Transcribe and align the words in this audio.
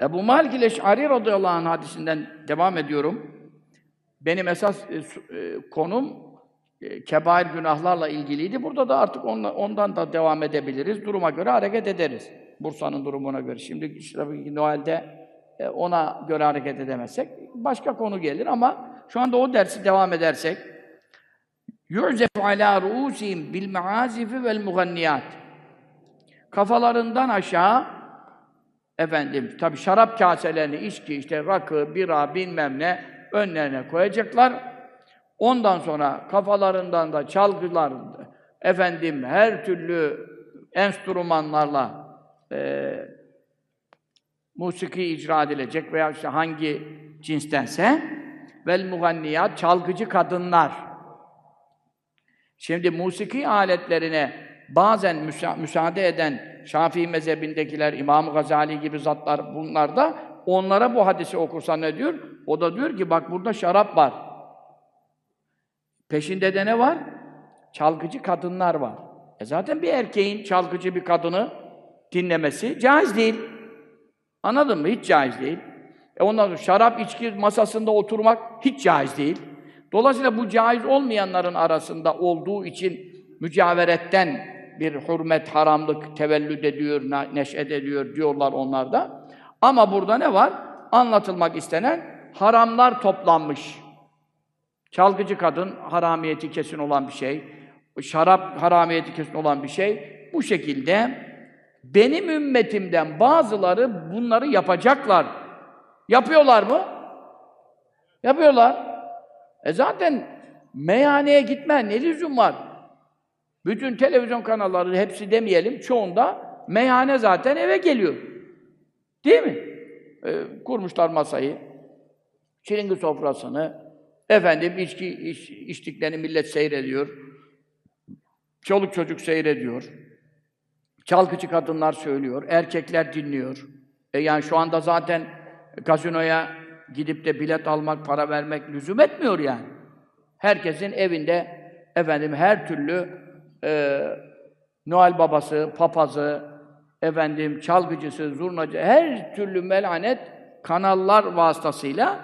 Ebu 0.00 0.22
Malik 0.22 0.54
el-Eş'ari 0.54 1.08
radıyallahu 1.08 1.52
anh 1.52 1.66
hadisinden 1.66 2.26
devam 2.48 2.78
ediyorum. 2.78 3.36
Benim 4.20 4.48
esas 4.48 4.84
e, 4.90 4.96
e, 5.36 5.70
konum 5.70 6.16
e, 6.80 7.04
kebair 7.04 7.46
günahlarla 7.46 8.08
ilgiliydi. 8.08 8.62
Burada 8.62 8.88
da 8.88 8.98
artık 8.98 9.24
onla- 9.24 9.52
ondan 9.54 9.96
da 9.96 10.12
devam 10.12 10.42
edebiliriz. 10.42 11.04
Duruma 11.04 11.30
göre 11.30 11.50
hareket 11.50 11.86
ederiz. 11.86 12.30
Bursa'nın 12.60 13.04
durumuna 13.04 13.40
göre. 13.40 13.58
Şimdi 13.58 13.84
işte 13.86 14.18
tabii 14.18 14.44
ki 14.44 14.54
Noel'de 14.54 15.04
e, 15.58 15.68
ona 15.68 16.24
göre 16.28 16.44
hareket 16.44 16.80
edemezsek 16.80 17.28
başka 17.54 17.96
konu 17.96 18.18
gelir 18.20 18.46
ama 18.46 18.90
şu 19.08 19.20
anda 19.20 19.36
o 19.36 19.52
dersi 19.52 19.84
devam 19.84 20.12
edersek 20.12 20.58
ruusihim 22.82 23.52
bil 23.52 23.70
maazifi 23.70 24.44
vel 24.44 24.64
muganniyat 24.64 25.22
kafalarından 26.50 27.28
aşağı 27.28 27.99
efendim 29.00 29.56
tabi 29.60 29.76
şarap 29.76 30.18
kaselerini 30.18 30.76
içki 30.76 31.16
işte 31.16 31.44
rakı, 31.44 31.94
bira 31.94 32.34
bilmem 32.34 32.78
ne 32.78 33.04
önlerine 33.32 33.88
koyacaklar. 33.88 34.52
Ondan 35.38 35.78
sonra 35.78 36.28
kafalarından 36.30 37.12
da 37.12 37.26
çalgılar 37.26 37.92
efendim 38.60 39.24
her 39.24 39.64
türlü 39.64 40.26
enstrümanlarla 40.72 42.08
e, 42.52 42.92
musiki 44.56 45.04
icra 45.04 45.42
edilecek 45.42 45.92
veya 45.92 46.10
işte 46.10 46.28
hangi 46.28 46.82
cinstense 47.20 48.02
vel 48.66 48.88
muganniyat 48.88 49.58
çalgıcı 49.58 50.08
kadınlar. 50.08 50.72
Şimdi 52.58 52.90
musiki 52.90 53.48
aletlerine 53.48 54.49
bazen 54.70 55.16
müsa- 55.16 55.60
müsaade 55.60 56.08
eden 56.08 56.50
Şafii 56.66 57.06
mezhebindekiler, 57.06 57.92
İmam 57.92 58.32
Gazali 58.32 58.80
gibi 58.80 58.98
zatlar 58.98 59.54
bunlar 59.54 59.96
da 59.96 60.14
onlara 60.46 60.94
bu 60.94 61.06
hadisi 61.06 61.36
okursa 61.36 61.76
ne 61.76 61.96
diyor? 61.96 62.14
O 62.46 62.60
da 62.60 62.76
diyor 62.76 62.96
ki 62.96 63.10
bak 63.10 63.30
burada 63.30 63.52
şarap 63.52 63.96
var. 63.96 64.12
Peşinde 66.08 66.54
de 66.54 66.66
ne 66.66 66.78
var? 66.78 66.98
Çalgıcı 67.72 68.22
kadınlar 68.22 68.74
var. 68.74 68.94
E 69.40 69.44
zaten 69.44 69.82
bir 69.82 69.88
erkeğin 69.88 70.44
çalgıcı 70.44 70.94
bir 70.94 71.04
kadını 71.04 71.48
dinlemesi 72.12 72.78
caiz 72.78 73.16
değil. 73.16 73.34
Anladın 74.42 74.78
mı? 74.78 74.88
Hiç 74.88 75.04
caiz 75.04 75.40
değil. 75.40 75.58
E 76.16 76.22
ondan 76.22 76.44
sonra 76.44 76.56
şarap 76.56 77.00
içki 77.00 77.30
masasında 77.30 77.90
oturmak 77.90 78.38
hiç 78.64 78.82
caiz 78.84 79.18
değil. 79.18 79.42
Dolayısıyla 79.92 80.36
bu 80.36 80.48
caiz 80.48 80.84
olmayanların 80.84 81.54
arasında 81.54 82.14
olduğu 82.14 82.64
için 82.64 83.00
mücaveretten 83.40 84.59
bir 84.80 84.94
hürmet, 84.94 85.48
haramlık 85.48 86.16
tevellüd 86.16 86.64
ediyor, 86.64 87.02
ne- 87.04 87.34
neş'et 87.34 87.72
ediyor 87.72 88.16
diyorlar 88.16 88.52
onlar 88.52 88.92
da. 88.92 89.28
Ama 89.62 89.92
burada 89.92 90.18
ne 90.18 90.32
var? 90.32 90.52
Anlatılmak 90.92 91.56
istenen 91.56 92.04
haramlar 92.34 93.00
toplanmış. 93.00 93.78
Çalgıcı 94.90 95.38
kadın 95.38 95.74
haramiyeti 95.90 96.50
kesin 96.50 96.78
olan 96.78 97.08
bir 97.08 97.12
şey. 97.12 97.44
Şarap 98.02 98.62
haramiyeti 98.62 99.14
kesin 99.14 99.34
olan 99.34 99.62
bir 99.62 99.68
şey. 99.68 100.20
Bu 100.32 100.42
şekilde 100.42 101.26
benim 101.84 102.30
ümmetimden 102.30 103.20
bazıları 103.20 104.12
bunları 104.12 104.46
yapacaklar. 104.46 105.26
Yapıyorlar 106.08 106.62
mı? 106.62 106.80
Yapıyorlar. 108.22 108.86
E 109.64 109.72
zaten 109.72 110.26
meyhaneye 110.74 111.40
gitme 111.40 111.88
ne 111.88 112.02
lüzum 112.02 112.36
var? 112.36 112.54
Bütün 113.64 113.96
televizyon 113.96 114.42
kanalları 114.42 114.96
hepsi 114.96 115.30
demeyelim 115.30 115.80
çoğunda 115.80 116.50
meyhane 116.68 117.18
zaten 117.18 117.56
eve 117.56 117.76
geliyor. 117.76 118.14
Değil 119.24 119.42
mi? 119.42 119.58
E, 120.26 120.44
kurmuşlar 120.64 121.08
masayı. 121.08 121.58
Çilingi 122.62 122.96
sofrasını, 122.96 123.90
efendim 124.28 124.78
içki 124.78 125.08
iç, 125.08 125.50
içtiklerini 125.50 126.16
millet 126.16 126.46
seyrediyor. 126.46 127.08
Çoluk 128.62 128.94
çocuk 128.94 129.20
seyrediyor. 129.20 129.90
Çalgıcı 131.04 131.48
kadınlar 131.48 131.92
söylüyor, 131.92 132.44
erkekler 132.48 133.12
dinliyor. 133.12 133.66
E 134.14 134.18
yani 134.18 134.42
şu 134.42 134.56
anda 134.56 134.80
zaten 134.80 135.22
gazinoya 135.84 136.56
gidip 136.94 137.24
de 137.24 137.40
bilet 137.40 137.68
almak, 137.68 138.06
para 138.06 138.28
vermek 138.28 138.68
lüzum 138.68 139.00
etmiyor 139.00 139.38
yani. 139.38 139.66
Herkesin 140.38 140.92
evinde 140.92 141.60
efendim 141.96 142.34
her 142.34 142.66
türlü 142.66 143.08
e, 143.64 144.00
Noel 144.86 145.18
babası, 145.18 145.70
papazı, 145.78 146.42
efendim 147.02 147.60
çalgıcısı, 147.60 148.34
zurnacı, 148.34 148.78
her 148.78 149.34
türlü 149.34 149.62
melanet 149.62 150.18
kanallar 150.62 151.24
vasıtasıyla 151.24 152.18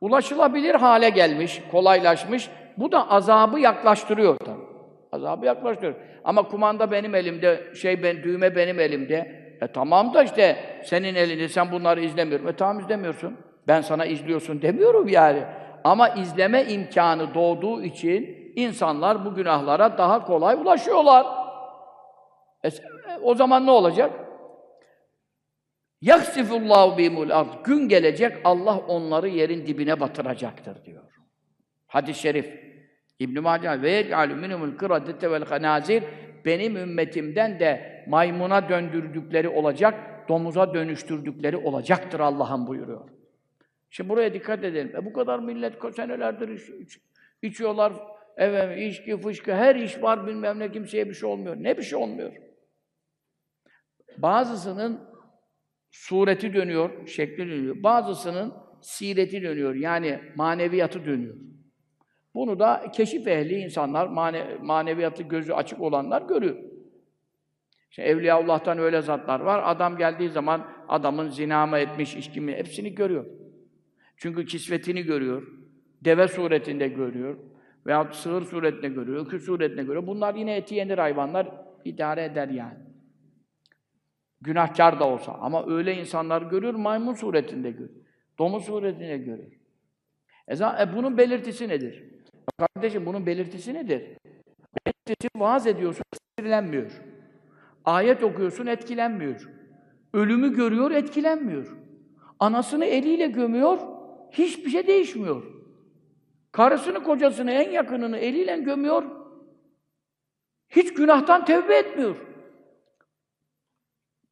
ulaşılabilir 0.00 0.74
hale 0.74 1.10
gelmiş, 1.10 1.62
kolaylaşmış. 1.70 2.50
Bu 2.76 2.92
da 2.92 3.10
azabı 3.10 3.60
yaklaştırıyor 3.60 4.36
tabii. 4.36 4.68
Azabı 5.12 5.46
yaklaştırıyor. 5.46 5.94
Ama 6.24 6.42
kumanda 6.42 6.90
benim 6.90 7.14
elimde, 7.14 7.74
şey 7.74 8.02
ben 8.02 8.22
düğme 8.22 8.56
benim 8.56 8.80
elimde. 8.80 9.38
E 9.60 9.66
tamam 9.66 10.14
da 10.14 10.22
işte 10.22 10.56
senin 10.84 11.14
elinde 11.14 11.48
sen 11.48 11.72
bunları 11.72 12.00
izlemiyorsun. 12.00 12.46
E 12.46 12.52
tamam 12.52 12.80
izlemiyorsun. 12.80 13.36
Ben 13.68 13.80
sana 13.80 14.06
izliyorsun 14.06 14.62
demiyorum 14.62 15.08
yani. 15.08 15.42
Ama 15.84 16.08
izleme 16.08 16.64
imkanı 16.64 17.34
doğduğu 17.34 17.82
için 17.82 18.52
insanlar 18.56 19.24
bu 19.24 19.34
günahlara 19.34 19.98
daha 19.98 20.24
kolay 20.24 20.54
ulaşıyorlar. 20.54 21.26
E, 22.64 22.68
o 23.22 23.34
zaman 23.34 23.66
ne 23.66 23.70
olacak? 23.70 24.12
Yaksifullahu 26.00 26.98
bihimul 26.98 27.30
ard. 27.30 27.64
Gün 27.64 27.88
gelecek 27.88 28.36
Allah 28.44 28.78
onları 28.78 29.28
yerin 29.28 29.66
dibine 29.66 30.00
batıracaktır 30.00 30.84
diyor. 30.84 31.04
Hadis-i 31.86 32.20
şerif. 32.20 32.68
İbn 33.18 33.40
Mace 33.42 33.82
ve 33.82 33.90
yec'alü 33.90 34.34
minhumul 34.34 34.76
kıradete 34.76 35.30
vel 35.30 35.44
benim 36.44 36.76
ümmetimden 36.76 37.60
de 37.60 38.04
maymuna 38.08 38.68
döndürdükleri 38.68 39.48
olacak, 39.48 39.94
domuza 40.28 40.74
dönüştürdükleri 40.74 41.56
olacaktır 41.56 42.20
Allah'ın 42.20 42.66
buyuruyor. 42.66 43.17
Şimdi 43.90 44.08
buraya 44.10 44.34
dikkat 44.34 44.64
edelim. 44.64 44.96
E 44.96 45.04
bu 45.04 45.12
kadar 45.12 45.38
millet 45.38 45.94
senelerdir 45.96 46.48
iç, 46.48 46.68
iç- 46.68 47.00
içiyorlar. 47.42 47.92
Evet, 48.36 48.92
içki, 48.92 49.16
fışkı, 49.16 49.54
her 49.54 49.76
iş 49.76 50.02
var 50.02 50.26
bilmem 50.26 50.58
ne 50.58 50.72
kimseye 50.72 51.08
bir 51.08 51.14
şey 51.14 51.28
olmuyor. 51.28 51.56
Ne 51.58 51.78
bir 51.78 51.82
şey 51.82 51.98
olmuyor? 51.98 52.32
Bazısının 54.18 55.00
sureti 55.90 56.54
dönüyor, 56.54 57.06
şekli 57.06 57.38
dönüyor. 57.48 57.82
Bazısının 57.82 58.54
sireti 58.80 59.42
dönüyor. 59.42 59.74
Yani 59.74 60.20
maneviyatı 60.36 61.04
dönüyor. 61.04 61.36
Bunu 62.34 62.58
da 62.58 62.90
keşif 62.94 63.26
ehli 63.26 63.54
insanlar, 63.54 64.06
mane, 64.06 64.56
maneviyatı 64.62 65.22
gözü 65.22 65.52
açık 65.52 65.80
olanlar 65.80 66.22
görüyor. 66.22 66.56
İşte 67.90 68.02
Evliyaullah'tan 68.02 68.78
öyle 68.78 69.02
zatlar 69.02 69.40
var. 69.40 69.62
Adam 69.64 69.96
geldiği 69.96 70.28
zaman 70.28 70.70
adamın 70.88 71.28
zina 71.28 71.66
mı 71.66 71.78
etmiş, 71.78 72.16
içki 72.16 72.40
mi, 72.40 72.52
hepsini 72.52 72.94
görüyor. 72.94 73.26
Çünkü 74.18 74.44
kisvetini 74.46 75.02
görüyor. 75.02 75.48
Deve 76.04 76.28
suretinde 76.28 76.88
görüyor. 76.88 77.38
Veya 77.86 78.12
sığır 78.12 78.42
suretinde 78.42 78.88
görüyor, 78.88 79.26
öküz 79.26 79.44
suretinde 79.44 79.82
görüyor. 79.82 80.06
Bunlar 80.06 80.34
yine 80.34 80.56
eti 80.56 80.74
yenir 80.74 80.98
hayvanlar, 80.98 81.48
idare 81.84 82.24
eder 82.24 82.48
yani. 82.48 82.78
Günahkar 84.40 85.00
da 85.00 85.08
olsa. 85.08 85.32
Ama 85.32 85.66
öyle 85.66 85.94
insanlar 85.94 86.42
görüyor, 86.42 86.74
maymun 86.74 87.14
suretinde 87.14 87.70
görüyor. 87.70 88.04
Domuz 88.38 88.64
suretinde 88.64 89.18
görüyor. 89.18 89.52
E, 90.48 90.54
e 90.54 90.96
bunun 90.96 91.18
belirtisi 91.18 91.68
nedir? 91.68 92.04
Kardeşim 92.58 93.06
bunun 93.06 93.26
belirtisi 93.26 93.74
nedir? 93.74 94.02
Belirtisi 94.86 95.28
vaaz 95.36 95.66
ediyorsun, 95.66 96.04
etkilenmiyor. 96.38 97.02
Ayet 97.84 98.22
okuyorsun, 98.22 98.66
etkilenmiyor. 98.66 99.50
Ölümü 100.12 100.54
görüyor, 100.54 100.90
etkilenmiyor. 100.90 101.76
Anasını 102.38 102.84
eliyle 102.84 103.26
gömüyor, 103.26 103.78
hiçbir 104.32 104.70
şey 104.70 104.86
değişmiyor. 104.86 105.42
Karısını, 106.52 107.02
kocasını, 107.02 107.50
en 107.50 107.70
yakınını 107.70 108.18
eliyle 108.18 108.56
gömüyor, 108.56 109.04
hiç 110.68 110.94
günahtan 110.94 111.44
tevbe 111.44 111.76
etmiyor. 111.76 112.16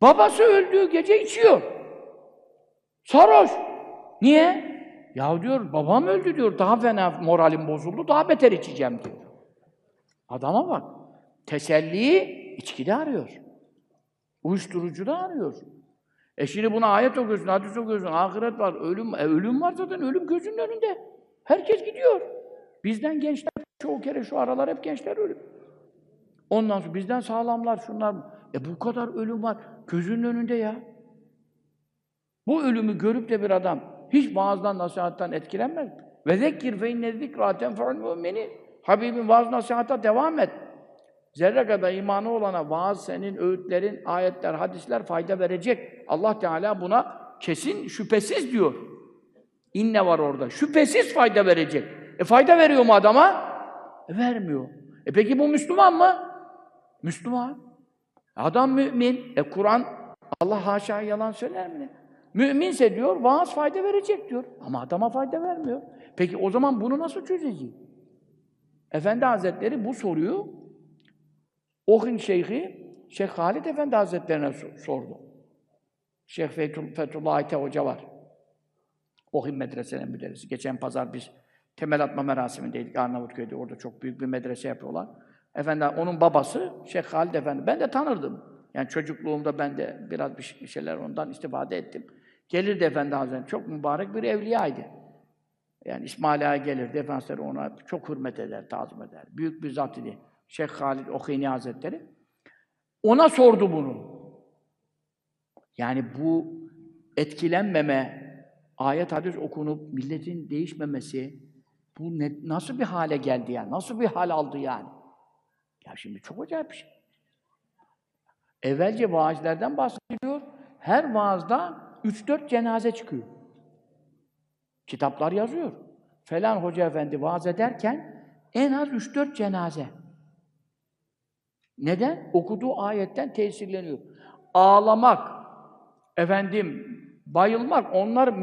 Babası 0.02 0.42
öldüğü 0.42 0.90
gece 0.90 1.22
içiyor. 1.22 1.62
Sarhoş. 3.04 3.50
Niye? 4.22 4.76
Ya 5.14 5.42
diyor, 5.42 5.72
babam 5.72 6.06
öldü 6.06 6.36
diyor, 6.36 6.58
daha 6.58 6.76
fena 6.76 7.10
moralim 7.10 7.68
bozuldu, 7.68 8.08
daha 8.08 8.28
beter 8.28 8.52
içeceğim 8.52 9.00
diyor. 9.04 9.16
Adama 10.28 10.68
bak. 10.68 10.82
Teselliyi 11.46 12.54
içkide 12.56 12.94
arıyor. 12.94 13.28
Uyuşturucuda 14.42 15.18
arıyor. 15.18 15.54
E 16.38 16.46
şimdi 16.46 16.72
buna 16.72 16.86
ayet 16.86 17.18
okuyorsun, 17.18 17.48
hadis 17.48 17.76
okuyorsun, 17.76 18.06
ahiret 18.06 18.58
var, 18.58 18.74
ölüm, 18.74 19.14
e 19.14 19.24
ölüm 19.24 19.60
var 19.60 19.72
zaten, 19.72 20.02
ölüm 20.02 20.26
gözünün 20.26 20.58
önünde. 20.58 20.98
Herkes 21.44 21.84
gidiyor. 21.84 22.20
Bizden 22.84 23.20
gençler, 23.20 23.52
çoğu 23.78 24.00
kere 24.00 24.24
şu 24.24 24.38
aralar 24.38 24.70
hep 24.70 24.84
gençler 24.84 25.16
ölüm. 25.16 25.38
Ondan 26.50 26.80
sonra 26.80 26.94
bizden 26.94 27.20
sağlamlar, 27.20 27.76
şunlar. 27.76 28.16
E 28.54 28.64
bu 28.64 28.78
kadar 28.78 29.14
ölüm 29.14 29.42
var, 29.42 29.56
gözünün 29.86 30.22
önünde 30.22 30.54
ya. 30.54 30.76
Bu 32.46 32.64
ölümü 32.64 32.98
görüp 32.98 33.28
de 33.28 33.42
bir 33.42 33.50
adam 33.50 33.80
hiç 34.12 34.36
vaazdan, 34.36 34.78
nasihattan 34.78 35.32
etkilenmez. 35.32 35.88
Ve 36.26 36.36
zekkir 36.36 36.76
fe 36.76 36.90
inne 36.90 37.12
zikra 37.12 37.58
tenfe'ul 37.58 37.94
mümini. 37.94 38.50
Habibim 38.82 39.28
vaaz 39.28 39.50
nasihata 39.50 40.02
devam 40.02 40.38
et. 40.38 40.50
Zerre 41.36 41.66
kadar 41.66 41.92
imanı 41.92 42.30
olana 42.30 42.70
vaaz 42.70 43.04
senin 43.04 43.36
öğütlerin, 43.36 44.00
ayetler, 44.04 44.54
hadisler 44.54 45.02
fayda 45.02 45.38
verecek. 45.38 46.04
Allah 46.08 46.38
Teala 46.38 46.80
buna 46.80 47.18
kesin 47.40 47.88
şüphesiz 47.88 48.52
diyor. 48.52 48.74
İnne 49.74 50.06
var 50.06 50.18
orada. 50.18 50.50
Şüphesiz 50.50 51.14
fayda 51.14 51.46
verecek. 51.46 51.84
E 52.18 52.24
fayda 52.24 52.58
veriyor 52.58 52.84
mu 52.84 52.94
adama? 52.94 53.52
E, 54.08 54.16
vermiyor. 54.16 54.68
E 55.06 55.12
peki 55.12 55.38
bu 55.38 55.48
Müslüman 55.48 55.94
mı? 55.94 56.16
Müslüman. 57.02 57.58
Adam 58.36 58.70
mümin. 58.72 59.32
E 59.36 59.42
Kur'an 59.42 59.84
Allah 60.40 60.66
haşa 60.66 61.00
yalan 61.00 61.32
söyler 61.32 61.68
mi? 61.68 61.90
Müminse 62.34 62.94
diyor, 62.94 63.16
vaaz 63.16 63.54
fayda 63.54 63.82
verecek 63.84 64.30
diyor. 64.30 64.44
Ama 64.60 64.80
adama 64.80 65.10
fayda 65.10 65.42
vermiyor. 65.42 65.82
Peki 66.16 66.36
o 66.36 66.50
zaman 66.50 66.80
bunu 66.80 66.98
nasıl 66.98 67.24
çözeceğiz? 67.24 67.74
Efendi 68.92 69.24
Hazretleri 69.24 69.84
bu 69.84 69.94
soruyu 69.94 70.65
Ohin 71.86 72.16
Şeyhi 72.16 72.86
Şeyh 73.10 73.28
Halid 73.28 73.64
Efendi 73.64 73.96
Hazretlerine 73.96 74.46
so- 74.46 74.78
sordu. 74.78 75.20
Şeyh 76.26 76.48
Fethul, 76.48 76.94
Fethullah 76.94 77.34
Ayte 77.34 77.56
Hoca 77.56 77.84
var. 77.84 78.06
Ohin 79.32 79.54
Medrese'nin 79.54 80.10
müderrisi. 80.10 80.48
Geçen 80.48 80.76
pazar 80.76 81.12
biz 81.12 81.30
temel 81.76 82.04
atma 82.04 82.22
merasimindeydik 82.22 82.96
Arnavutköy'de. 82.96 83.56
Orada 83.56 83.76
çok 83.76 84.02
büyük 84.02 84.20
bir 84.20 84.26
medrese 84.26 84.68
yapıyorlar. 84.68 85.08
Efendi, 85.54 85.84
onun 85.84 86.20
babası 86.20 86.72
Şeyh 86.86 87.04
Halid 87.04 87.34
Efendi. 87.34 87.66
Ben 87.66 87.80
de 87.80 87.90
tanırdım. 87.90 88.44
Yani 88.74 88.88
çocukluğumda 88.88 89.58
ben 89.58 89.76
de 89.78 90.06
biraz 90.10 90.38
bir 90.38 90.42
şey- 90.42 90.68
şeyler 90.68 90.96
ondan 90.96 91.30
istifade 91.30 91.76
ettim. 91.76 92.06
Gelirdi 92.48 92.84
Efendi 92.84 93.14
Hazretleri. 93.14 93.46
Çok 93.46 93.68
mübarek 93.68 94.14
bir 94.14 94.22
evliyaydı. 94.22 94.80
Yani 95.84 96.04
İsmail 96.04 96.50
Ağa 96.52 96.56
gelirdi. 96.56 96.98
Efendimiz 96.98 97.40
ona 97.40 97.76
çok 97.86 98.08
hürmet 98.08 98.38
eder, 98.38 98.68
tazim 98.68 99.02
eder. 99.02 99.24
Büyük 99.30 99.62
bir 99.62 99.70
zat 99.70 99.98
idi. 99.98 100.18
Şeyh 100.48 100.68
Halid 100.68 101.08
Okeyni 101.08 101.48
Hazretleri. 101.48 102.06
Ona 103.02 103.28
sordu 103.28 103.72
bunu. 103.72 104.16
Yani 105.78 106.04
bu 106.18 106.54
etkilenmeme, 107.16 108.26
ayet 108.78 109.12
hadis 109.12 109.36
okunup 109.36 109.92
milletin 109.92 110.50
değişmemesi, 110.50 111.46
bu 111.98 112.18
ne, 112.18 112.32
nasıl 112.42 112.78
bir 112.78 112.84
hale 112.84 113.16
geldi 113.16 113.52
yani? 113.52 113.70
Nasıl 113.70 114.00
bir 114.00 114.06
hal 114.06 114.30
aldı 114.30 114.58
yani? 114.58 114.88
Ya 115.86 115.92
şimdi 115.96 116.20
çok 116.20 116.42
acayip 116.42 116.70
bir 116.70 116.76
şey. 116.76 116.88
Evvelce 118.62 119.12
vaazlerden 119.12 119.76
bahsediliyor. 119.76 120.40
Her 120.78 121.14
vaazda 121.14 121.86
3-4 122.04 122.48
cenaze 122.48 122.90
çıkıyor. 122.90 123.22
Kitaplar 124.86 125.32
yazıyor. 125.32 125.72
Falan 126.24 126.56
hoca 126.56 126.86
efendi 126.86 127.22
vaaz 127.22 127.46
ederken 127.46 128.24
en 128.54 128.72
az 128.72 128.88
3-4 128.88 129.34
cenaze. 129.34 129.86
Neden? 131.78 132.30
Okuduğu 132.32 132.80
ayetten 132.80 133.32
tesirleniyor. 133.32 133.98
Ağlamak, 134.54 135.28
efendim 136.16 136.86
bayılmak 137.26 137.94
onlar 137.94 138.34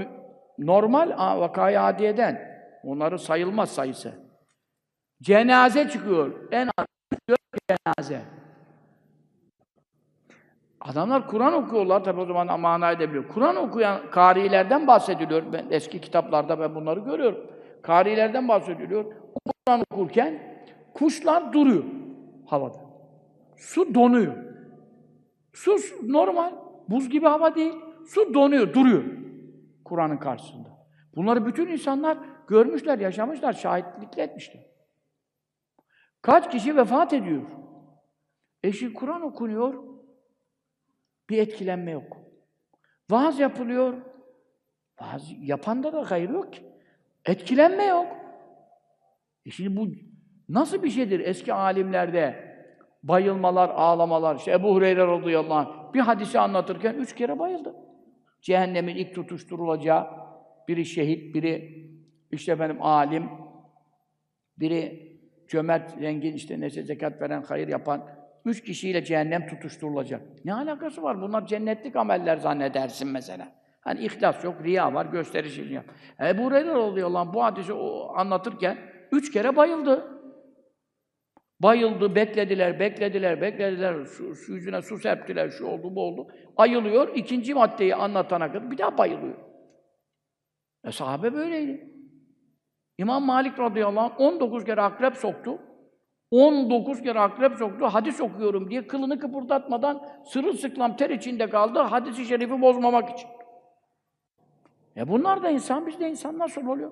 normal 0.57 1.39
vakayı 1.39 1.81
adiyeden. 1.81 2.53
Onları 2.83 3.19
sayılmaz 3.19 3.69
sayısı. 3.69 4.13
Cenaze 5.21 5.89
çıkıyor. 5.89 6.51
En 6.51 6.69
az 6.77 6.85
4 7.29 7.39
cenaze. 7.69 8.21
Adamlar 10.81 11.27
Kur'an 11.27 11.53
okuyorlar 11.53 12.03
tabi 12.03 12.21
o 12.21 12.25
zaman 12.25 12.59
manayı 12.59 12.99
da 12.99 13.09
biliyor. 13.09 13.27
Kur'an 13.27 13.55
okuyan 13.55 14.09
karilerden 14.11 14.87
bahsediliyor. 14.87 15.53
Ben 15.53 15.65
eski 15.69 16.01
kitaplarda 16.01 16.59
ben 16.59 16.75
bunları 16.75 16.99
görüyorum. 16.99 17.51
Karilerden 17.81 18.47
bahsediliyor. 18.47 19.05
Kur'an 19.45 19.83
okurken 19.91 20.39
kuşlar 20.93 21.53
duruyor 21.53 21.83
havada. 22.45 22.82
Su 23.57 23.95
donuyor. 23.95 24.35
Su 25.53 25.77
normal, 26.03 26.53
buz 26.89 27.09
gibi 27.09 27.25
hava 27.25 27.55
değil. 27.55 27.73
Su 28.07 28.33
donuyor, 28.33 28.73
duruyor 28.73 29.03
Kur'an'ın 29.85 30.17
karşısında. 30.17 30.69
Bunları 31.15 31.45
bütün 31.45 31.67
insanlar 31.67 32.17
görmüşler, 32.47 32.99
yaşamışlar, 32.99 33.53
şahitlik 33.53 34.17
etmişler. 34.17 34.63
Kaç 36.21 36.51
kişi 36.51 36.77
vefat 36.77 37.13
ediyor? 37.13 37.41
E 38.63 38.93
Kur'an 38.93 39.21
okunuyor, 39.21 39.83
bir 41.29 41.37
etkilenme 41.37 41.91
yok. 41.91 42.17
Vaaz 43.09 43.39
yapılıyor, 43.39 44.01
vaaz 45.01 45.31
yapanda 45.39 45.93
da 45.93 46.11
hayır 46.11 46.29
yok 46.29 46.53
ki. 46.53 46.73
Etkilenme 47.25 47.83
yok. 47.83 48.07
E 49.45 49.49
şimdi 49.49 49.77
bu 49.77 49.87
nasıl 50.49 50.83
bir 50.83 50.89
şeydir 50.89 51.19
eski 51.19 51.53
alimlerde? 51.53 52.52
Bayılmalar, 53.03 53.69
ağlamalar. 53.69 54.35
İşte 54.35 54.51
Ebu 54.51 54.75
Hureyre 54.75 55.07
radıyallahu 55.07 55.53
anh 55.53 55.93
bir 55.93 55.99
hadisi 55.99 56.39
anlatırken 56.39 56.93
üç 56.93 57.15
kere 57.15 57.39
bayıldı. 57.39 57.75
Cehennemin 58.41 58.95
ilk 58.95 59.15
tutuşturulacağı 59.15 60.07
biri 60.67 60.85
şehit, 60.85 61.35
biri 61.35 61.83
işte 62.31 62.51
efendim 62.51 62.77
alim, 62.81 63.29
biri 64.57 65.13
cömert, 65.47 65.91
zengin, 65.91 66.33
işte 66.33 66.59
neyse 66.59 66.83
zekat 66.83 67.21
veren, 67.21 67.43
hayır 67.47 67.67
yapan 67.67 68.03
üç 68.45 68.63
kişiyle 68.63 69.03
cehennem 69.03 69.47
tutuşturulacak. 69.47 70.21
Ne 70.45 70.53
alakası 70.53 71.03
var? 71.03 71.21
Bunlar 71.21 71.47
cennetlik 71.47 71.95
ameller 71.95 72.37
zannedersin 72.37 73.07
mesela. 73.07 73.47
Hani 73.81 74.05
ihlas 74.05 74.43
yok, 74.43 74.55
riya 74.63 74.93
var, 74.93 75.05
gösteriş 75.05 75.57
için 75.57 75.73
yap. 75.73 75.85
Ebu 76.19 76.43
Hureyre 76.43 76.73
radıyallahu 76.73 77.19
anh 77.19 77.33
bu 77.33 77.43
hadisi 77.43 77.73
anlatırken 78.15 78.77
üç 79.11 79.31
kere 79.31 79.55
bayıldı. 79.55 80.12
Bayıldı, 81.63 82.15
beklediler, 82.15 82.79
beklediler, 82.79 83.41
beklediler. 83.41 84.05
Su, 84.05 84.35
su 84.35 84.53
yüzüne 84.53 84.81
su 84.81 84.97
serptiler, 84.97 85.49
şu 85.49 85.65
oldu, 85.65 85.95
bu 85.95 86.01
oldu. 86.01 86.27
Ayılıyor, 86.57 87.15
ikinci 87.15 87.53
maddeyi 87.53 87.95
anlatana 87.95 88.51
kadar 88.51 88.71
bir 88.71 88.77
daha 88.77 88.97
bayılıyor. 88.97 89.37
E 90.83 90.91
sahabe 90.91 91.33
böyleydi. 91.33 91.89
İmam 92.97 93.25
Malik 93.25 93.59
radıyallahu 93.59 94.23
anh 94.23 94.33
19 94.33 94.65
kere 94.65 94.81
akrep 94.81 95.15
soktu. 95.15 95.59
19 96.31 97.01
kere 97.01 97.19
akrep 97.19 97.53
soktu, 97.53 97.85
hadis 97.85 98.21
okuyorum 98.21 98.69
diye 98.69 98.87
kılını 98.87 99.19
kıpırdatmadan 99.19 100.05
sırılsıklam 100.25 100.95
ter 100.95 101.09
içinde 101.09 101.49
kaldı, 101.49 101.79
hadisi 101.79 102.25
şerifi 102.25 102.61
bozmamak 102.61 103.09
için. 103.09 103.29
E 104.97 105.07
bunlar 105.07 105.43
da 105.43 105.49
insan, 105.49 105.87
biz 105.87 105.99
de 105.99 106.09
insan 106.09 106.39
nasıl 106.39 106.67
oluyor? 106.67 106.91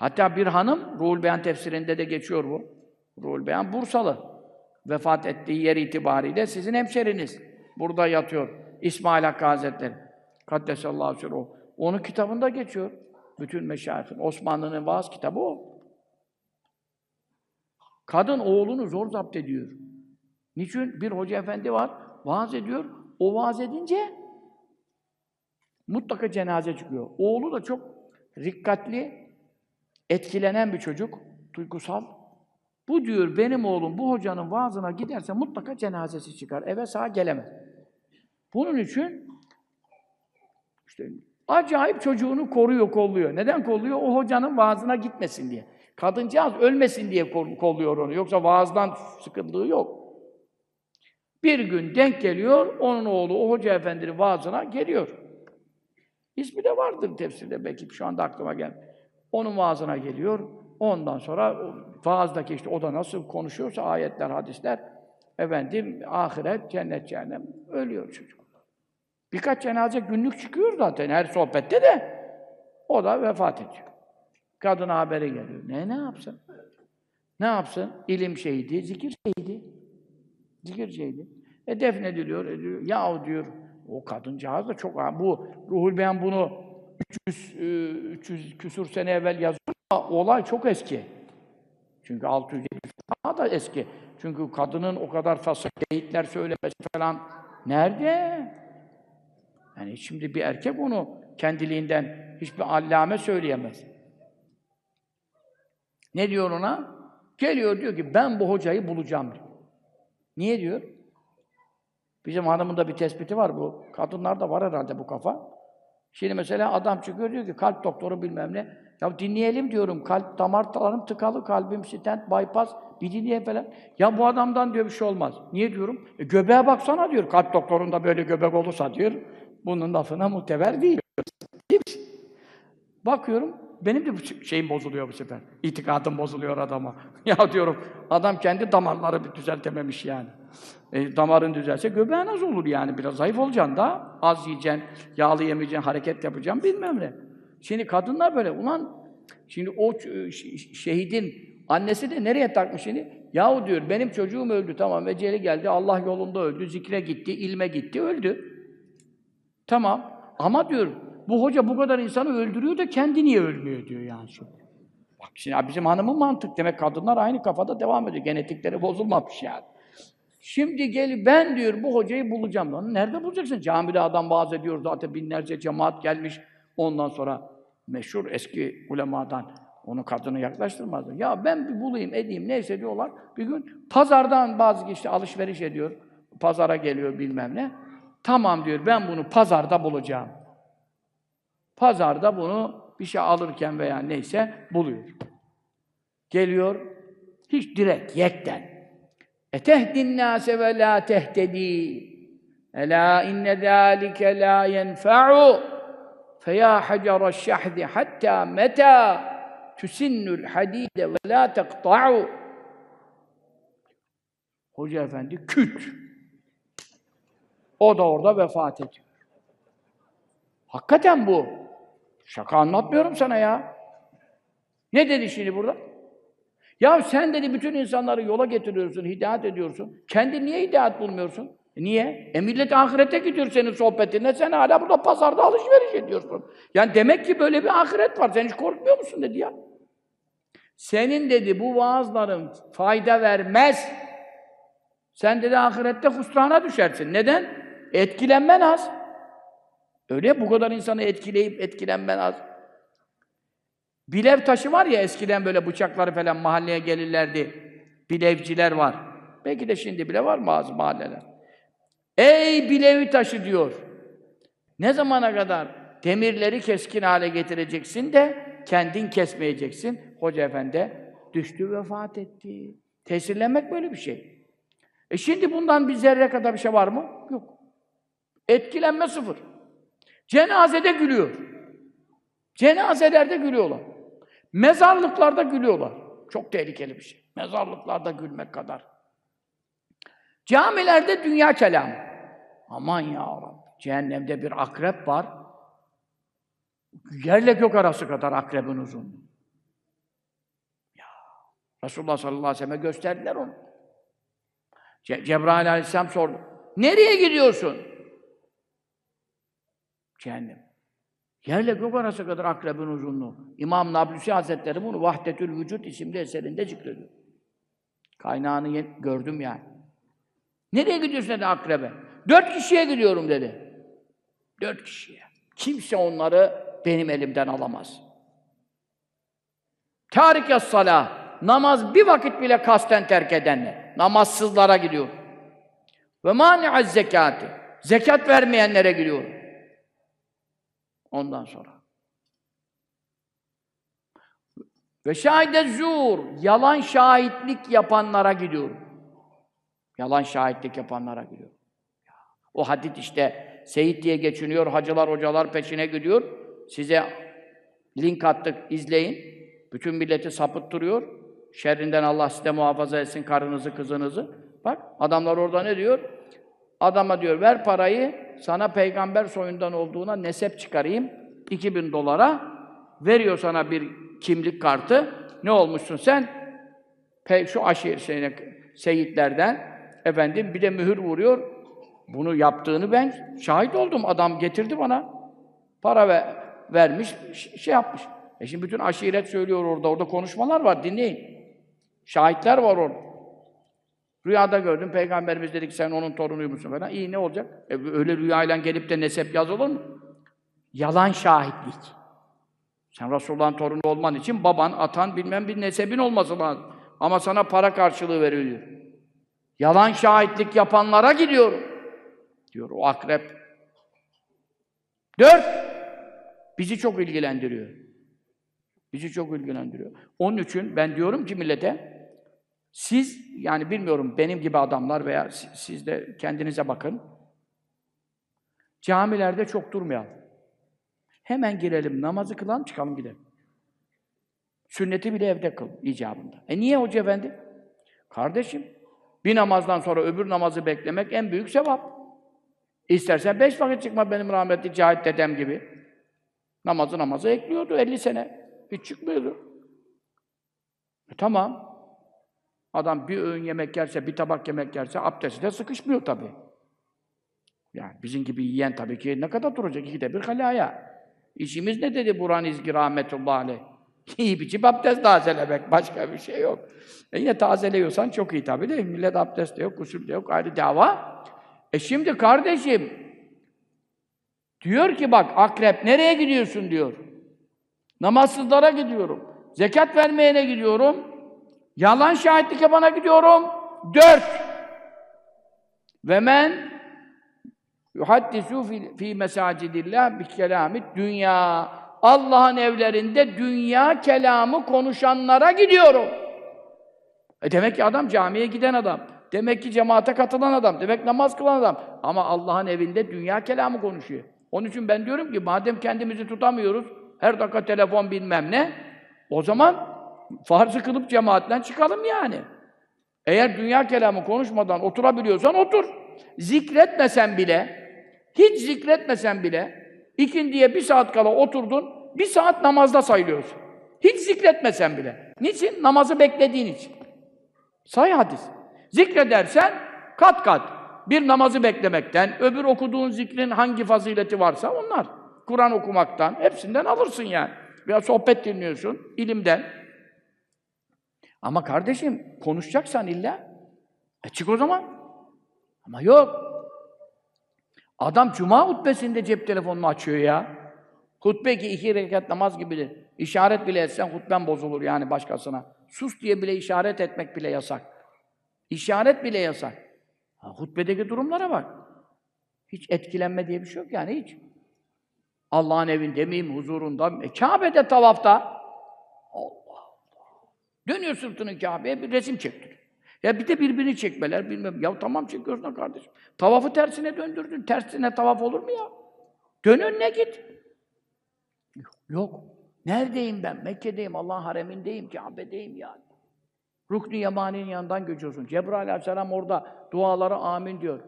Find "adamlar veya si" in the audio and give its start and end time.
424.58-425.48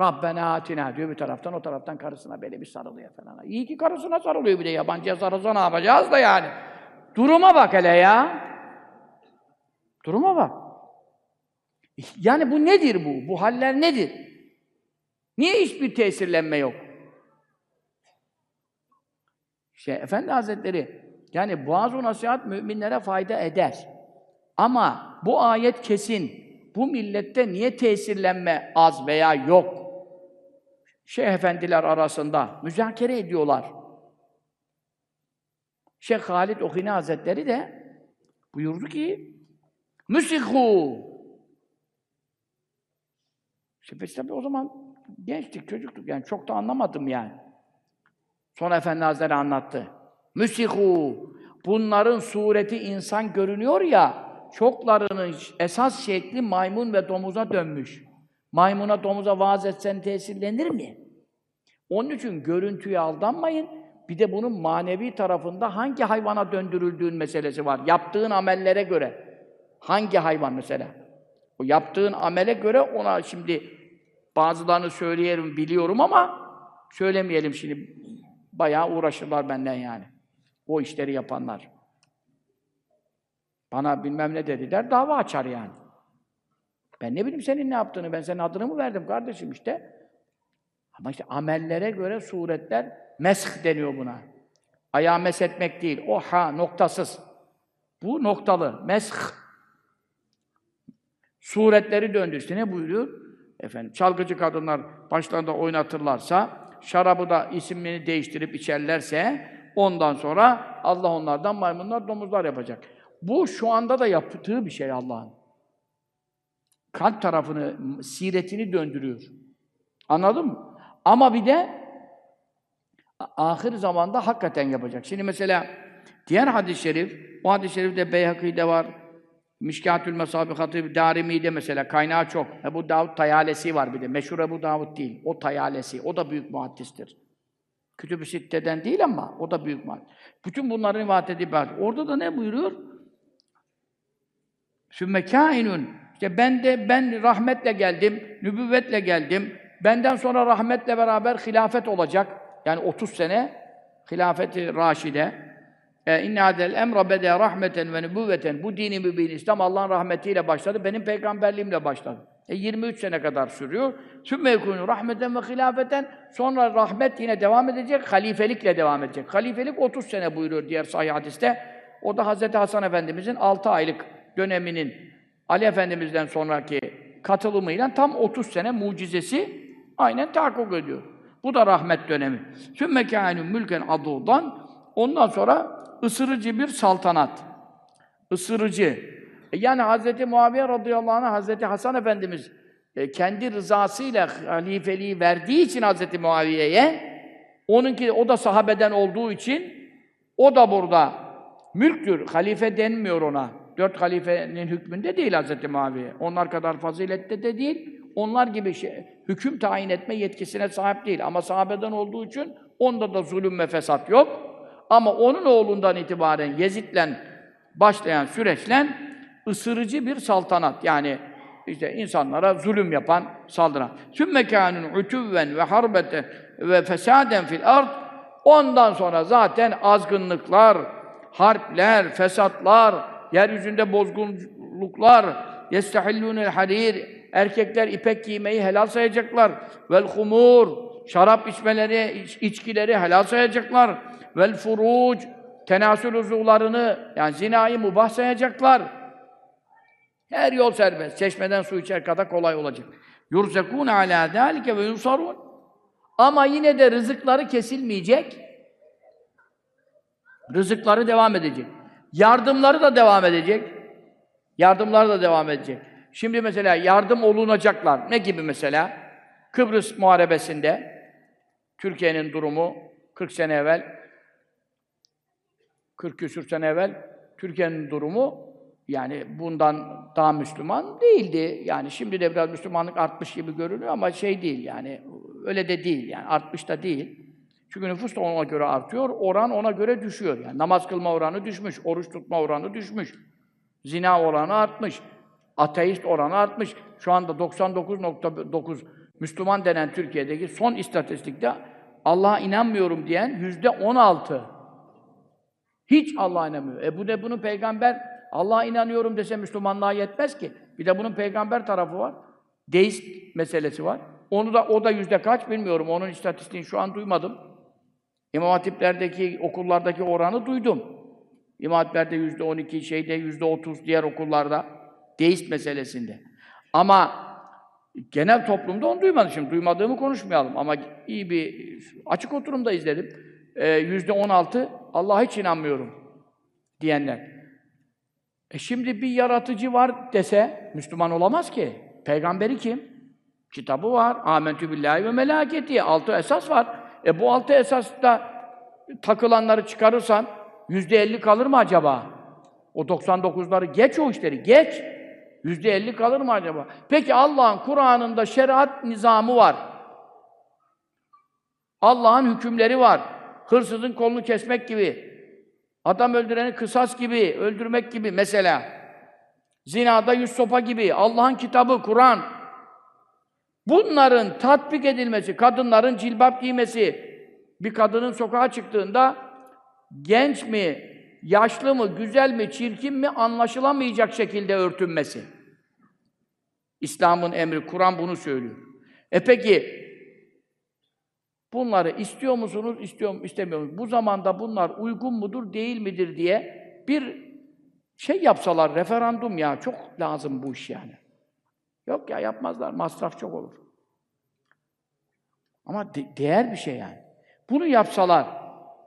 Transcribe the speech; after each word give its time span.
Rabbena 0.00 0.54
atina 0.54 0.96
diyor 0.96 1.10
bir 1.10 1.14
taraftan, 1.14 1.54
o 1.54 1.62
taraftan 1.62 1.98
karısına 1.98 2.42
böyle 2.42 2.60
bir 2.60 2.66
sarılıyor 2.66 3.10
falan. 3.10 3.44
İyi 3.44 3.66
ki 3.66 3.76
karısına 3.76 4.20
sarılıyor 4.20 4.58
bir 4.58 4.64
de 4.64 4.68
yabancıya 4.68 5.16
sarılsa 5.16 5.52
ne 5.52 5.58
yapacağız 5.58 6.10
da 6.10 6.18
yani. 6.18 6.46
Duruma 7.14 7.54
bak 7.54 7.72
hele 7.72 7.88
ya. 7.88 8.51
Duruma 10.04 10.36
bak. 10.36 10.52
Yani 12.16 12.50
bu 12.50 12.64
nedir 12.64 13.04
bu? 13.04 13.28
Bu 13.28 13.42
haller 13.42 13.80
nedir? 13.80 14.12
Niye 15.38 15.54
hiçbir 15.54 15.94
tesirlenme 15.94 16.56
yok? 16.56 16.74
Şey, 19.74 19.94
Efendi 19.94 20.30
Hazretleri, 20.30 21.02
yani 21.32 21.66
bazı 21.66 22.02
nasihat 22.02 22.46
müminlere 22.46 23.00
fayda 23.00 23.40
eder. 23.40 23.88
Ama 24.56 25.20
bu 25.24 25.42
ayet 25.42 25.82
kesin. 25.82 26.42
Bu 26.76 26.86
millette 26.86 27.48
niye 27.48 27.76
tesirlenme 27.76 28.72
az 28.74 29.06
veya 29.06 29.34
yok? 29.34 29.82
Şeyh 31.06 31.32
efendiler 31.32 31.84
arasında 31.84 32.60
müzakere 32.62 33.18
ediyorlar. 33.18 33.72
Şeyh 36.00 36.20
Halid 36.20 36.60
Okini 36.60 36.90
Hazretleri 36.90 37.46
de 37.46 37.82
buyurdu 38.54 38.84
ki 38.86 39.36
Müsihu 40.08 40.98
İşte 43.82 44.00
biz 44.00 44.14
tabii 44.14 44.32
o 44.32 44.42
zaman 44.42 44.70
gençtik, 45.24 45.68
çocuktuk 45.68 46.08
yani 46.08 46.24
çok 46.24 46.48
da 46.48 46.54
anlamadım 46.54 47.08
yani. 47.08 47.32
Sonra 48.58 48.76
Efendi 48.76 49.04
Hazretleri 49.04 49.34
anlattı. 49.34 49.90
Müsihu 50.34 51.16
bunların 51.66 52.18
sureti 52.18 52.78
insan 52.78 53.32
görünüyor 53.32 53.80
ya 53.80 54.32
çoklarının 54.52 55.34
esas 55.60 56.06
şekli 56.06 56.40
maymun 56.42 56.92
ve 56.92 57.08
domuza 57.08 57.50
dönmüş. 57.50 58.04
Maymuna, 58.52 59.02
domuza 59.02 59.38
vaaz 59.38 59.66
etsen 59.66 60.02
tesirlenir 60.02 60.70
mi? 60.70 60.98
Onun 61.88 62.10
için 62.10 62.42
görüntüye 62.42 62.98
aldanmayın. 62.98 63.68
Bir 64.08 64.18
de 64.18 64.32
bunun 64.32 64.60
manevi 64.60 65.14
tarafında 65.14 65.76
hangi 65.76 66.04
hayvana 66.04 66.52
döndürüldüğün 66.52 67.14
meselesi 67.14 67.66
var. 67.66 67.80
Yaptığın 67.86 68.30
amellere 68.30 68.82
göre. 68.82 69.31
Hangi 69.82 70.18
hayvan 70.18 70.52
mesela? 70.52 70.86
O 71.58 71.64
yaptığın 71.64 72.12
amele 72.12 72.52
göre 72.52 72.80
ona 72.80 73.22
şimdi 73.22 73.78
bazılarını 74.36 74.90
söyleyelim, 74.90 75.56
biliyorum 75.56 76.00
ama 76.00 76.50
söylemeyelim 76.92 77.54
şimdi. 77.54 77.96
Bayağı 78.52 78.90
uğraşırlar 78.90 79.48
benden 79.48 79.74
yani. 79.74 80.04
O 80.66 80.80
işleri 80.80 81.12
yapanlar. 81.12 81.70
Bana 83.72 84.04
bilmem 84.04 84.34
ne 84.34 84.46
dediler, 84.46 84.90
dava 84.90 85.16
açar 85.16 85.44
yani. 85.44 85.70
Ben 87.00 87.14
ne 87.14 87.24
bileyim 87.26 87.42
senin 87.42 87.70
ne 87.70 87.74
yaptığını, 87.74 88.12
ben 88.12 88.20
senin 88.20 88.38
adını 88.38 88.66
mı 88.66 88.76
verdim 88.76 89.06
kardeşim 89.06 89.52
işte. 89.52 90.02
Ama 90.92 91.10
işte 91.10 91.24
amellere 91.28 91.90
göre 91.90 92.20
suretler 92.20 92.98
mesh 93.18 93.64
deniyor 93.64 93.96
buna. 93.96 94.18
Ayağı 94.92 95.18
meshetmek 95.18 95.82
değil. 95.82 96.04
O 96.08 96.20
ha 96.20 96.52
noktasız. 96.52 97.18
Bu 98.02 98.22
noktalı. 98.22 98.80
Mesh. 98.84 99.10
Suretleri 101.42 102.14
döndü. 102.14 102.36
İşte 102.36 102.56
ne 102.56 102.72
buyuruyor? 102.72 103.08
Efendim, 103.60 103.92
çalgıcı 103.92 104.36
kadınlar 104.36 104.80
başlarında 105.10 105.54
oynatırlarsa, 105.54 106.50
şarabı 106.80 107.30
da 107.30 107.44
isimini 107.44 108.06
değiştirip 108.06 108.54
içerlerse, 108.54 109.48
ondan 109.76 110.14
sonra 110.14 110.78
Allah 110.82 111.08
onlardan 111.08 111.56
maymunlar, 111.56 112.08
domuzlar 112.08 112.44
yapacak. 112.44 112.84
Bu 113.22 113.46
şu 113.46 113.70
anda 113.70 113.98
da 113.98 114.06
yaptığı 114.06 114.66
bir 114.66 114.70
şey 114.70 114.92
Allah'ın. 114.92 115.30
Kalp 116.92 117.22
tarafını, 117.22 118.02
siretini 118.02 118.72
döndürüyor. 118.72 119.20
Anladın 120.08 120.46
mı? 120.46 120.76
Ama 121.04 121.34
bir 121.34 121.46
de 121.46 121.82
ahir 123.36 123.72
zamanda 123.72 124.26
hakikaten 124.26 124.68
yapacak. 124.68 125.06
Şimdi 125.06 125.22
mesela 125.22 125.66
diğer 126.26 126.46
hadis-i 126.46 126.82
şerif, 126.82 127.40
o 127.44 127.50
hadis-i 127.50 127.74
şerifte 127.74 128.12
Beyhaki'de 128.12 128.66
var, 128.66 128.86
Mişkâtül 129.62 130.14
Mesâbi 130.14 130.54
Hatib 130.54 130.94
Darimi'de 130.94 131.50
mesela 131.50 131.88
kaynağı 131.88 132.28
çok. 132.28 132.46
Ebu 132.64 132.88
Davud 132.88 133.16
Tayalesi 133.16 133.74
var 133.74 133.94
bir 133.94 134.00
de. 134.00 134.08
Meşhur 134.08 134.38
Ebu 134.38 134.62
Davud 134.62 134.96
değil. 134.96 135.22
O 135.24 135.38
Tayalesi. 135.38 136.00
O 136.02 136.16
da 136.16 136.30
büyük 136.30 136.50
muhaddistir. 136.50 137.16
Kütüb-ü 137.98 138.26
Sitte'den 138.26 138.84
değil 138.84 139.04
ama 139.04 139.38
o 139.38 139.50
da 139.50 139.64
büyük 139.64 139.84
muhaddis. 139.84 140.06
Bütün 140.46 140.70
bunların 140.70 141.00
rivayet 141.00 141.30
edip 141.30 141.54
Orada 141.80 142.08
da 142.08 142.16
ne 142.16 142.36
buyuruyor? 142.36 142.72
Sümme 144.90 145.24
kâinun. 145.24 145.88
İşte 146.12 146.36
ben 146.36 146.62
de 146.62 146.88
ben 146.88 147.22
rahmetle 147.22 147.72
geldim, 147.72 148.38
nübüvvetle 148.42 149.00
geldim. 149.00 149.58
Benden 149.84 150.16
sonra 150.16 150.46
rahmetle 150.46 150.98
beraber 150.98 151.36
hilafet 151.36 151.88
olacak. 151.88 152.26
Yani 152.66 152.80
30 152.80 153.10
sene 153.10 153.52
hilafeti 154.12 154.74
raşide. 154.74 155.51
E, 156.06 156.22
İnne 156.22 156.42
adel 156.42 156.72
emra 156.72 157.10
bede 157.10 157.38
rahmeten 157.38 157.94
ve 157.94 158.02
nübüvveten. 158.02 158.62
Bu 158.62 158.76
dini 158.76 159.00
mübin 159.00 159.28
İslam 159.28 159.60
Allah'ın 159.60 159.90
rahmetiyle 159.90 160.48
başladı. 160.48 160.84
Benim 160.84 161.04
peygamberliğimle 161.04 161.84
başladı. 161.84 162.18
E 162.48 162.54
23 162.54 162.98
sene 162.98 163.20
kadar 163.20 163.46
sürüyor. 163.46 163.92
Sümme 164.24 164.50
yekûnû 164.50 164.88
rahmeten 164.88 165.34
ve 165.36 165.40
hilafeten. 165.40 166.08
Sonra 166.30 166.74
rahmet 166.74 167.20
yine 167.20 167.40
devam 167.40 167.68
edecek, 167.68 168.12
halifelikle 168.12 168.76
devam 168.76 169.04
edecek. 169.04 169.34
Halifelik 169.34 169.78
30 169.78 170.06
sene 170.06 170.36
buyuruyor 170.36 170.68
diğer 170.68 170.84
sahih 170.84 171.12
hadiste. 171.12 171.58
O 172.02 172.16
da 172.16 172.34
Hz. 172.34 172.54
Hasan 172.54 172.82
Efendimizin 172.82 173.34
6 173.34 173.70
aylık 173.70 174.04
döneminin 174.36 174.94
Ali 175.48 175.64
Efendimiz'den 175.64 176.26
sonraki 176.26 176.80
katılımıyla 177.22 177.94
tam 177.94 178.16
30 178.16 178.46
sene 178.46 178.70
mucizesi 178.70 179.62
aynen 179.98 180.32
tahakkuk 180.32 180.74
ediyor. 180.74 181.02
Bu 181.44 181.54
da 181.54 181.66
rahmet 181.66 182.08
dönemi. 182.08 182.42
Sümme 182.74 183.00
kânû 183.00 183.42
mülken 183.42 183.80
adûdan. 183.80 184.58
Ondan 184.94 185.26
sonra 185.26 185.81
ısırıcı 186.02 186.58
bir 186.58 186.66
saltanat. 186.66 187.42
Isırıcı. 188.30 188.98
E 189.52 189.56
yani 189.58 189.82
Hz. 189.82 190.28
Muaviye 190.28 190.68
radıyallahu 190.68 191.26
anh, 191.26 191.40
Hz. 191.40 191.62
Hasan 191.62 191.94
Efendimiz 191.94 192.50
e, 192.96 193.10
kendi 193.10 193.52
rızasıyla 193.52 194.28
halifeliği 194.46 195.20
verdiği 195.20 195.62
için 195.62 195.82
Hz. 195.82 196.20
Muaviye'ye, 196.20 197.12
onunki 197.68 198.12
o 198.12 198.28
da 198.28 198.36
sahabeden 198.36 198.90
olduğu 198.90 199.32
için 199.32 199.72
o 200.36 200.56
da 200.56 200.70
burada 200.70 201.12
mülktür. 201.74 202.26
Halife 202.26 202.76
denmiyor 202.76 203.22
ona. 203.22 203.50
Dört 203.78 204.00
halifenin 204.00 204.66
hükmünde 204.66 205.16
değil 205.16 205.32
Hz. 205.32 205.70
Muaviye. 205.70 206.12
Onlar 206.20 206.50
kadar 206.50 206.78
fazilette 206.78 207.42
de 207.42 207.58
değil. 207.58 207.98
Onlar 208.14 208.46
gibi 208.46 208.74
şey, 208.74 209.06
hüküm 209.28 209.58
tayin 209.58 209.88
etme 209.88 210.14
yetkisine 210.14 210.68
sahip 210.68 211.06
değil. 211.06 211.26
Ama 211.26 211.42
sahabeden 211.42 211.92
olduğu 211.92 212.24
için 212.24 212.54
onda 212.78 213.14
da 213.14 213.22
zulüm 213.22 213.58
ve 213.58 213.66
fesat 213.66 214.10
yok. 214.10 214.51
Ama 214.92 215.12
onun 215.12 215.44
oğlundan 215.44 215.96
itibaren 215.96 216.56
Yezid'le 216.56 217.08
başlayan 217.74 218.24
süreçle 218.24 218.86
ısırıcı 219.48 220.06
bir 220.06 220.16
saltanat. 220.16 220.84
Yani 220.84 221.18
işte 221.66 221.94
insanlara 221.94 222.54
zulüm 222.54 222.92
yapan, 222.92 223.24
saldıran. 223.48 223.90
Sümme 224.12 224.46
kânun 224.46 224.94
ütüvven 224.94 225.56
ve 225.56 225.62
harbeten 225.62 226.24
ve 226.58 226.82
fesaden 226.82 227.44
fil 227.44 227.60
ard. 227.64 227.88
Ondan 228.44 228.92
sonra 228.92 229.24
zaten 229.24 229.72
azgınlıklar, 229.82 230.78
harpler, 231.32 232.08
fesatlar, 232.08 232.94
yeryüzünde 233.32 233.92
bozgunluklar, 233.92 235.26
yestehillûnel 235.70 236.48
harir, 236.48 237.06
erkekler 237.32 237.88
ipek 237.88 238.24
giymeyi 238.24 238.62
helal 238.62 238.86
sayacaklar. 238.86 239.52
Vel 239.90 240.04
humur, 240.04 240.68
şarap 241.08 241.48
içmeleri, 241.48 242.22
iç, 242.22 242.38
içkileri 242.40 242.98
helal 242.98 243.22
sayacaklar. 243.22 244.11
Vel 244.36 244.54
furuc, 244.54 245.24
tenasül 245.66 246.14
uzuvlarını, 246.14 247.12
yani 247.16 247.32
zinayı 247.34 247.78
mubah 247.78 248.08
sayacaklar. 248.08 248.82
Her 250.30 250.52
yol 250.52 250.72
serbest. 250.72 251.18
Çeşmeden 251.18 251.62
su 251.62 251.78
içer 251.78 252.04
kadar 252.04 252.28
kolay 252.28 252.54
olacak. 252.54 252.86
Yurzekûne 253.30 253.92
alâ 253.92 254.34
dâlike 254.34 254.76
ve 254.76 254.82
yunsarûn. 254.82 255.36
Ama 256.18 256.46
yine 256.46 256.78
de 256.78 256.90
rızıkları 256.90 257.48
kesilmeyecek. 257.48 258.38
Rızıkları 260.54 261.06
devam 261.06 261.36
edecek. 261.36 261.66
Yardımları 262.12 262.82
da 262.82 262.96
devam 262.96 263.24
edecek. 263.24 263.72
Yardımları 264.58 265.08
da 265.08 265.22
devam 265.22 265.50
edecek. 265.50 265.78
Şimdi 266.12 266.40
mesela 266.40 266.74
yardım 266.74 267.24
olunacaklar. 267.24 268.10
Ne 268.10 268.18
gibi 268.18 268.42
mesela? 268.42 268.92
Kıbrıs 269.52 269.98
Muharebesi'nde 269.98 271.02
Türkiye'nin 271.78 272.32
durumu 272.32 272.76
40 273.14 273.32
sene 273.32 273.54
evvel 273.54 274.01
40 275.96 276.18
küsür 276.18 276.48
sene 276.48 276.66
evvel 276.66 277.06
Türkiye'nin 277.38 277.90
durumu 277.90 278.52
yani 278.88 279.24
bundan 279.38 280.06
daha 280.16 280.32
Müslüman 280.32 281.00
değildi. 281.00 281.62
Yani 281.64 281.90
şimdi 281.90 282.20
de 282.20 282.30
biraz 282.30 282.50
Müslümanlık 282.50 282.96
artmış 282.96 283.34
gibi 283.34 283.56
görünüyor 283.56 283.90
ama 283.92 284.10
şey 284.10 284.42
değil 284.42 284.64
yani 284.64 285.00
öyle 285.44 285.68
de 285.68 285.84
değil 285.84 286.08
yani 286.08 286.26
artmış 286.26 286.68
da 286.68 286.82
değil. 286.82 287.22
Çünkü 287.72 287.88
nüfus 287.88 288.16
da 288.16 288.20
ona 288.20 288.44
göre 288.44 288.64
artıyor, 288.64 289.10
oran 289.18 289.50
ona 289.50 289.70
göre 289.70 290.02
düşüyor. 290.02 290.38
Yani 290.38 290.58
namaz 290.58 290.86
kılma 290.86 291.12
oranı 291.12 291.44
düşmüş, 291.44 291.80
oruç 291.84 292.08
tutma 292.08 292.40
oranı 292.40 292.74
düşmüş. 292.74 293.14
Zina 293.84 294.20
oranı 294.20 294.54
artmış. 294.54 295.00
Ateist 295.56 296.04
oranı 296.04 296.36
artmış. 296.36 296.74
Şu 296.98 297.12
anda 297.12 297.32
99.9 297.32 298.78
Müslüman 299.20 299.64
denen 299.64 299.92
Türkiye'deki 299.92 300.48
son 300.48 300.74
istatistikte 300.74 301.52
Allah'a 302.04 302.38
inanmıyorum 302.38 303.06
diyen 303.06 303.28
yüzde 303.38 303.70
16. 303.70 304.44
Hiç 305.92 306.14
Allah'a 306.16 306.48
inanmıyor. 306.48 306.82
E 306.82 306.98
bu 306.98 307.06
ne 307.06 307.22
bunun 307.22 307.38
peygamber 307.38 308.00
Allah'a 308.32 308.64
inanıyorum 308.64 309.16
dese 309.16 309.36
Müslümanlığa 309.36 309.92
yetmez 309.92 310.38
ki. 310.38 310.52
Bir 310.78 310.86
de 310.86 310.98
bunun 310.98 311.12
peygamber 311.14 311.66
tarafı 311.66 311.98
var. 311.98 312.14
Deist 312.68 313.04
meselesi 313.36 313.84
var. 313.84 314.00
Onu 314.30 314.54
da 314.54 314.66
o 314.66 314.84
da 314.84 314.90
yüzde 314.90 315.22
kaç 315.22 315.50
bilmiyorum. 315.50 315.88
Onun 315.88 316.08
istatistiğini 316.08 316.66
şu 316.66 316.80
an 316.80 316.94
duymadım. 316.94 317.38
İmam 318.34 318.50
Hatip'lerdeki 318.50 319.38
okullardaki 319.42 320.02
oranı 320.02 320.46
duydum. 320.46 320.82
İmam 321.60 321.76
Hatip'lerde 321.76 322.16
yüzde 322.16 322.42
on 322.42 322.58
iki, 322.58 322.80
şeyde 322.80 323.14
yüzde 323.14 323.44
otuz 323.44 323.84
diğer 323.86 324.02
okullarda 324.02 324.66
deist 325.20 325.50
meselesinde. 325.50 326.20
Ama 326.72 327.12
genel 328.10 328.46
toplumda 328.46 328.86
onu 328.86 329.00
duymadım. 329.00 329.30
Şimdi 329.30 329.50
duymadığımı 329.50 329.96
konuşmayalım 329.96 330.56
ama 330.56 330.74
iyi 331.06 331.30
bir 331.30 331.78
açık 332.06 332.32
oturumda 332.32 332.72
izledim. 332.72 333.31
Yüzde 333.56 334.12
on 334.12 334.28
altı 334.28 334.68
Allah'a 334.94 335.22
hiç 335.22 335.38
inanmıyorum 335.38 336.18
diyenler. 336.80 337.32
E 338.50 338.58
şimdi 338.58 339.02
bir 339.02 339.08
yaratıcı 339.08 339.72
var 339.72 340.12
dese 340.12 340.72
Müslüman 340.74 341.10
olamaz 341.10 341.50
ki. 341.50 341.72
Peygamberi 342.04 342.58
kim? 342.58 342.92
Kitabı 343.54 343.92
var. 343.92 344.16
Amentü 344.24 344.70
billahi 344.70 345.04
ve 345.04 345.10
melaketi. 345.10 345.82
Altı 345.82 346.12
esas 346.12 346.50
var. 346.50 346.66
E 347.06 347.20
bu 347.20 347.32
altı 347.32 347.52
esasta 347.52 348.32
takılanları 349.02 349.66
çıkarırsan 349.66 350.26
yüzde 350.68 350.96
elli 350.96 351.20
kalır 351.20 351.46
mı 351.46 351.56
acaba? 351.56 352.06
O 352.74 352.82
99'ları 352.82 353.72
geç 353.72 353.98
o 353.98 354.10
işleri, 354.10 354.42
geç. 354.42 354.82
Yüzde 355.44 355.70
elli 355.70 355.96
kalır 355.96 356.20
mı 356.20 356.32
acaba? 356.32 356.66
Peki 356.88 357.14
Allah'ın 357.14 357.58
Kur'an'ında 357.58 358.26
şeriat 358.26 358.84
nizamı 358.84 359.36
var. 359.36 359.56
Allah'ın 361.80 362.34
hükümleri 362.34 362.78
var. 362.78 363.00
Hırsızın 363.52 363.92
kolunu 363.92 364.22
kesmek 364.22 364.68
gibi, 364.68 365.12
adam 365.84 366.14
öldüreni 366.14 366.54
kısas 366.54 366.98
gibi, 366.98 367.36
öldürmek 367.40 367.92
gibi 367.92 368.10
mesela. 368.10 368.62
Zinada 369.66 370.12
yüz 370.12 370.30
sopa 370.30 370.60
gibi, 370.60 370.94
Allah'ın 370.94 371.34
kitabı, 371.34 371.82
Kur'an. 371.82 372.20
Bunların 373.66 374.38
tatbik 374.38 374.84
edilmesi, 374.84 375.36
kadınların 375.36 375.96
cilbap 375.96 376.42
giymesi, 376.42 377.10
bir 377.60 377.74
kadının 377.74 378.12
sokağa 378.12 378.50
çıktığında 378.50 379.16
genç 380.02 380.44
mi, 380.44 380.90
yaşlı 381.22 381.74
mı, 381.74 381.96
güzel 381.96 382.30
mi, 382.30 382.50
çirkin 382.50 382.94
mi 382.94 383.08
anlaşılamayacak 383.08 384.14
şekilde 384.14 384.54
örtünmesi. 384.54 385.24
İslam'ın 386.80 387.32
emri, 387.32 387.66
Kur'an 387.66 387.98
bunu 387.98 388.16
söylüyor. 388.16 388.56
E 389.10 389.24
peki, 389.24 389.82
Bunları 391.52 391.90
istiyor 391.90 392.34
musunuz, 392.34 392.76
istiyor 392.80 393.14
mu, 393.14 393.24
istemiyor 393.24 393.60
musunuz? 393.60 393.78
Bu 393.78 393.86
zamanda 393.86 394.40
bunlar 394.40 394.70
uygun 394.70 395.14
mudur, 395.14 395.52
değil 395.52 395.80
midir 395.80 396.16
diye 396.16 396.62
bir 396.88 397.32
şey 397.96 398.22
yapsalar, 398.22 398.74
referandum 398.74 399.38
ya, 399.38 399.60
çok 399.60 399.74
lazım 400.00 400.42
bu 400.42 400.52
iş 400.52 400.70
yani. 400.70 400.92
Yok 401.86 402.10
ya 402.10 402.18
yapmazlar, 402.18 402.70
masraf 402.70 403.18
çok 403.18 403.34
olur. 403.34 403.52
Ama 405.66 405.94
de- 405.94 406.16
değer 406.16 406.50
bir 406.50 406.56
şey 406.56 406.76
yani. 406.76 406.98
Bunu 407.50 407.66
yapsalar, 407.66 408.26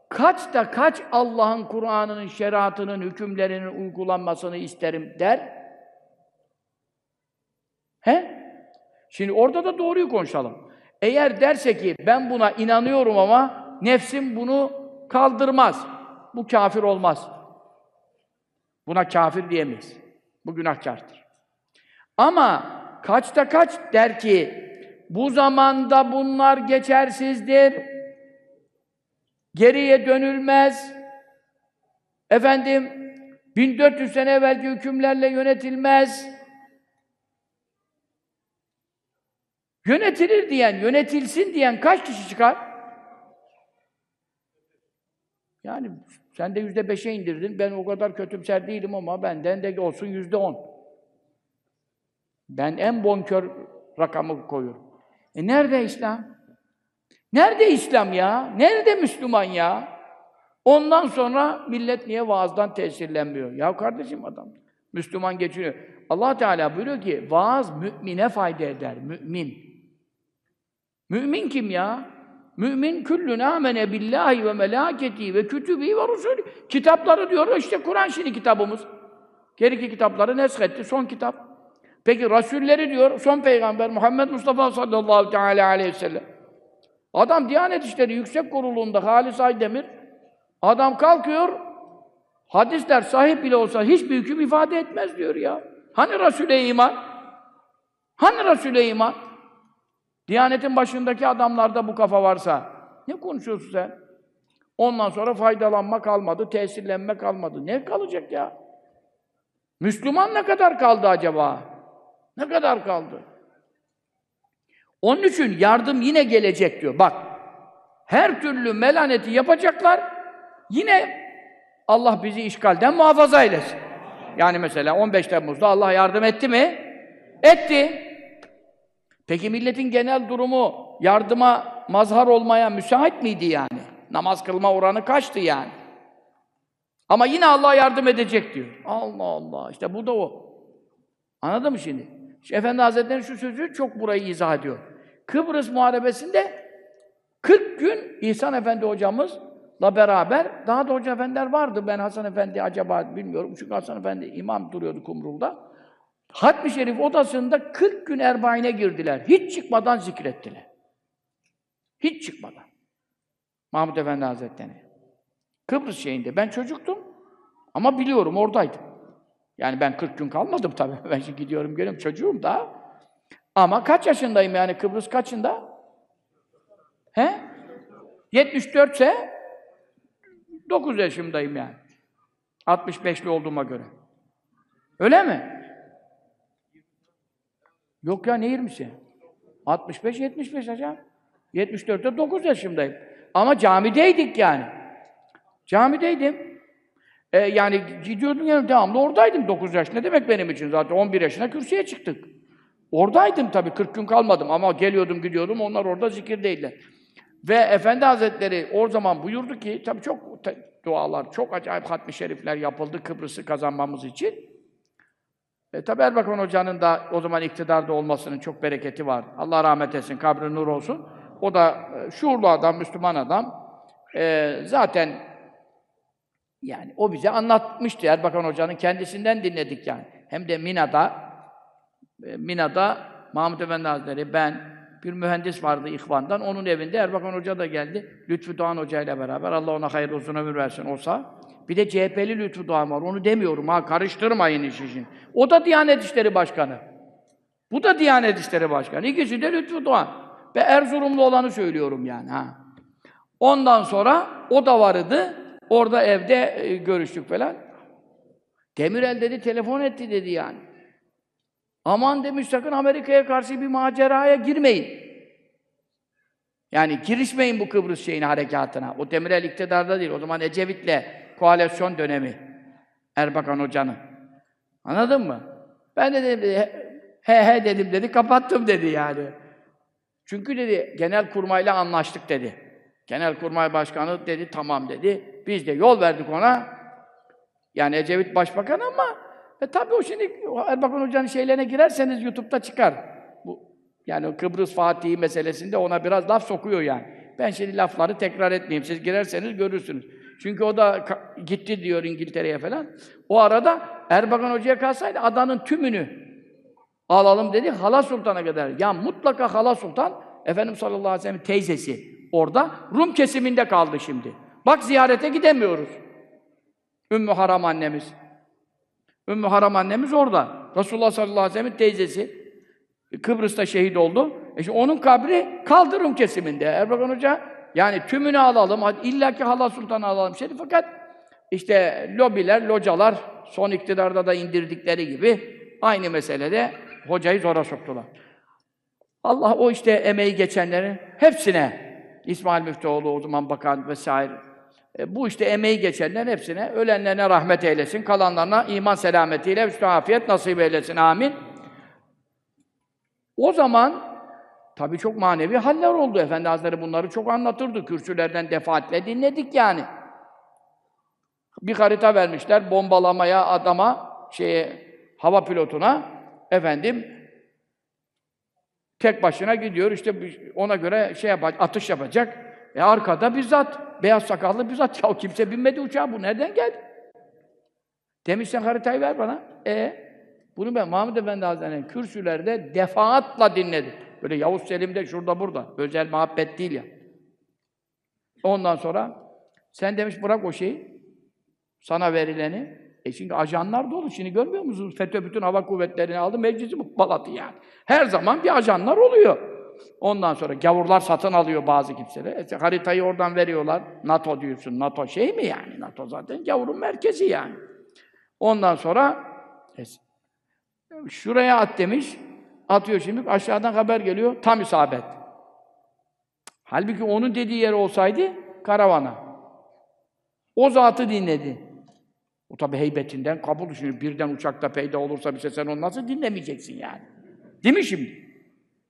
kaçta 0.09 0.71
kaç 0.71 1.01
Allah'ın 1.11 1.63
Kur'an'ının, 1.63 2.27
şeriatının, 2.27 3.01
hükümlerinin 3.01 3.81
uygulanmasını 3.81 4.57
isterim 4.57 5.15
der? 5.19 5.65
He? 7.99 8.45
Şimdi 9.09 9.31
orada 9.31 9.65
da 9.65 9.77
doğruyu 9.77 10.09
konuşalım. 10.09 10.64
Eğer 11.01 11.41
derse 11.41 11.77
ki 11.77 11.95
ben 11.99 12.29
buna 12.29 12.51
inanıyorum 12.51 13.17
ama 13.17 13.65
nefsim 13.81 14.35
bunu 14.35 14.71
kaldırmaz. 15.09 15.87
Bu 16.35 16.47
kafir 16.47 16.83
olmaz. 16.83 17.29
Buna 18.87 19.07
kafir 19.07 19.49
diyemeyiz. 19.49 19.97
Bu 20.45 20.55
günahkardır. 20.55 21.25
Ama 22.17 22.63
kaçta 23.03 23.49
kaç 23.49 23.73
der 23.93 24.19
ki 24.19 24.65
bu 25.09 25.29
zamanda 25.29 26.11
bunlar 26.11 26.57
geçersizdir. 26.57 27.73
Geriye 29.55 30.05
dönülmez. 30.05 30.93
Efendim 32.29 33.13
1400 33.55 34.11
sene 34.13 34.31
evvelki 34.31 34.67
hükümlerle 34.67 35.27
yönetilmez. 35.27 36.34
Yönetilir 39.85 40.49
diyen, 40.49 40.79
yönetilsin 40.79 41.53
diyen 41.53 41.79
kaç 41.79 42.05
kişi 42.05 42.29
çıkar? 42.29 42.57
Yani 45.63 45.91
sen 46.37 46.55
de 46.55 46.59
yüzde 46.59 46.87
beşe 46.87 47.11
indirdin. 47.11 47.59
Ben 47.59 47.71
o 47.71 47.85
kadar 47.85 48.15
kötümser 48.15 48.67
değilim 48.67 48.95
ama 48.95 49.23
benden 49.23 49.63
de 49.63 49.81
olsun 49.81 50.07
yüzde 50.07 50.37
on. 50.37 50.57
Ben 52.49 52.77
en 52.77 53.03
bonkör 53.03 53.49
rakamı 53.99 54.47
koyuyorum. 54.47 54.83
E 55.35 55.47
nerede 55.47 55.83
İslam? 55.83 56.25
Nerede 57.33 57.71
İslam 57.71 58.13
ya? 58.13 58.53
Nerede 58.57 58.95
Müslüman 58.95 59.43
ya? 59.43 59.95
Ondan 60.65 61.07
sonra 61.07 61.65
millet 61.69 62.07
niye 62.07 62.27
vaazdan 62.27 62.73
tesirlenmiyor? 62.73 63.51
Ya 63.51 63.77
kardeşim 63.77 64.25
adam, 64.25 64.49
Müslüman 64.93 65.37
geçiniyor. 65.37 65.75
allah 66.09 66.37
Teala 66.37 66.75
buyuruyor 66.75 67.01
ki, 67.01 67.27
vaaz 67.31 67.77
mümine 67.77 68.29
fayda 68.29 68.63
eder, 68.63 68.95
mümin. 68.97 69.74
Mümin 71.09 71.49
kim 71.49 71.69
ya? 71.69 71.99
Mümin 72.57 73.03
küllün 73.03 73.39
amene 73.39 73.91
billahi 73.91 74.45
ve 74.45 74.53
melâketi 74.53 75.33
ve 75.33 75.47
kütübi 75.47 75.97
ve 75.97 76.07
rusulü. 76.07 76.45
Kitapları 76.69 77.29
diyor, 77.29 77.57
işte 77.57 77.77
Kur'an 77.77 78.07
şimdi 78.07 78.33
kitabımız. 78.33 78.85
Geriki 79.57 79.89
kitapları 79.89 80.37
neshetti, 80.37 80.83
son 80.83 81.05
kitap. 81.05 81.35
Peki 82.05 82.29
Rasulleri 82.29 82.89
diyor, 82.89 83.19
son 83.19 83.41
peygamber 83.41 83.89
Muhammed 83.89 84.29
Mustafa 84.29 84.71
sallallahu 84.71 85.29
teala 85.29 85.67
aleyhi 85.67 85.89
ve 85.89 85.93
sellem. 85.93 86.23
Adam 87.13 87.49
Diyanet 87.49 87.85
İşleri 87.85 88.13
Yüksek 88.13 88.51
Kurulu'nda 88.51 89.03
Halis 89.03 89.39
Aydemir, 89.39 89.85
adam 90.61 90.97
kalkıyor, 90.97 91.59
hadisler 92.47 93.01
sahip 93.01 93.43
bile 93.43 93.55
olsa 93.55 93.83
hiçbir 93.83 94.15
hüküm 94.15 94.41
ifade 94.41 94.79
etmez 94.79 95.17
diyor 95.17 95.35
ya. 95.35 95.63
Hani 95.93 96.19
Resul'e 96.19 96.67
iman? 96.67 96.93
Hani 98.15 98.43
Resul'e 98.45 98.87
iman? 98.87 99.13
Diyanetin 100.27 100.75
başındaki 100.75 101.27
adamlarda 101.27 101.87
bu 101.87 101.95
kafa 101.95 102.23
varsa, 102.23 102.71
ne 103.07 103.19
konuşuyorsun 103.19 103.71
sen? 103.71 103.95
Ondan 104.77 105.09
sonra 105.09 105.33
faydalanma 105.33 106.01
kalmadı, 106.01 106.49
tesirlenme 106.49 107.17
kalmadı. 107.17 107.65
Ne 107.65 107.85
kalacak 107.85 108.31
ya? 108.31 108.57
Müslüman 109.79 110.33
ne 110.33 110.43
kadar 110.43 110.79
kaldı 110.79 111.07
acaba? 111.07 111.59
Ne 112.37 112.49
kadar 112.49 112.83
kaldı? 112.83 113.21
Onun 115.01 115.23
için 115.23 115.57
yardım 115.59 116.01
yine 116.01 116.23
gelecek 116.23 116.81
diyor. 116.81 116.99
Bak, 116.99 117.13
her 118.05 118.41
türlü 118.41 118.73
melaneti 118.73 119.31
yapacaklar, 119.31 120.01
yine 120.69 121.25
Allah 121.87 122.23
bizi 122.23 122.41
işgalden 122.41 122.95
muhafaza 122.95 123.43
eylesin. 123.43 123.79
Yani 124.37 124.59
mesela 124.59 124.95
15 124.95 125.27
Temmuz'da 125.27 125.67
Allah 125.67 125.91
yardım 125.91 126.23
etti 126.23 126.47
mi? 126.47 126.79
Etti. 127.43 128.04
Peki 129.27 129.49
milletin 129.49 129.91
genel 129.91 130.29
durumu 130.29 130.97
yardıma 131.01 131.83
mazhar 131.89 132.27
olmaya 132.27 132.69
müsait 132.69 133.23
miydi 133.23 133.45
yani? 133.45 133.79
Namaz 134.11 134.43
kılma 134.43 134.73
oranı 134.73 135.05
kaçtı 135.05 135.39
yani? 135.39 135.69
Ama 137.09 137.25
yine 137.25 137.45
Allah 137.45 137.75
yardım 137.75 138.07
edecek 138.07 138.55
diyor. 138.55 138.67
Allah 138.85 139.23
Allah. 139.23 139.71
İşte 139.71 139.93
bu 139.93 140.07
da 140.07 140.15
o. 140.15 140.45
Anladın 141.41 141.71
mı 141.71 141.79
şimdi? 141.79 142.07
Şu 142.43 142.55
Efendi 142.55 142.81
Hazretleri'nin 142.81 143.23
şu 143.23 143.37
sözü 143.37 143.73
çok 143.73 143.99
burayı 143.99 144.23
izah 144.27 144.55
ediyor. 144.55 144.77
Kıbrıs 145.25 145.71
Muharebesi'nde 145.71 146.65
40 147.41 147.79
gün 147.79 148.17
İhsan 148.21 148.53
Efendi 148.53 148.85
hocamızla 148.85 149.95
beraber, 149.95 150.67
daha 150.67 150.87
da 150.87 150.93
hoca 150.93 151.13
efendiler 151.13 151.51
vardı. 151.51 151.83
Ben 151.87 151.99
Hasan 151.99 152.25
Efendi 152.25 152.61
acaba 152.61 153.15
bilmiyorum. 153.15 153.53
Çünkü 153.59 153.73
Hasan 153.73 153.97
Efendi 153.97 154.25
imam 154.25 154.71
duruyordu 154.71 155.03
Kumrul'da. 155.03 155.64
Hatmi 156.31 156.71
Şerif 156.71 156.99
odasında 156.99 157.71
40 157.71 158.07
gün 158.07 158.19
erbaine 158.19 158.71
girdiler. 158.71 159.19
Hiç 159.19 159.55
çıkmadan 159.55 159.97
zikrettiler. 159.97 160.67
Hiç 161.99 162.25
çıkmadan. 162.25 162.63
Mahmud 163.71 163.97
Efendi 163.97 164.25
Hazretleri. 164.25 164.85
Kıbrıs 165.67 165.97
şeyinde. 165.97 166.35
Ben 166.35 166.49
çocuktum. 166.49 166.99
Ama 167.73 167.99
biliyorum 167.99 168.37
oradaydım. 168.37 168.81
Yani 169.57 169.79
ben 169.79 169.97
40 169.97 170.17
gün 170.17 170.29
kalmadım 170.29 170.71
tabii. 170.71 171.09
Ben 171.11 171.19
şimdi 171.19 171.41
gidiyorum 171.41 171.75
geliyorum 171.75 171.99
çocuğum 171.99 172.43
da. 172.43 172.69
Ama 173.55 173.83
kaç 173.83 174.07
yaşındayım 174.07 174.55
yani 174.55 174.77
Kıbrıs 174.77 175.09
kaçında? 175.09 175.63
He? 177.11 177.39
74 178.31 178.93
ise 178.93 179.29
9 180.69 180.97
yaşımdayım 180.97 181.55
yani. 181.55 181.75
65'li 182.67 183.29
olduğuma 183.29 183.63
göre. 183.63 183.83
Öyle 184.99 185.23
mi? 185.23 185.54
Yok 188.05 188.27
ya 188.27 188.35
ne 188.35 188.47
20'si? 188.47 188.87
65 189.65 190.19
75 190.19 190.67
hocam. 190.67 190.97
74'te 191.53 192.17
9 192.17 192.45
yaşımdayım. 192.45 192.93
Ama 193.33 193.57
camideydik 193.57 194.37
yani. 194.37 194.63
Camideydim. 195.65 196.61
Ee, 197.33 197.39
yani 197.39 197.81
gidiyordum 198.03 198.47
yani 198.47 198.69
devamlı 198.69 198.99
oradaydım 198.99 199.47
9 199.47 199.73
yaş. 199.73 199.93
Ne 199.93 200.03
demek 200.03 200.29
benim 200.29 200.49
için 200.49 200.69
zaten 200.69 200.95
11 200.95 201.21
yaşına 201.21 201.49
kürsüye 201.49 201.85
çıktık. 201.85 202.25
Oradaydım 202.91 203.51
tabii 203.51 203.69
40 203.69 203.95
gün 203.95 204.05
kalmadım 204.05 204.51
ama 204.51 204.71
geliyordum 204.71 205.21
gidiyordum 205.21 205.61
onlar 205.61 205.85
orada 205.85 206.09
zikirdeydiler. 206.09 206.73
Ve 207.43 207.55
Efendi 207.55 208.05
Hazretleri 208.05 208.67
o 208.73 208.87
zaman 208.87 209.23
buyurdu 209.23 209.59
ki 209.59 209.83
tabii 209.85 210.01
çok 210.01 210.43
dualar, 210.85 211.31
çok 211.31 211.53
acayip 211.53 211.85
hatmi 211.85 212.13
şerifler 212.13 212.57
yapıldı 212.57 213.03
Kıbrıs'ı 213.03 213.45
kazanmamız 213.45 214.05
için. 214.05 214.54
E, 215.75 215.81
tabi 215.81 216.01
Erbakan 216.01 216.39
Hoca'nın 216.39 216.81
da 216.81 217.01
o 217.11 217.21
zaman 217.21 217.41
iktidarda 217.41 217.93
olmasının 217.93 218.39
çok 218.39 218.63
bereketi 218.63 219.07
var. 219.07 219.25
Allah 219.37 219.63
rahmet 219.63 219.95
etsin, 219.95 220.17
kabri 220.17 220.55
nur 220.55 220.67
olsun. 220.67 221.07
O 221.41 221.53
da 221.53 221.75
e, 222.07 222.11
şuurlu 222.11 222.47
adam, 222.47 222.77
Müslüman 222.77 223.15
adam. 223.15 223.69
E, 224.15 224.55
zaten 224.65 225.09
yani 226.61 226.93
o 226.97 227.13
bize 227.13 227.29
anlatmıştı 227.29 228.07
Erbakan 228.07 228.43
Hoca'nın 228.43 228.75
kendisinden 228.75 229.43
dinledik 229.43 229.87
yani. 229.87 230.05
Hem 230.29 230.47
de 230.47 230.57
Mina'da 230.57 231.13
e, 232.23 232.37
Mina'da 232.37 232.97
Mahmud 233.33 233.59
Efendi 233.59 233.87
Hazretleri, 233.87 234.33
ben, 234.33 234.61
bir 235.03 235.13
mühendis 235.13 235.63
vardı 235.63 235.89
İhvan'dan, 235.89 236.41
onun 236.41 236.65
evinde 236.65 236.97
Erbakan 236.97 237.33
Hoca 237.33 237.59
da 237.59 237.65
geldi. 237.65 238.23
Lütfü 238.29 238.57
Doğan 238.57 238.77
Hoca 238.77 239.01
ile 239.01 239.19
beraber, 239.19 239.51
Allah 239.51 239.71
ona 239.71 239.93
hayır 239.93 240.11
uzun 240.11 240.35
ömür 240.35 240.55
versin 240.55 240.85
olsa. 240.85 241.35
Bir 241.69 241.75
de 241.75 241.89
CHP'li 241.89 242.39
Lütfü 242.39 242.67
Doğan 242.67 242.91
var, 242.91 243.01
onu 243.01 243.25
demiyorum 243.25 243.67
ha, 243.67 243.85
karıştırmayın 243.85 244.63
iş 244.63 244.81
için. 244.81 245.07
O 245.33 245.49
da 245.49 245.65
Diyanet 245.65 246.03
İşleri 246.03 246.35
Başkanı. 246.35 246.77
Bu 247.71 247.83
da 247.83 247.99
Diyanet 247.99 248.39
İşleri 248.39 248.69
Başkanı. 248.69 249.07
İkisi 249.07 249.41
de 249.41 249.51
Lütfü 249.51 249.85
Doğan. 249.85 250.07
Ve 250.55 250.59
Erzurumlu 250.59 251.23
olanı 251.23 251.51
söylüyorum 251.51 252.05
yani 252.05 252.29
ha. 252.29 252.57
Ondan 253.39 253.83
sonra 253.83 254.27
o 254.49 254.65
da 254.65 254.79
vardı. 254.79 255.35
Orada 255.69 256.03
evde 256.03 256.55
e, 256.57 256.75
görüştük 256.77 257.29
falan. 257.29 257.55
Demirel 258.77 259.21
dedi, 259.21 259.39
telefon 259.39 259.81
etti 259.81 260.11
dedi 260.11 260.29
yani. 260.29 260.57
Aman 261.85 262.23
demiş 262.23 262.47
sakın 262.47 262.71
Amerika'ya 262.71 263.25
karşı 263.25 263.61
bir 263.61 263.67
maceraya 263.67 264.35
girmeyin. 264.35 265.05
Yani 266.71 266.99
girişmeyin 267.05 267.59
bu 267.59 267.69
Kıbrıs 267.69 268.05
şeyine, 268.05 268.25
harekatına. 268.25 268.95
O 268.99 269.11
Demirel 269.11 269.43
iktidarda 269.43 269.99
değil. 269.99 270.11
O 270.11 270.19
zaman 270.19 270.41
Ecevit'le 270.41 271.24
koalisyon 271.39 271.97
dönemi. 271.97 272.39
Erbakan 273.15 273.59
Hoca'nın. 273.59 273.95
Anladın 274.83 275.27
mı? 275.27 275.43
Ben 275.95 276.13
de 276.13 276.23
dedim, 276.23 276.69
he 277.21 277.43
he 277.43 277.65
dedim 277.65 277.91
dedi, 277.91 278.11
kapattım 278.11 278.67
dedi 278.67 278.87
yani. 278.87 279.25
Çünkü 280.25 280.57
dedi 280.57 280.95
genel 280.97 281.29
kurmayla 281.29 281.75
anlaştık 281.75 282.29
dedi. 282.29 282.55
Genel 283.07 283.35
kurmay 283.35 283.73
başkanı 283.73 284.27
dedi 284.27 284.49
tamam 284.49 284.89
dedi. 284.89 285.43
Biz 285.47 285.67
de 285.67 285.71
yol 285.71 286.01
verdik 286.01 286.29
ona. 286.29 286.67
Yani 287.75 287.95
Ecevit 287.95 288.35
başbakan 288.35 288.79
ama 288.79 289.17
e 289.61 289.67
tabii 289.67 289.93
o 289.93 290.03
şimdi 290.03 290.23
Erbakan 290.67 291.01
Hoca'nın 291.01 291.27
şeylerine 291.27 291.63
girerseniz 291.63 292.23
YouTube'da 292.23 292.59
çıkar. 292.59 292.93
Bu 293.45 293.75
yani 294.07 294.37
Kıbrıs 294.37 294.75
Fatihi 294.75 295.17
meselesinde 295.17 295.77
ona 295.77 296.03
biraz 296.03 296.29
laf 296.29 296.47
sokuyor 296.47 296.81
yani. 296.81 297.03
Ben 297.39 297.49
şimdi 297.49 297.77
lafları 297.77 298.17
tekrar 298.17 298.51
etmeyeyim. 298.51 298.83
Siz 298.83 299.03
girerseniz 299.03 299.57
görürsünüz. 299.57 300.05
Çünkü 300.39 300.63
o 300.63 300.77
da 300.77 301.05
gitti 301.45 301.83
diyor 301.83 302.03
İngiltere'ye 302.03 302.59
falan. 302.59 302.87
O 303.29 303.39
arada 303.39 303.89
Erbakan 304.09 304.51
Hoca'ya 304.51 304.79
kalsaydı 304.79 305.19
adanın 305.19 305.59
tümünü 305.59 306.09
alalım 307.09 307.53
dedi 307.53 307.69
Hala 307.69 308.03
Sultan'a 308.03 308.45
kadar. 308.45 308.79
Ya 308.79 308.93
mutlaka 308.93 309.53
Hala 309.53 309.75
Sultan 309.75 310.21
Efendimiz 310.45 310.79
sallallahu 310.79 311.07
aleyhi 311.07 311.19
ve 311.19 311.23
sellem 311.23 311.43
teyzesi 311.43 312.03
orada 312.31 312.71
Rum 312.95 313.13
kesiminde 313.13 313.67
kaldı 313.67 313.99
şimdi. 313.99 314.33
Bak 314.65 314.83
ziyarete 314.83 315.29
gidemiyoruz. 315.29 315.89
Ümmü 317.11 317.31
Haram 317.31 317.65
annemiz. 317.65 318.13
Ümmü 319.29 319.47
Haram 319.47 319.75
annemiz 319.75 320.13
orada. 320.13 320.71
Resulullah 320.77 321.11
sallallahu 321.11 321.39
aleyhi 321.39 321.49
ve 321.49 321.53
sellem'in 321.53 321.77
teyzesi. 321.77 322.45
Kıbrıs'ta 323.21 323.65
şehit 323.65 323.97
oldu. 323.97 324.33
E 324.57 324.63
şimdi 324.63 324.77
onun 324.77 324.97
kabri 324.97 325.63
kaldı 325.65 325.99
Rum 325.99 326.15
kesiminde. 326.15 326.65
Erbakan 326.65 327.09
Hoca 327.09 327.41
yani 327.75 328.01
tümünü 328.07 328.39
alalım, 328.39 328.81
hadi 328.81 329.07
illaki 329.07 329.43
Hala 329.43 329.69
Sultan'ı 329.69 330.07
alalım. 330.07 330.35
Şimdi 330.35 330.57
fakat 330.57 330.85
işte 331.51 332.09
lobiler, 332.17 332.61
localar 332.61 333.15
son 333.45 333.71
iktidarda 333.71 334.25
da 334.25 334.33
indirdikleri 334.33 335.07
gibi 335.07 335.59
aynı 335.81 336.09
meselede 336.09 336.71
hocayı 337.07 337.39
zora 337.39 337.63
soktular. 337.63 338.03
Allah 339.23 339.53
o 339.53 339.71
işte 339.71 339.91
emeği 339.91 340.35
geçenlerin 340.35 340.99
hepsine 341.17 341.85
İsmail 342.25 342.63
Müftüoğlu 342.63 343.09
o 343.11 343.19
zaman 343.19 343.49
bakan 343.49 343.87
vesaire 343.87 344.33
e, 344.99 345.15
bu 345.15 345.27
işte 345.27 345.45
emeği 345.45 345.79
geçenlerin 345.79 346.31
hepsine 346.31 346.69
ölenlerine 346.69 347.29
rahmet 347.29 347.63
eylesin, 347.63 348.03
kalanlarına 348.03 348.63
iman 348.63 348.95
selametiyle 348.95 349.65
üstü 349.65 349.85
afiyet 349.85 350.27
nasip 350.27 350.59
eylesin. 350.59 350.95
Amin. 350.95 351.33
O 353.37 353.53
zaman 353.53 354.14
tabii 354.75 354.97
çok 354.97 355.17
manevi 355.17 355.57
haller 355.57 355.93
oldu. 355.93 356.19
Efendi 356.19 356.47
Hazretleri 356.47 356.81
bunları 356.81 357.09
çok 357.09 357.31
anlatırdı. 357.31 357.85
Kürsülerden 357.85 358.51
defaatle 358.51 359.05
dinledik 359.05 359.53
yani. 359.53 359.83
Bir 361.61 361.75
harita 361.75 362.15
vermişler 362.15 362.71
bombalamaya 362.71 363.45
adama, 363.45 364.17
şeye, 364.31 364.85
hava 365.17 365.43
pilotuna 365.43 366.01
efendim 366.51 367.15
tek 368.99 369.23
başına 369.23 369.55
gidiyor 369.55 369.91
işte 369.91 370.13
ona 370.55 370.75
göre 370.75 371.13
şey 371.15 371.29
yapacak, 371.29 371.61
atış 371.61 371.89
yapacak. 371.89 372.37
E 372.75 372.81
arkada 372.81 373.35
bir 373.35 373.43
zat, 373.43 374.03
beyaz 374.03 374.23
sakallı 374.23 374.69
bir 374.69 374.75
zat. 374.75 375.03
Ya 375.03 375.17
kimse 375.17 375.51
binmedi 375.51 375.81
uçağa, 375.81 376.11
bu 376.11 376.21
nereden 376.21 376.53
geldi? 376.53 376.81
Demiş 378.27 378.49
sen 378.49 378.61
haritayı 378.61 379.01
ver 379.01 379.19
bana. 379.19 379.43
E 379.67 380.05
bunu 380.57 380.75
ben 380.75 380.89
Mahmud 380.89 381.15
Efendi 381.15 381.45
Hazretleri'nin 381.45 381.87
kürsülerde 381.87 382.75
defaatla 382.75 383.55
dinledim. 383.55 383.93
Böyle 384.25 384.35
Yavuz 384.35 384.61
Selim'de 384.63 385.05
şurada 385.05 385.39
burada. 385.39 385.67
Özel 385.77 386.09
muhabbet 386.09 386.57
değil 386.57 386.71
ya. 386.71 386.83
Ondan 388.43 388.75
sonra 388.75 389.29
sen 389.71 389.97
demiş 389.97 390.23
bırak 390.23 390.45
o 390.45 390.51
şeyi. 390.51 391.01
Sana 391.79 392.13
verileni. 392.13 392.77
E 393.05 393.11
şimdi 393.11 393.35
ajanlar 393.35 393.91
dolu. 393.91 394.11
Şimdi 394.11 394.29
görmüyor 394.33 394.63
musunuz? 394.63 394.95
FETÖ 394.97 395.25
bütün 395.25 395.41
hava 395.41 395.65
kuvvetlerini 395.65 396.17
aldı. 396.17 396.39
Meclisi 396.39 396.75
mubbaladı 396.75 397.29
yani. 397.29 397.55
Her 397.85 398.05
zaman 398.05 398.43
bir 398.43 398.57
ajanlar 398.57 398.97
oluyor. 398.97 399.37
Ondan 399.99 400.33
sonra 400.33 400.53
gavurlar 400.53 400.99
satın 400.99 401.33
alıyor 401.33 401.67
bazı 401.67 401.95
kimseler. 401.95 402.43
İşte 402.43 402.55
haritayı 402.55 403.03
oradan 403.03 403.35
veriyorlar. 403.35 403.83
NATO 404.03 404.41
diyorsun. 404.41 404.79
NATO 404.79 405.07
şey 405.07 405.33
mi 405.33 405.45
yani? 405.45 405.79
NATO 405.79 406.07
zaten 406.07 406.43
gavurun 406.43 406.79
merkezi 406.79 407.25
yani. 407.25 407.55
Ondan 408.39 408.75
sonra 408.75 409.23
es- 409.77 409.99
şuraya 411.09 411.57
at 411.57 411.77
demiş. 411.77 412.17
Atıyor 412.69 412.99
şimdi. 412.99 413.29
Aşağıdan 413.29 413.73
haber 413.73 413.99
geliyor. 414.01 414.41
Tam 414.41 414.61
isabet. 414.61 415.03
Halbuki 416.63 417.03
onun 417.03 417.35
dediği 417.35 417.59
yer 417.59 417.71
olsaydı 417.71 418.31
karavana. 418.63 419.15
O 420.55 420.69
zatı 420.69 421.09
dinledi. 421.09 421.57
O 422.49 422.57
tabi 422.57 422.77
heybetinden 422.77 423.41
kabul 423.41 423.73
şimdi 423.73 424.01
birden 424.01 424.29
uçakta 424.29 424.71
peyda 424.71 424.99
olursa 424.99 425.35
bir 425.35 425.39
şey 425.39 425.51
sen 425.51 425.65
onu 425.65 425.81
nasıl 425.81 426.07
dinlemeyeceksin 426.07 426.77
yani? 426.77 427.01
Değil 427.63 427.75
mi 427.75 427.83
şimdi? 427.83 428.25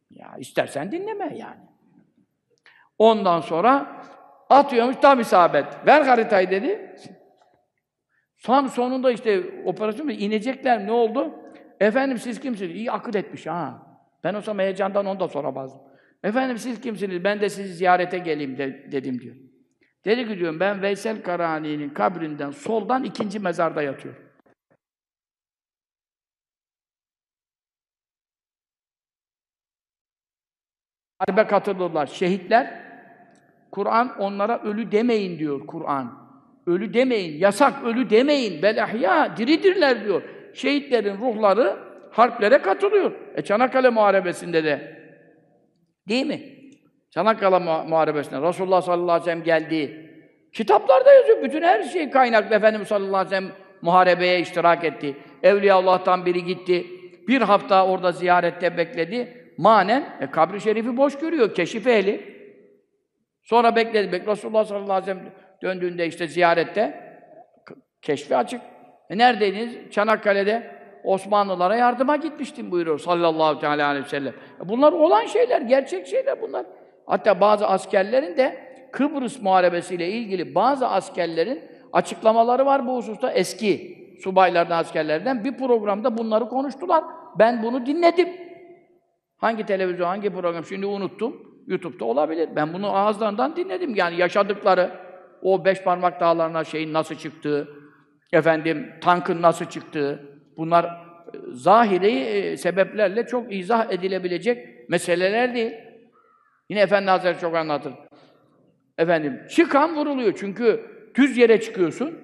Ya 0.09 0.35
istersen 0.39 0.91
dinleme 0.91 1.37
yani. 1.37 1.61
Ondan 2.97 3.41
sonra 3.41 4.03
atıyormuş 4.49 4.95
tam 5.01 5.19
isabet. 5.19 5.65
Ver 5.87 6.01
haritayı 6.01 6.51
dedi. 6.51 6.95
Son 8.37 8.67
sonunda 8.67 9.11
işte 9.11 9.43
operasyon 9.65 10.09
inecekler 10.09 10.87
ne 10.87 10.91
oldu? 10.91 11.33
Efendim 11.79 12.17
siz 12.17 12.39
kimsiniz? 12.39 12.75
İyi 12.75 12.91
akıl 12.91 13.15
etmiş 13.15 13.47
ha. 13.47 13.87
Ben 14.23 14.33
o 14.33 14.41
zaman 14.41 14.63
heyecandan 14.63 15.05
onu 15.05 15.19
da 15.19 15.27
soramazdım. 15.27 15.81
Efendim 16.23 16.57
siz 16.57 16.81
kimsiniz? 16.81 17.23
Ben 17.23 17.41
de 17.41 17.49
sizi 17.49 17.73
ziyarete 17.73 18.17
geleyim 18.17 18.57
de- 18.57 18.91
dedim 18.91 19.21
diyor. 19.21 19.35
Dedi 20.05 20.27
ki 20.27 20.39
diyorum 20.39 20.59
ben 20.59 20.81
Veysel 20.81 21.23
Karani'nin 21.23 21.89
kabrinden 21.89 22.51
soldan 22.51 23.03
ikinci 23.03 23.39
mezarda 23.39 23.81
yatıyorum. 23.81 24.25
Harbe 31.19 31.47
katılırlar. 31.47 32.07
Şehitler, 32.07 32.85
Kur'an 33.71 34.19
onlara 34.19 34.61
ölü 34.63 34.91
demeyin 34.91 35.39
diyor 35.39 35.67
Kur'an. 35.67 36.25
Ölü 36.65 36.93
demeyin, 36.93 37.39
yasak 37.39 37.83
ölü 37.83 38.09
demeyin. 38.09 38.61
Bel 38.61 38.83
ahya, 38.83 39.37
diridirler 39.37 40.03
diyor. 40.05 40.21
Şehitlerin 40.55 41.17
ruhları 41.17 41.77
harplere 42.11 42.57
katılıyor. 42.57 43.11
E 43.35 43.41
Çanakkale 43.41 43.89
Muharebesi'nde 43.89 44.63
de 44.63 44.99
değil 46.09 46.25
mi? 46.25 46.41
Çanakkale 47.11 47.55
Muha- 47.55 47.87
Muharebesi'nde 47.87 48.47
Resulullah 48.47 48.81
sallallahu 48.81 49.11
aleyhi 49.11 49.21
ve 49.21 49.31
sellem 49.31 49.43
geldi. 49.43 50.11
Kitaplarda 50.53 51.13
yazıyor. 51.13 51.43
Bütün 51.43 51.61
her 51.61 51.83
şey 51.83 52.09
kaynaklı. 52.09 52.55
Efendimiz 52.55 52.87
sallallahu 52.87 53.17
aleyhi 53.17 53.31
ve 53.31 53.35
sellem 53.35 53.51
muharebeye 53.81 54.39
iştirak 54.39 54.83
etti. 54.83 55.15
Evliya 55.43 55.75
Allah'tan 55.75 56.25
biri 56.25 56.43
gitti. 56.43 56.85
Bir 57.27 57.41
hafta 57.41 57.87
orada 57.87 58.11
ziyarette 58.11 58.77
bekledi. 58.77 59.51
Manen 59.57 60.17
e, 60.21 60.31
kabri 60.31 60.61
şerifi 60.61 60.97
boş 60.97 61.17
görüyor. 61.17 61.53
Keşif 61.53 61.87
ehli. 61.87 62.35
Sonra 63.43 63.75
bekledi. 63.75 64.11
Bek 64.11 64.27
Resulullah 64.27 64.65
sallallahu 64.65 64.93
aleyhi 64.93 65.11
ve 65.11 65.19
sellem 65.19 65.33
döndüğünde 65.61 66.07
işte 66.07 66.27
ziyarette 66.27 67.05
keşfi 68.01 68.35
açık. 68.37 68.61
E 69.09 69.17
neredeydiniz? 69.17 69.91
Çanakkale'de 69.91 70.75
Osmanlılara 71.03 71.75
yardıma 71.75 72.15
gitmiştim 72.15 72.71
buyuruyor 72.71 72.99
sallallahu 72.99 73.59
teala 73.59 73.87
aleyhi 73.87 74.05
ve 74.05 74.09
sellem. 74.09 74.33
E 74.65 74.69
bunlar 74.69 74.93
olan 74.93 75.25
şeyler, 75.25 75.61
gerçek 75.61 76.07
şeyler 76.07 76.41
bunlar. 76.41 76.65
Hatta 77.05 77.41
bazı 77.41 77.67
askerlerin 77.67 78.37
de 78.37 78.65
Kıbrıs 78.91 79.41
Muharebesi'yle 79.41 80.09
ilgili 80.09 80.55
bazı 80.55 80.87
askerlerin 80.87 81.61
açıklamaları 81.93 82.65
var 82.65 82.87
bu 82.87 82.97
hususta 82.97 83.31
eski 83.31 83.97
subaylardan, 84.23 84.77
askerlerden. 84.77 85.43
Bir 85.43 85.57
programda 85.57 86.17
bunları 86.17 86.49
konuştular. 86.49 87.03
Ben 87.39 87.63
bunu 87.63 87.85
dinledim. 87.85 88.29
Hangi 89.37 89.65
televizyon, 89.65 90.07
hangi 90.07 90.29
program 90.29 90.65
şimdi 90.65 90.85
unuttum. 90.85 91.55
YouTube'da 91.67 92.05
olabilir. 92.05 92.49
Ben 92.55 92.73
bunu 92.73 92.95
ağızlarından 92.95 93.55
dinledim. 93.55 93.95
Yani 93.95 94.15
yaşadıkları, 94.15 94.91
o 95.41 95.65
beş 95.65 95.83
parmak 95.83 96.19
dağlarına 96.19 96.63
şeyin 96.63 96.93
nasıl 96.93 97.15
çıktığı, 97.15 97.69
efendim 98.33 98.93
tankın 99.01 99.41
nasıl 99.41 99.65
çıktığı, 99.65 100.19
bunlar 100.57 100.83
e, 100.83 100.89
zahiri 101.51 102.11
e, 102.11 102.57
sebeplerle 102.57 103.27
çok 103.27 103.53
izah 103.53 103.91
edilebilecek 103.91 104.89
meseleler 104.89 105.55
değil. 105.55 105.73
Yine 106.69 106.79
Efendi 106.79 107.09
Hazretleri 107.09 107.41
çok 107.41 107.55
anlatır. 107.55 107.93
Efendim, 108.97 109.41
çıkan 109.49 109.95
vuruluyor. 109.95 110.33
Çünkü 110.37 110.85
düz 111.15 111.37
yere 111.37 111.61
çıkıyorsun. 111.61 112.19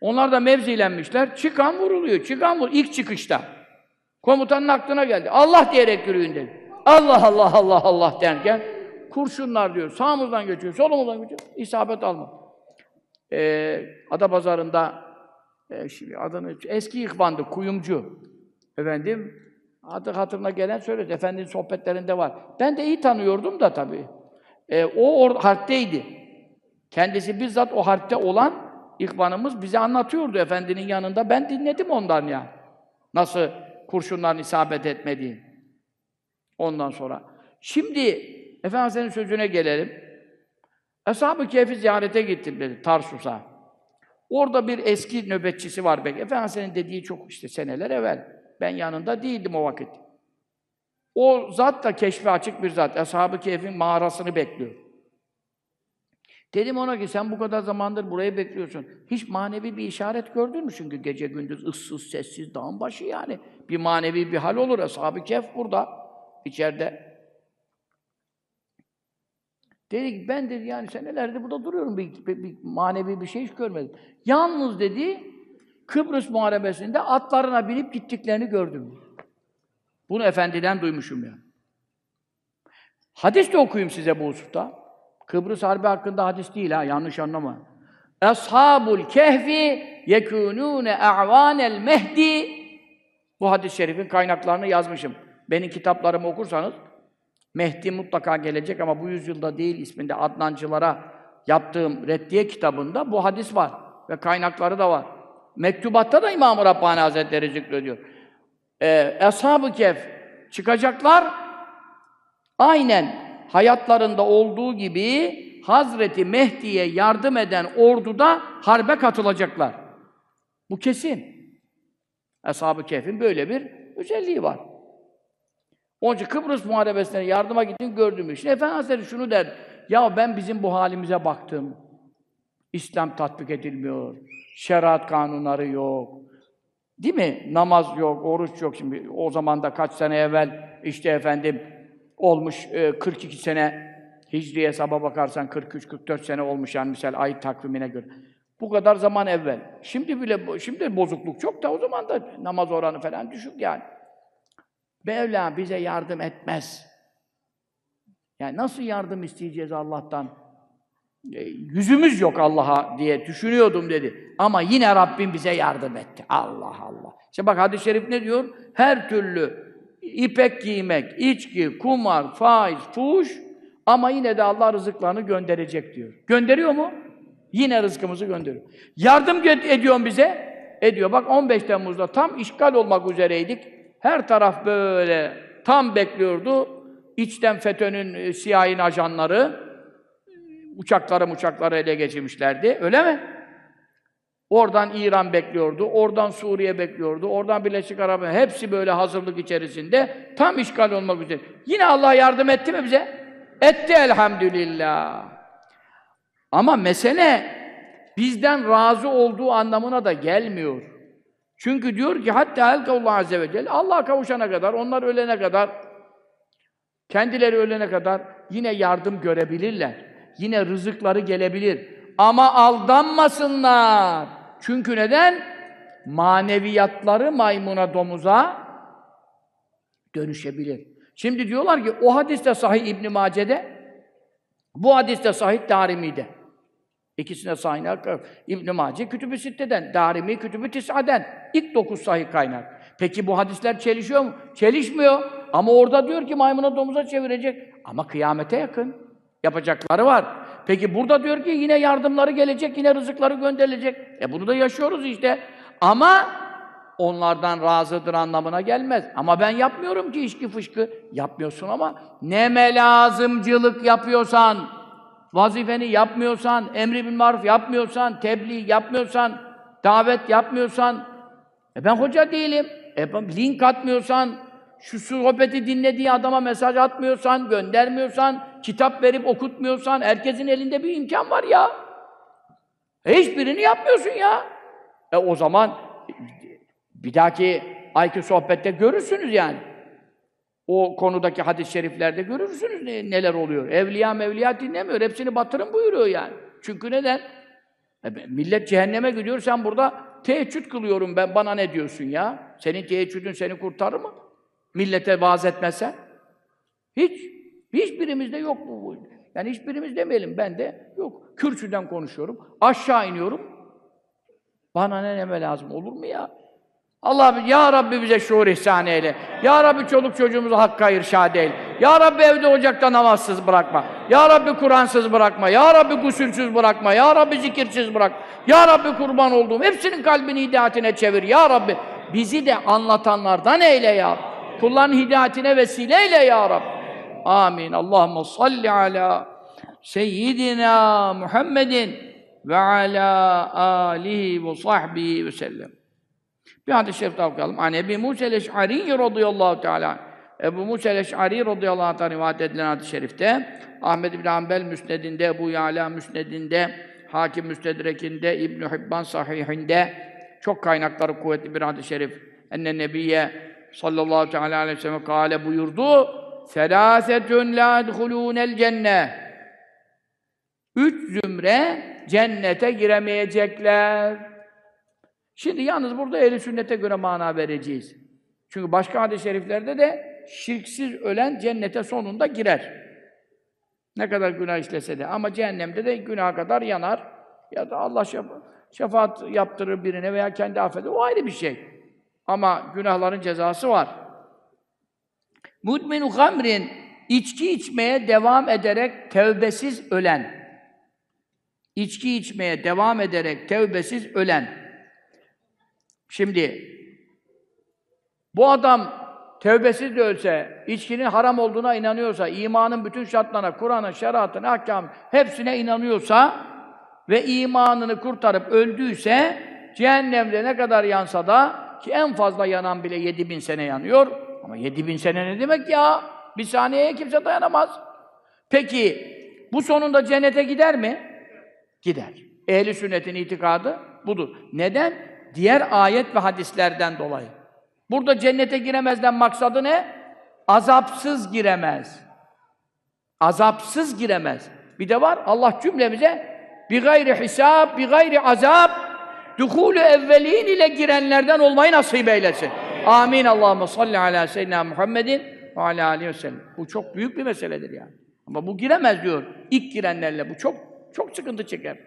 Onlar 0.00 0.32
da 0.32 0.40
mevzilenmişler. 0.40 1.36
Çıkan 1.36 1.78
vuruluyor. 1.78 2.24
Çıkan 2.24 2.60
vur. 2.60 2.68
ilk 2.72 2.92
çıkışta. 2.92 3.40
Komutanın 4.22 4.68
aklına 4.68 5.04
geldi. 5.04 5.30
Allah 5.30 5.68
diyerek 5.72 6.06
yürüyün 6.06 6.34
dedi. 6.34 6.70
Allah 6.86 7.26
Allah 7.26 7.52
Allah 7.52 7.82
Allah 7.84 8.18
derken 8.20 8.62
kurşunlar 9.10 9.74
diyor. 9.74 9.90
Sağımızdan 9.90 10.46
geçiyor, 10.46 10.74
solumuzdan 10.74 11.20
geçiyor. 11.20 11.40
İsabet 11.56 12.02
alma. 12.02 12.32
Ee, 13.32 13.82
Adapazarı'nda 14.10 15.05
e, 15.70 15.88
şimdi 15.88 16.18
adını 16.18 16.56
eski 16.66 17.02
ihvandı, 17.02 17.42
kuyumcu. 17.42 18.20
Efendim 18.78 19.42
adı 19.82 20.10
hatırına 20.10 20.50
gelen 20.50 20.78
söyledi. 20.78 21.12
Efendinin 21.12 21.46
sohbetlerinde 21.46 22.18
var. 22.18 22.32
Ben 22.60 22.76
de 22.76 22.84
iyi 22.84 23.00
tanıyordum 23.00 23.60
da 23.60 23.74
tabii. 23.74 24.04
Ee, 24.68 24.84
o 24.84 25.22
or 25.22 25.36
harpteydi. 25.36 26.02
Kendisi 26.90 27.40
bizzat 27.40 27.72
o 27.72 27.82
harpte 27.82 28.16
olan 28.16 28.54
ihvanımız 28.98 29.62
bize 29.62 29.78
anlatıyordu 29.78 30.38
efendinin 30.38 30.88
yanında. 30.88 31.30
Ben 31.30 31.48
dinledim 31.48 31.90
ondan 31.90 32.26
ya. 32.26 32.46
Nasıl 33.14 33.48
kurşunların 33.88 34.38
isabet 34.38 34.86
etmediğini. 34.86 35.40
Ondan 36.58 36.90
sonra. 36.90 37.22
Şimdi 37.60 38.00
Efendimiz'in 38.64 39.08
sözüne 39.08 39.46
gelelim. 39.46 39.92
Eshab-ı 41.06 41.48
Kehf'i 41.48 41.76
ziyarete 41.76 42.22
gittim 42.22 42.60
dedi 42.60 42.82
Tarsus'a. 42.82 43.55
Orada 44.28 44.68
bir 44.68 44.78
eski 44.78 45.28
nöbetçisi 45.28 45.84
var 45.84 46.04
belki. 46.04 46.20
Efendimiz'in 46.20 46.74
dediği 46.74 47.02
çok 47.02 47.30
işte 47.30 47.48
seneler 47.48 47.90
evvel. 47.90 48.28
Ben 48.60 48.68
yanında 48.68 49.22
değildim 49.22 49.54
o 49.54 49.64
vakit. 49.64 49.88
O 51.14 51.50
zat 51.50 51.84
da 51.84 51.96
keşfi 51.96 52.30
açık 52.30 52.62
bir 52.62 52.70
zat. 52.70 52.96
Eshab-ı 52.96 53.40
Kehf'in 53.40 53.76
mağarasını 53.76 54.34
bekliyor. 54.34 54.74
Dedim 56.54 56.76
ona 56.76 56.98
ki 56.98 57.08
sen 57.08 57.30
bu 57.30 57.38
kadar 57.38 57.60
zamandır 57.60 58.10
burayı 58.10 58.36
bekliyorsun. 58.36 58.86
Hiç 59.10 59.28
manevi 59.28 59.76
bir 59.76 59.84
işaret 59.84 60.34
gördün 60.34 60.64
mü? 60.64 60.72
Çünkü 60.76 60.96
gece 60.96 61.26
gündüz 61.26 61.66
ıssız, 61.66 62.02
sessiz, 62.02 62.54
dağın 62.54 62.80
başı 62.80 63.04
yani. 63.04 63.38
Bir 63.68 63.76
manevi 63.76 64.32
bir 64.32 64.36
hal 64.36 64.56
olur. 64.56 64.78
Eshab-ı 64.78 65.24
Kehf 65.24 65.54
burada, 65.56 65.88
içeride. 66.44 67.05
Dedi 69.90 70.10
ki 70.10 70.28
ben 70.28 70.50
dedi 70.50 70.66
yani 70.66 70.88
senelerdir 70.88 71.42
burada 71.42 71.64
duruyorum. 71.64 71.96
Bir, 71.96 72.26
bir, 72.26 72.42
bir 72.42 72.56
manevi 72.62 73.20
bir 73.20 73.26
şey 73.26 73.42
hiç 73.42 73.54
görmedim. 73.54 73.92
Yalnız 74.24 74.80
dedi 74.80 75.20
Kıbrıs 75.86 76.30
Muharebesi'nde 76.30 77.00
atlarına 77.00 77.68
binip 77.68 77.92
gittiklerini 77.92 78.46
gördüm. 78.46 79.00
Bunu 80.08 80.24
efendiden 80.24 80.80
duymuşum 80.80 81.24
ya. 81.24 81.32
Hadis 83.14 83.52
de 83.52 83.58
okuyayım 83.58 83.90
size 83.90 84.20
bu 84.20 84.26
hususta. 84.26 84.86
Kıbrıs 85.26 85.62
Harbi 85.62 85.86
hakkında 85.86 86.24
hadis 86.24 86.54
değil 86.54 86.70
ha, 86.70 86.84
yanlış 86.84 87.18
anlama. 87.18 87.58
Ashabul 88.20 89.04
kehfi 89.08 89.86
yekunune 90.06 90.98
a'vanel 90.98 91.78
mehdi 91.78 92.48
Bu 93.40 93.50
hadis-i 93.50 93.76
şerifin 93.76 94.08
kaynaklarını 94.08 94.66
yazmışım. 94.66 95.14
Benim 95.50 95.70
kitaplarımı 95.70 96.28
okursanız 96.28 96.74
Mehdi 97.56 97.90
mutlaka 97.90 98.36
gelecek 98.36 98.80
ama 98.80 99.00
bu 99.00 99.08
yüzyılda 99.08 99.58
değil 99.58 99.78
isminde 99.78 100.14
Adnancılara 100.14 100.98
yaptığım 101.46 102.06
reddiye 102.06 102.46
kitabında 102.46 103.12
bu 103.12 103.24
hadis 103.24 103.54
var. 103.54 103.70
Ve 104.10 104.16
kaynakları 104.16 104.78
da 104.78 104.90
var. 104.90 105.06
Mektubatta 105.56 106.22
da 106.22 106.30
İmam-ı 106.30 106.64
Rabbani 106.64 107.00
Hazretleri 107.00 107.50
zikrediyor. 107.50 107.98
Ee, 108.82 109.18
Ashab-ı 109.20 109.72
Kehf 109.72 110.08
çıkacaklar, 110.50 111.24
aynen 112.58 113.16
hayatlarında 113.48 114.22
olduğu 114.22 114.74
gibi 114.74 115.36
Hazreti 115.66 116.24
Mehdi'ye 116.24 116.86
yardım 116.86 117.36
eden 117.36 117.66
orduda 117.76 118.42
harbe 118.62 118.96
katılacaklar. 118.96 119.74
Bu 120.70 120.78
kesin. 120.78 121.24
Ashab-ı 122.42 122.86
Kehf'in 122.86 123.20
böyle 123.20 123.48
bir 123.48 123.66
özelliği 123.96 124.42
var. 124.42 124.58
Onun 126.06 126.16
için 126.16 126.26
Kıbrıs 126.26 126.64
Muharebesi'ne 126.64 127.20
yardıma 127.20 127.64
gittim, 127.64 127.94
gördüm. 127.94 128.36
Şimdi 128.36 128.52
Efendi 128.52 128.72
Hazretleri 128.72 129.06
şunu 129.06 129.30
der, 129.30 129.52
ya 129.88 130.16
ben 130.16 130.36
bizim 130.36 130.62
bu 130.62 130.74
halimize 130.74 131.24
baktım. 131.24 131.76
İslam 132.72 133.16
tatbik 133.16 133.50
edilmiyor, 133.50 134.16
şeriat 134.54 135.06
kanunları 135.06 135.66
yok. 135.66 136.12
Değil 136.98 137.14
mi? 137.14 137.48
Namaz 137.50 137.86
yok, 137.98 138.24
oruç 138.24 138.62
yok. 138.62 138.76
Şimdi 138.76 139.08
o 139.16 139.30
zaman 139.30 139.62
da 139.62 139.74
kaç 139.74 139.92
sene 139.92 140.16
evvel 140.16 140.78
işte 140.84 141.10
efendim 141.10 141.62
olmuş 142.16 142.66
e, 142.72 142.98
42 142.98 143.36
sene 143.36 143.96
Hicri 144.32 144.66
hesaba 144.66 145.02
bakarsan 145.02 145.46
43-44 145.46 146.24
sene 146.24 146.42
olmuş 146.42 146.74
yani 146.74 146.90
misal 146.90 147.12
ay 147.16 147.40
takvimine 147.40 147.88
göre. 147.88 148.04
Bu 148.60 148.70
kadar 148.70 148.96
zaman 148.96 149.26
evvel. 149.26 149.60
Şimdi 149.82 150.22
bile 150.22 150.58
şimdi 150.58 150.96
bozukluk 150.96 151.40
çok 151.40 151.62
da 151.62 151.72
o 151.72 151.78
zaman 151.78 152.08
da 152.08 152.20
namaz 152.42 152.72
oranı 152.72 153.00
falan 153.00 153.30
düşük 153.30 153.60
yani. 153.60 153.82
Mevla 155.06 155.56
bize 155.56 155.76
yardım 155.76 156.20
etmez. 156.20 156.86
Yani 158.40 158.56
nasıl 158.56 158.82
yardım 158.82 159.22
isteyeceğiz 159.22 159.72
Allah'tan? 159.72 160.28
E, 161.32 161.42
yüzümüz 161.44 162.20
yok 162.20 162.38
Allah'a 162.38 162.98
diye 162.98 163.26
düşünüyordum 163.26 163.90
dedi. 163.90 164.34
Ama 164.38 164.60
yine 164.60 164.94
Rabbim 164.94 165.32
bize 165.32 165.50
yardım 165.50 165.96
etti. 165.96 166.24
Allah 166.28 166.80
Allah. 166.80 167.14
İşte 167.30 167.46
bak 167.46 167.58
hadis-i 167.58 167.84
şerif 167.84 168.08
ne 168.08 168.22
diyor? 168.22 168.44
Her 168.74 169.08
türlü 169.08 169.74
ipek 170.02 170.62
giymek, 170.62 171.12
içki, 171.18 171.78
kumar, 171.78 172.34
faiz, 172.34 172.78
fuş 172.78 173.38
ama 173.86 174.10
yine 174.10 174.36
de 174.36 174.42
Allah 174.42 174.72
rızıklarını 174.72 175.20
gönderecek 175.20 175.94
diyor. 175.94 176.14
Gönderiyor 176.26 176.70
mu? 176.70 176.92
Yine 177.52 177.82
rızkımızı 177.82 178.24
gönderiyor. 178.24 178.64
Yardım 178.96 179.48
ediyor 179.48 180.04
bize. 180.04 180.46
Ediyor. 180.82 181.12
Bak 181.12 181.30
15 181.30 181.62
Temmuz'da 181.62 182.06
tam 182.06 182.38
işgal 182.38 182.74
olmak 182.74 183.10
üzereydik. 183.10 183.75
Her 184.00 184.28
taraf 184.28 184.66
böyle 184.66 185.32
tam 185.64 185.94
bekliyordu. 185.94 186.68
İçten 187.16 187.58
FETÖ'nün, 187.58 188.14
e, 188.14 188.32
CIA'nin 188.32 188.78
ajanları 188.78 189.66
uçakları 190.76 191.24
uçakları 191.30 191.76
ele 191.76 191.94
geçirmişlerdi. 191.94 192.78
Öyle 192.80 193.02
mi? 193.02 193.20
Oradan 194.50 194.90
İran 194.94 195.32
bekliyordu, 195.32 195.84
oradan 195.84 196.30
Suriye 196.30 196.78
bekliyordu, 196.78 197.26
oradan 197.26 197.64
Birleşik 197.64 198.00
Arap 198.00 198.34
hepsi 198.34 198.72
böyle 198.72 198.90
hazırlık 198.90 199.38
içerisinde 199.38 200.30
tam 200.38 200.58
işgal 200.58 200.92
olmak 200.92 201.22
üzere. 201.22 201.40
Yine 201.66 201.86
Allah 201.86 202.14
yardım 202.14 202.50
etti 202.50 202.72
mi 202.72 202.84
bize? 202.84 203.26
Etti 203.60 203.92
elhamdülillah. 203.92 205.24
Ama 206.52 206.76
mesele 206.76 207.56
bizden 208.16 208.68
razı 208.68 209.08
olduğu 209.08 209.52
anlamına 209.52 210.04
da 210.04 210.12
gelmiyor. 210.12 210.82
Çünkü 211.56 211.96
diyor 211.96 212.24
ki 212.24 212.30
hatta 212.30 212.74
elkallahu 212.74 213.10
azze 213.10 213.40
ve 213.40 213.52
celle 213.52 213.70
Allah'a 213.70 214.04
kavuşana 214.04 214.50
kadar, 214.50 214.72
onlar 214.72 215.02
ölene 215.02 215.38
kadar 215.38 215.70
kendileri 217.08 217.56
ölene 217.56 217.90
kadar 217.90 218.22
yine 218.50 218.72
yardım 218.72 219.20
görebilirler. 219.20 219.94
Yine 220.38 220.66
rızıkları 220.66 221.20
gelebilir. 221.20 221.88
Ama 222.18 222.54
aldanmasınlar. 222.54 224.28
Çünkü 224.60 224.96
neden? 224.96 225.42
Maneviyatları 226.06 227.32
maymuna, 227.32 227.94
domuza 227.94 228.66
dönüşebilir. 230.14 230.86
Şimdi 231.16 231.48
diyorlar 231.48 231.84
ki 231.84 231.92
o 232.02 232.14
hadiste 232.14 232.54
sahih 232.54 232.86
İbn 232.86 233.12
Mace'de, 233.12 233.76
bu 234.74 234.96
hadiste 234.96 235.32
sahih 235.32 235.68
Darimi'de. 235.68 236.26
İkisine 237.16 237.56
sahih 237.56 237.82
İbn 238.46 238.74
Mace 238.74 239.08
Kütüb-i 239.08 239.38
Sitte'den, 239.38 239.94
Darimi 239.94 240.38
Kütüb-i 240.38 240.70
Tis'aden. 240.70 241.26
İlk 241.54 241.74
dokuz 241.74 242.00
sahih 242.00 242.32
kaynak. 242.32 242.80
Peki 242.98 243.26
bu 243.26 243.38
hadisler 243.38 243.78
çelişiyor 243.78 244.20
mu? 244.20 244.32
Çelişmiyor. 244.54 245.22
Ama 245.52 245.72
orada 245.72 246.08
diyor 246.08 246.26
ki 246.26 246.34
maymuna 246.34 246.76
domuza 246.76 247.04
çevirecek. 247.04 247.74
Ama 247.84 248.06
kıyamete 248.06 248.56
yakın. 248.56 248.96
Yapacakları 249.44 250.06
var. 250.06 250.24
Peki 250.66 250.94
burada 250.94 251.22
diyor 251.22 251.44
ki 251.44 251.50
yine 251.50 251.78
yardımları 251.78 252.30
gelecek, 252.30 252.78
yine 252.78 252.94
rızıkları 252.94 253.34
gönderilecek. 253.34 253.96
E 254.22 254.32
bunu 254.32 254.46
da 254.46 254.54
yaşıyoruz 254.54 255.06
işte. 255.06 255.38
Ama 255.80 256.26
onlardan 256.98 257.62
razıdır 257.62 258.14
anlamına 258.14 258.60
gelmez. 258.60 259.04
Ama 259.16 259.40
ben 259.40 259.50
yapmıyorum 259.50 260.12
ki 260.12 260.24
içki 260.24 260.48
fışkı. 260.48 260.90
Yapmıyorsun 261.12 261.68
ama 261.68 261.94
neme 262.22 262.74
lazımcılık 262.74 263.84
yapıyorsan, 263.84 264.75
vazifeni 265.36 265.86
yapmıyorsan, 265.86 266.70
emri 266.74 267.06
bil 267.06 267.16
maruf 267.16 267.44
yapmıyorsan, 267.44 268.20
tebliğ 268.20 268.70
yapmıyorsan, 268.70 269.38
davet 269.84 270.28
yapmıyorsan, 270.28 271.04
e 271.76 271.84
ben 271.84 271.96
hoca 271.96 272.32
değilim. 272.32 272.66
E 272.96 273.08
link 273.36 273.62
atmıyorsan, 273.62 274.36
şu 274.80 274.98
sohbeti 274.98 275.66
dinlediği 275.66 276.12
adama 276.12 276.40
mesaj 276.40 276.76
atmıyorsan, 276.76 277.48
göndermiyorsan, 277.48 278.44
kitap 278.62 279.02
verip 279.02 279.26
okutmuyorsan, 279.26 280.00
herkesin 280.00 280.46
elinde 280.46 280.82
bir 280.82 280.96
imkan 280.96 281.30
var 281.30 281.44
ya. 281.44 281.70
E 283.04 283.14
hiçbirini 283.14 283.60
yapmıyorsun 283.60 284.10
ya. 284.10 284.44
E 285.12 285.16
o 285.16 285.36
zaman 285.36 285.78
bir 286.94 287.14
dahaki 287.14 287.62
ayki 287.94 288.22
sohbette 288.22 288.70
görürsünüz 288.70 289.32
yani. 289.32 289.56
O 290.66 290.96
konudaki 290.96 291.42
hadis-i 291.42 291.72
şeriflerde 291.72 292.22
görürsünüz 292.22 292.82
ne, 292.82 293.10
neler 293.10 293.34
oluyor. 293.34 293.68
Evliya 293.68 294.14
mevliya 294.14 294.60
dinlemiyor. 294.60 295.00
Hepsini 295.00 295.34
batırın 295.34 295.72
buyuruyor 295.72 296.06
yani. 296.06 296.34
Çünkü 296.62 296.90
neden? 296.90 297.20
E, 298.04 298.10
millet 298.28 298.68
cehenneme 298.68 299.10
gidiyor. 299.10 299.40
Sen 299.40 299.64
burada 299.64 299.94
teheccüd 300.24 300.68
kılıyorum 300.68 301.16
ben. 301.16 301.34
Bana 301.34 301.54
ne 301.54 301.72
diyorsun 301.72 302.04
ya? 302.04 302.56
Senin 302.60 302.86
teheccüdün 302.86 303.32
seni 303.32 303.58
kurtarır 303.58 304.00
mı? 304.00 304.14
Millete 304.74 305.20
vaaz 305.20 305.44
etmezsen. 305.44 305.94
Hiç. 306.96 307.36
Hiçbirimizde 307.72 308.36
yok 308.36 308.58
bu. 308.68 308.96
Yani 309.34 309.50
hiçbirimiz 309.50 309.96
demeyelim. 309.96 310.36
Ben 310.36 310.58
de 310.58 310.92
yok. 310.96 311.22
Kürsüden 311.36 311.88
konuşuyorum. 311.88 312.56
Aşağı 312.60 313.08
iniyorum. 313.08 313.40
Bana 314.74 315.02
ne 315.02 315.16
neme 315.16 315.40
lazım? 315.40 315.70
Olur 315.70 315.92
mu 315.92 316.06
ya? 316.06 316.45
Allah 317.06 317.34
ya 317.46 317.72
Rabbi 317.72 318.02
bize 318.02 318.20
şuur 318.20 318.46
ihsan 318.46 318.86
eyle. 318.86 319.14
Ya 319.42 319.64
Rabbi 319.64 319.88
çoluk 319.88 320.16
çocuğumuzu 320.16 320.56
hakka 320.56 320.90
irşad 320.90 321.34
eyle. 321.34 321.52
Ya 321.80 322.00
Rabbi 322.00 322.22
evde 322.22 322.48
ocakta 322.48 322.92
namazsız 322.92 323.46
bırakma. 323.46 323.84
Ya 324.10 324.28
Rabbi 324.28 324.54
Kur'ansız 324.54 325.12
bırakma. 325.12 325.48
Ya 325.48 325.74
Rabbi 325.74 325.94
gusülsüz 325.94 326.54
bırakma. 326.54 326.92
Ya 326.92 327.16
Rabbi 327.16 327.40
zikirsiz 327.40 327.94
bırak. 327.94 328.12
Ya 328.46 328.68
Rabbi 328.68 328.96
kurban 328.96 329.32
olduğum 329.32 329.62
hepsinin 329.62 330.02
kalbini 330.02 330.42
hidayetine 330.42 330.96
çevir. 330.96 331.22
Ya 331.22 331.50
Rabbi 331.50 331.76
bizi 332.12 332.46
de 332.46 332.56
anlatanlardan 332.56 333.60
eyle 333.60 333.90
ya. 333.90 334.18
Kulların 334.60 334.92
hidayetine 334.92 335.56
vesile 335.56 336.02
eyle 336.02 336.24
ya 336.24 336.50
Rabbi. 336.50 336.66
Amin. 337.24 337.72
Allahumme 337.72 338.24
salli 338.24 338.70
ala 338.70 339.26
seyyidina 339.82 341.14
Muhammedin 341.14 341.96
ve 342.44 342.56
ala 342.56 343.54
alihi 343.54 344.44
ve 344.44 344.54
sahbihi 344.54 345.26
ve 345.26 345.32
sellem. 345.32 345.70
Bir 346.66 346.72
hadis-i 346.72 346.98
şerif 346.98 347.18
daha 347.18 347.28
okuyalım. 347.28 347.58
An 347.58 347.72
Ebi 347.72 347.98
Musa 347.98 348.24
el-Eş'ari 348.24 348.98
radıyallahu 348.98 349.60
teala. 349.60 349.98
Ebu 350.42 350.64
Musa 350.64 350.90
el-Eş'ari 350.90 351.46
radıyallahu 351.46 351.86
anh'tan 351.86 352.10
rivayet 352.10 352.40
edilen 352.40 352.66
hadis-i 352.66 352.90
şerifte 352.90 353.58
Ahmed 353.82 354.12
ibn 354.12 354.26
Hanbel 354.26 354.62
müsnedinde, 354.62 355.24
Ebu 355.24 355.50
Yala 355.50 355.88
müsnedinde, 355.88 356.70
Hakim 357.08 357.46
müstedrekinde, 357.46 358.38
İbn 358.38 358.62
Hibban 358.62 359.02
sahihinde 359.02 359.94
çok 360.40 360.62
kaynakları 360.62 361.20
kuvvetli 361.20 361.54
bir 361.54 361.62
hadis-i 361.62 361.88
şerif. 361.88 362.22
Enne 362.50 362.78
Nebiye 362.78 363.30
sallallahu 363.72 364.30
teala 364.30 364.56
aleyhi 364.56 364.78
ve 364.78 364.80
sellem 364.80 365.04
kâle 365.04 365.44
buyurdu. 365.44 366.08
Selâsetun 366.48 367.56
lâ 367.56 367.80
edhulûnel 367.80 368.56
cenne. 368.56 369.26
Üç 370.76 370.94
zümre 371.10 371.82
cennete 372.08 372.70
giremeyecekler. 372.70 374.35
Şimdi 375.36 375.62
yalnız 375.62 375.98
burada 375.98 376.18
ehli 376.18 376.40
sünnete 376.40 376.76
göre 376.76 376.94
mana 376.94 377.36
vereceğiz. 377.36 377.96
Çünkü 378.48 378.72
başka 378.72 379.02
hadis-i 379.02 379.22
şeriflerde 379.22 379.78
de 379.78 380.16
şirksiz 380.28 380.94
ölen 380.94 381.38
cennete 381.38 381.82
sonunda 381.82 382.26
girer. 382.26 382.86
Ne 383.96 384.08
kadar 384.08 384.30
günah 384.30 384.58
işlese 384.58 384.98
de. 384.98 385.06
Ama 385.06 385.32
cehennemde 385.32 385.84
de 385.84 385.96
günah 385.96 386.36
kadar 386.36 386.62
yanar. 386.62 387.02
Ya 387.50 387.70
da 387.70 387.76
Allah 387.76 388.04
şefa 388.04 388.42
şefaat 388.72 389.30
yaptırır 389.30 389.84
birine 389.84 390.12
veya 390.12 390.34
kendi 390.34 390.60
affeder. 390.60 390.90
O 390.90 391.02
ayrı 391.02 391.26
bir 391.26 391.30
şey. 391.30 391.66
Ama 392.26 392.72
günahların 392.74 393.20
cezası 393.20 393.68
var. 393.68 393.88
Mudminu 395.62 396.18
hamrin 396.18 396.70
içki 397.08 397.50
içmeye 397.50 398.08
devam 398.08 398.48
ederek 398.48 399.10
tevbesiz 399.10 399.92
ölen. 399.92 400.46
İçki 401.76 402.16
içmeye 402.16 402.64
devam 402.64 403.00
ederek 403.00 403.48
tevbesiz 403.48 404.16
ölen. 404.16 404.65
Şimdi 406.08 406.76
bu 408.34 408.50
adam 408.50 408.92
tevbesiz 409.40 409.96
de 409.96 410.02
ölse, 410.02 410.64
içkinin 410.66 411.04
haram 411.04 411.38
olduğuna 411.38 411.74
inanıyorsa, 411.74 412.28
imanın 412.28 412.84
bütün 412.84 413.04
şartlarına, 413.04 413.56
Kur'an'ın, 413.56 413.90
şeriatına, 413.90 414.52
ahkam 414.52 414.88
hepsine 415.10 415.58
inanıyorsa 415.58 416.46
ve 417.08 417.24
imanını 417.24 418.00
kurtarıp 418.00 418.48
öldüyse 418.48 419.42
cehennemde 419.76 420.44
ne 420.44 420.56
kadar 420.56 420.84
yansa 420.84 421.26
da 421.26 421.66
ki 421.84 421.90
en 421.90 422.14
fazla 422.14 422.46
yanan 422.46 422.84
bile 422.84 422.96
7000 422.96 423.38
sene 423.38 423.62
yanıyor. 423.62 424.06
Ama 424.44 424.56
7000 424.56 424.96
sene 424.96 425.26
ne 425.26 425.40
demek 425.40 425.68
ya? 425.68 426.04
Bir 426.36 426.44
saniyeye 426.44 426.94
kimse 426.94 427.24
dayanamaz. 427.24 427.80
Peki 428.50 429.16
bu 429.52 429.62
sonunda 429.62 430.04
cennete 430.04 430.42
gider 430.42 430.76
mi? 430.76 431.00
Gider. 431.82 432.14
Ehli 432.48 432.74
sünnetin 432.74 433.14
itikadı 433.14 433.78
budur. 434.06 434.28
Neden? 434.52 435.15
Diğer 435.36 435.68
ayet 435.70 436.14
ve 436.14 436.18
hadislerden 436.18 436.98
dolayı. 436.98 437.28
Burada 437.90 438.18
cennete 438.18 438.58
giremezden 438.58 439.14
maksadı 439.14 439.64
ne? 439.64 439.84
Azapsız 440.48 441.32
giremez. 441.32 442.00
Azapsız 443.20 443.98
giremez. 443.98 444.48
Bir 444.78 444.88
de 444.88 445.00
var 445.00 445.18
Allah 445.26 445.60
cümlemize 445.62 446.36
bir 446.70 446.82
gayri 446.82 447.14
hesap, 447.14 447.78
bir 447.78 447.88
gayri 447.88 448.20
azap 448.20 448.70
duhulü 449.38 449.78
evvelin 449.78 450.46
ile 450.46 450.68
girenlerden 450.68 451.38
olmayı 451.38 451.72
nasip 451.72 452.08
eylesin. 452.08 452.50
Amin. 452.86 453.24
Allahumme 453.24 453.66
salli 453.66 453.98
ala 453.98 454.26
seyyidina 454.26 454.64
Muhammedin 454.64 455.22
ve 455.56 455.60
ala 455.60 455.88
aleyhi 455.88 456.08
ve 456.08 456.12
sellem. 456.12 456.40
Bu 456.56 456.66
çok 456.66 456.96
büyük 456.96 457.16
bir 457.16 457.22
meseledir 457.22 457.70
yani. 457.70 457.92
Ama 458.26 458.46
bu 458.46 458.56
giremez 458.56 459.02
diyor. 459.02 459.22
İlk 459.50 459.72
girenlerle 459.72 460.30
bu 460.30 460.36
çok 460.36 460.56
çok 460.94 461.16
sıkıntı 461.16 461.46
çeker. 461.46 461.78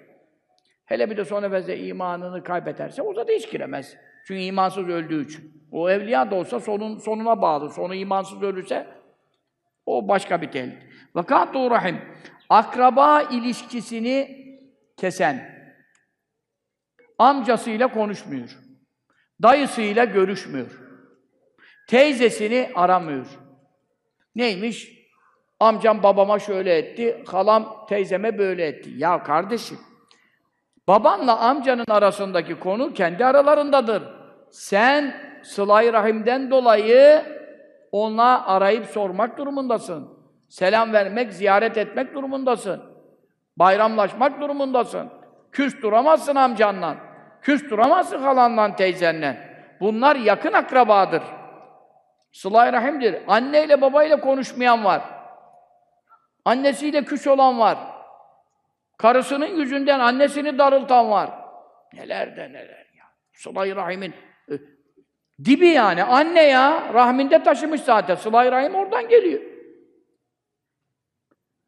Hele 0.90 1.10
bir 1.10 1.18
de 1.18 1.26
son 1.26 1.42
nefeste 1.44 1.78
imanını 1.78 2.44
kaybederse 2.44 3.02
o 3.02 3.16
da 3.16 3.26
hiç 3.30 3.52
giremez. 3.52 3.98
Çünkü 4.28 4.42
imansız 4.42 4.90
öldüğü 4.90 5.26
için. 5.26 5.64
O 5.72 5.90
evliya 5.90 6.32
da 6.32 6.36
olsa 6.36 6.60
sonun, 6.60 6.98
sonuna 6.98 7.42
bağlı. 7.42 7.70
Sonu 7.70 7.96
imansız 7.96 8.42
ölürse 8.42 8.88
o 9.86 10.08
başka 10.08 10.42
bir 10.42 10.52
tehlike. 10.52 10.90
Vakatu 11.16 11.72
rahim. 11.72 12.02
Akraba 12.50 13.22
ilişkisini 13.22 14.46
kesen. 14.98 15.60
Amcasıyla 17.18 17.88
konuşmuyor. 17.88 18.58
Dayısıyla 19.44 20.06
görüşmüyor. 20.06 20.80
Teyzesini 21.88 22.72
aramıyor. 22.76 23.28
Neymiş? 24.36 25.00
Amcam 25.60 26.04
babama 26.04 26.40
şöyle 26.40 26.78
etti, 26.78 27.24
halam 27.28 27.86
teyzeme 27.90 28.38
böyle 28.38 28.68
etti. 28.68 28.90
Ya 28.98 29.24
kardeşim, 29.24 29.78
babanla 30.90 31.40
amcanın 31.40 31.86
arasındaki 31.90 32.60
konu 32.60 32.94
kendi 32.94 33.26
aralarındadır. 33.26 34.04
Sen 34.52 35.14
sıla 35.44 35.94
rahimden 35.94 36.52
dolayı 36.52 37.26
ona 37.92 38.46
arayıp 38.46 38.86
sormak 38.86 39.38
durumundasın. 39.38 40.10
Selam 40.48 40.94
vermek, 40.94 41.34
ziyaret 41.34 41.78
etmek 41.78 42.14
durumundasın. 42.14 42.82
Bayramlaşmak 43.58 44.42
durumundasın. 44.42 45.10
Küs 45.52 45.82
duramazsın 45.82 46.36
amcanla. 46.36 46.96
Küs 47.42 47.70
duramazsın 47.70 48.22
halanla, 48.22 48.76
teyzenle. 48.76 49.50
Bunlar 49.80 50.16
yakın 50.16 50.54
akrabadır. 50.54 51.24
Sıla-i 52.32 52.74
Rahim'dir. 52.74 53.16
Anneyle 53.28 53.82
babayla 53.82 54.20
konuşmayan 54.20 54.86
var. 54.86 55.02
Annesiyle 56.46 57.06
küs 57.06 57.28
olan 57.28 57.60
var. 57.60 57.78
Karısının 59.00 59.48
yüzünden 59.48 60.00
annesini 60.00 60.58
darıltan 60.58 61.10
var. 61.10 61.32
Neler 61.94 62.38
de 62.38 62.50
neler 62.50 62.88
ya. 62.98 63.06
Sıla-i 63.34 63.76
Rahim'in 63.76 64.14
e, 64.52 64.54
dibi 65.46 65.68
yani. 65.68 66.04
Anne 66.04 66.44
ya. 66.44 66.94
Rahminde 66.94 67.44
taşımış 67.44 67.82
zaten. 67.82 68.16
Sıla-i 68.16 68.52
Rahim 68.52 68.76
oradan 68.76 69.08
geliyor. 69.08 69.42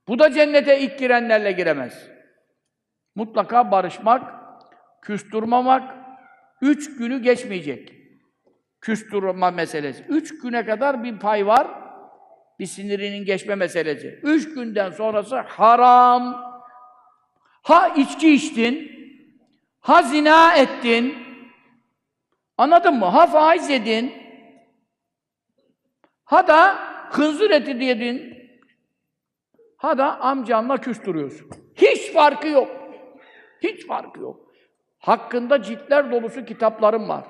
Bu 0.08 0.20
da 0.20 0.32
cennete 0.32 0.80
ilk 0.80 1.00
girenlerle 1.00 1.52
giremez. 1.52 2.10
Mutlaka 3.16 3.72
barışmak, 3.72 4.34
küstürmemek, 5.02 5.84
üç 6.62 6.98
günü 6.98 7.22
geçmeyecek. 7.22 7.94
Küstürme 8.82 9.52
meselesi. 9.52 10.04
Üç 10.10 10.42
güne 10.42 10.66
kadar 10.66 11.04
bir 11.04 11.20
pay 11.20 11.48
var, 11.48 11.68
bir 12.60 12.66
sinirinin 12.66 13.26
geçme 13.26 13.56
meselesi. 13.56 14.20
Üç 14.24 14.54
günden 14.54 14.90
sonrası 14.90 15.38
haram. 15.38 16.51
Ha 17.62 17.88
içki 17.90 18.34
içtin, 18.34 18.92
ha 19.80 20.02
zina 20.02 20.56
ettin, 20.56 21.18
anladın 22.58 23.00
mı? 23.00 23.06
Ha 23.06 23.28
faiz 23.28 23.70
yedin, 23.70 24.14
ha 26.24 26.48
da 26.48 26.76
hınzır 27.12 27.52
eti 27.52 27.86
yedin, 27.86 28.38
ha 29.78 29.98
da 29.98 30.20
amcanla 30.20 30.78
küstürüyorsun. 30.78 31.50
Hiç 31.76 32.14
farkı 32.14 32.48
yok. 32.48 32.72
Hiç 33.64 33.88
farkı 33.88 34.20
yok. 34.20 34.52
Hakkında 35.00 35.62
ciltler 35.62 36.12
dolusu 36.12 36.46
kitaplarım 36.46 37.10
var. 37.10 37.26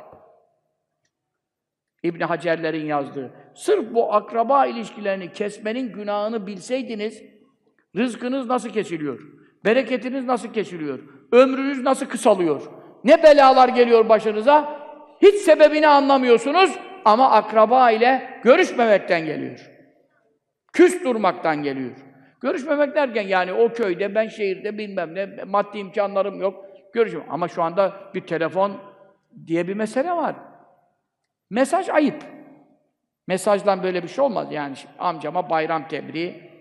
İbn 2.03 2.21
Hacerlerin 2.21 2.85
yazdığı. 2.85 3.31
Sırf 3.55 3.93
bu 3.93 4.13
akraba 4.13 4.65
ilişkilerini 4.65 5.31
kesmenin 5.31 5.93
günahını 5.93 6.47
bilseydiniz, 6.47 7.23
rızkınız 7.95 8.47
nasıl 8.47 8.69
kesiliyor? 8.69 9.40
Bereketiniz 9.65 10.25
nasıl 10.25 10.53
kesiliyor? 10.53 10.99
Ömrünüz 11.31 11.83
nasıl 11.83 12.05
kısalıyor? 12.05 12.61
Ne 13.03 13.23
belalar 13.23 13.69
geliyor 13.69 14.09
başınıza? 14.09 14.81
Hiç 15.21 15.35
sebebini 15.35 15.87
anlamıyorsunuz 15.87 16.79
ama 17.05 17.31
akraba 17.31 17.91
ile 17.91 18.39
görüşmemekten 18.43 19.25
geliyor. 19.25 19.71
Küs 20.73 21.03
durmaktan 21.03 21.63
geliyor. 21.63 21.91
Görüşmemek 22.41 22.95
derken 22.95 23.27
yani 23.27 23.53
o 23.53 23.73
köyde, 23.73 24.15
ben 24.15 24.27
şehirde 24.27 24.77
bilmem 24.77 25.15
ne, 25.15 25.43
maddi 25.47 25.77
imkanlarım 25.77 26.41
yok. 26.41 26.65
Görüşüm. 26.93 27.23
Ama 27.29 27.47
şu 27.47 27.63
anda 27.63 27.93
bir 28.13 28.21
telefon 28.21 28.77
diye 29.47 29.67
bir 29.67 29.73
mesele 29.73 30.11
var. 30.11 30.35
Mesaj 31.49 31.89
ayıp. 31.89 32.23
Mesajdan 33.27 33.83
böyle 33.83 34.03
bir 34.03 34.07
şey 34.07 34.23
olmaz. 34.23 34.47
Yani 34.51 34.75
amcama 34.99 35.49
bayram 35.49 35.87
tebriği, 35.87 36.51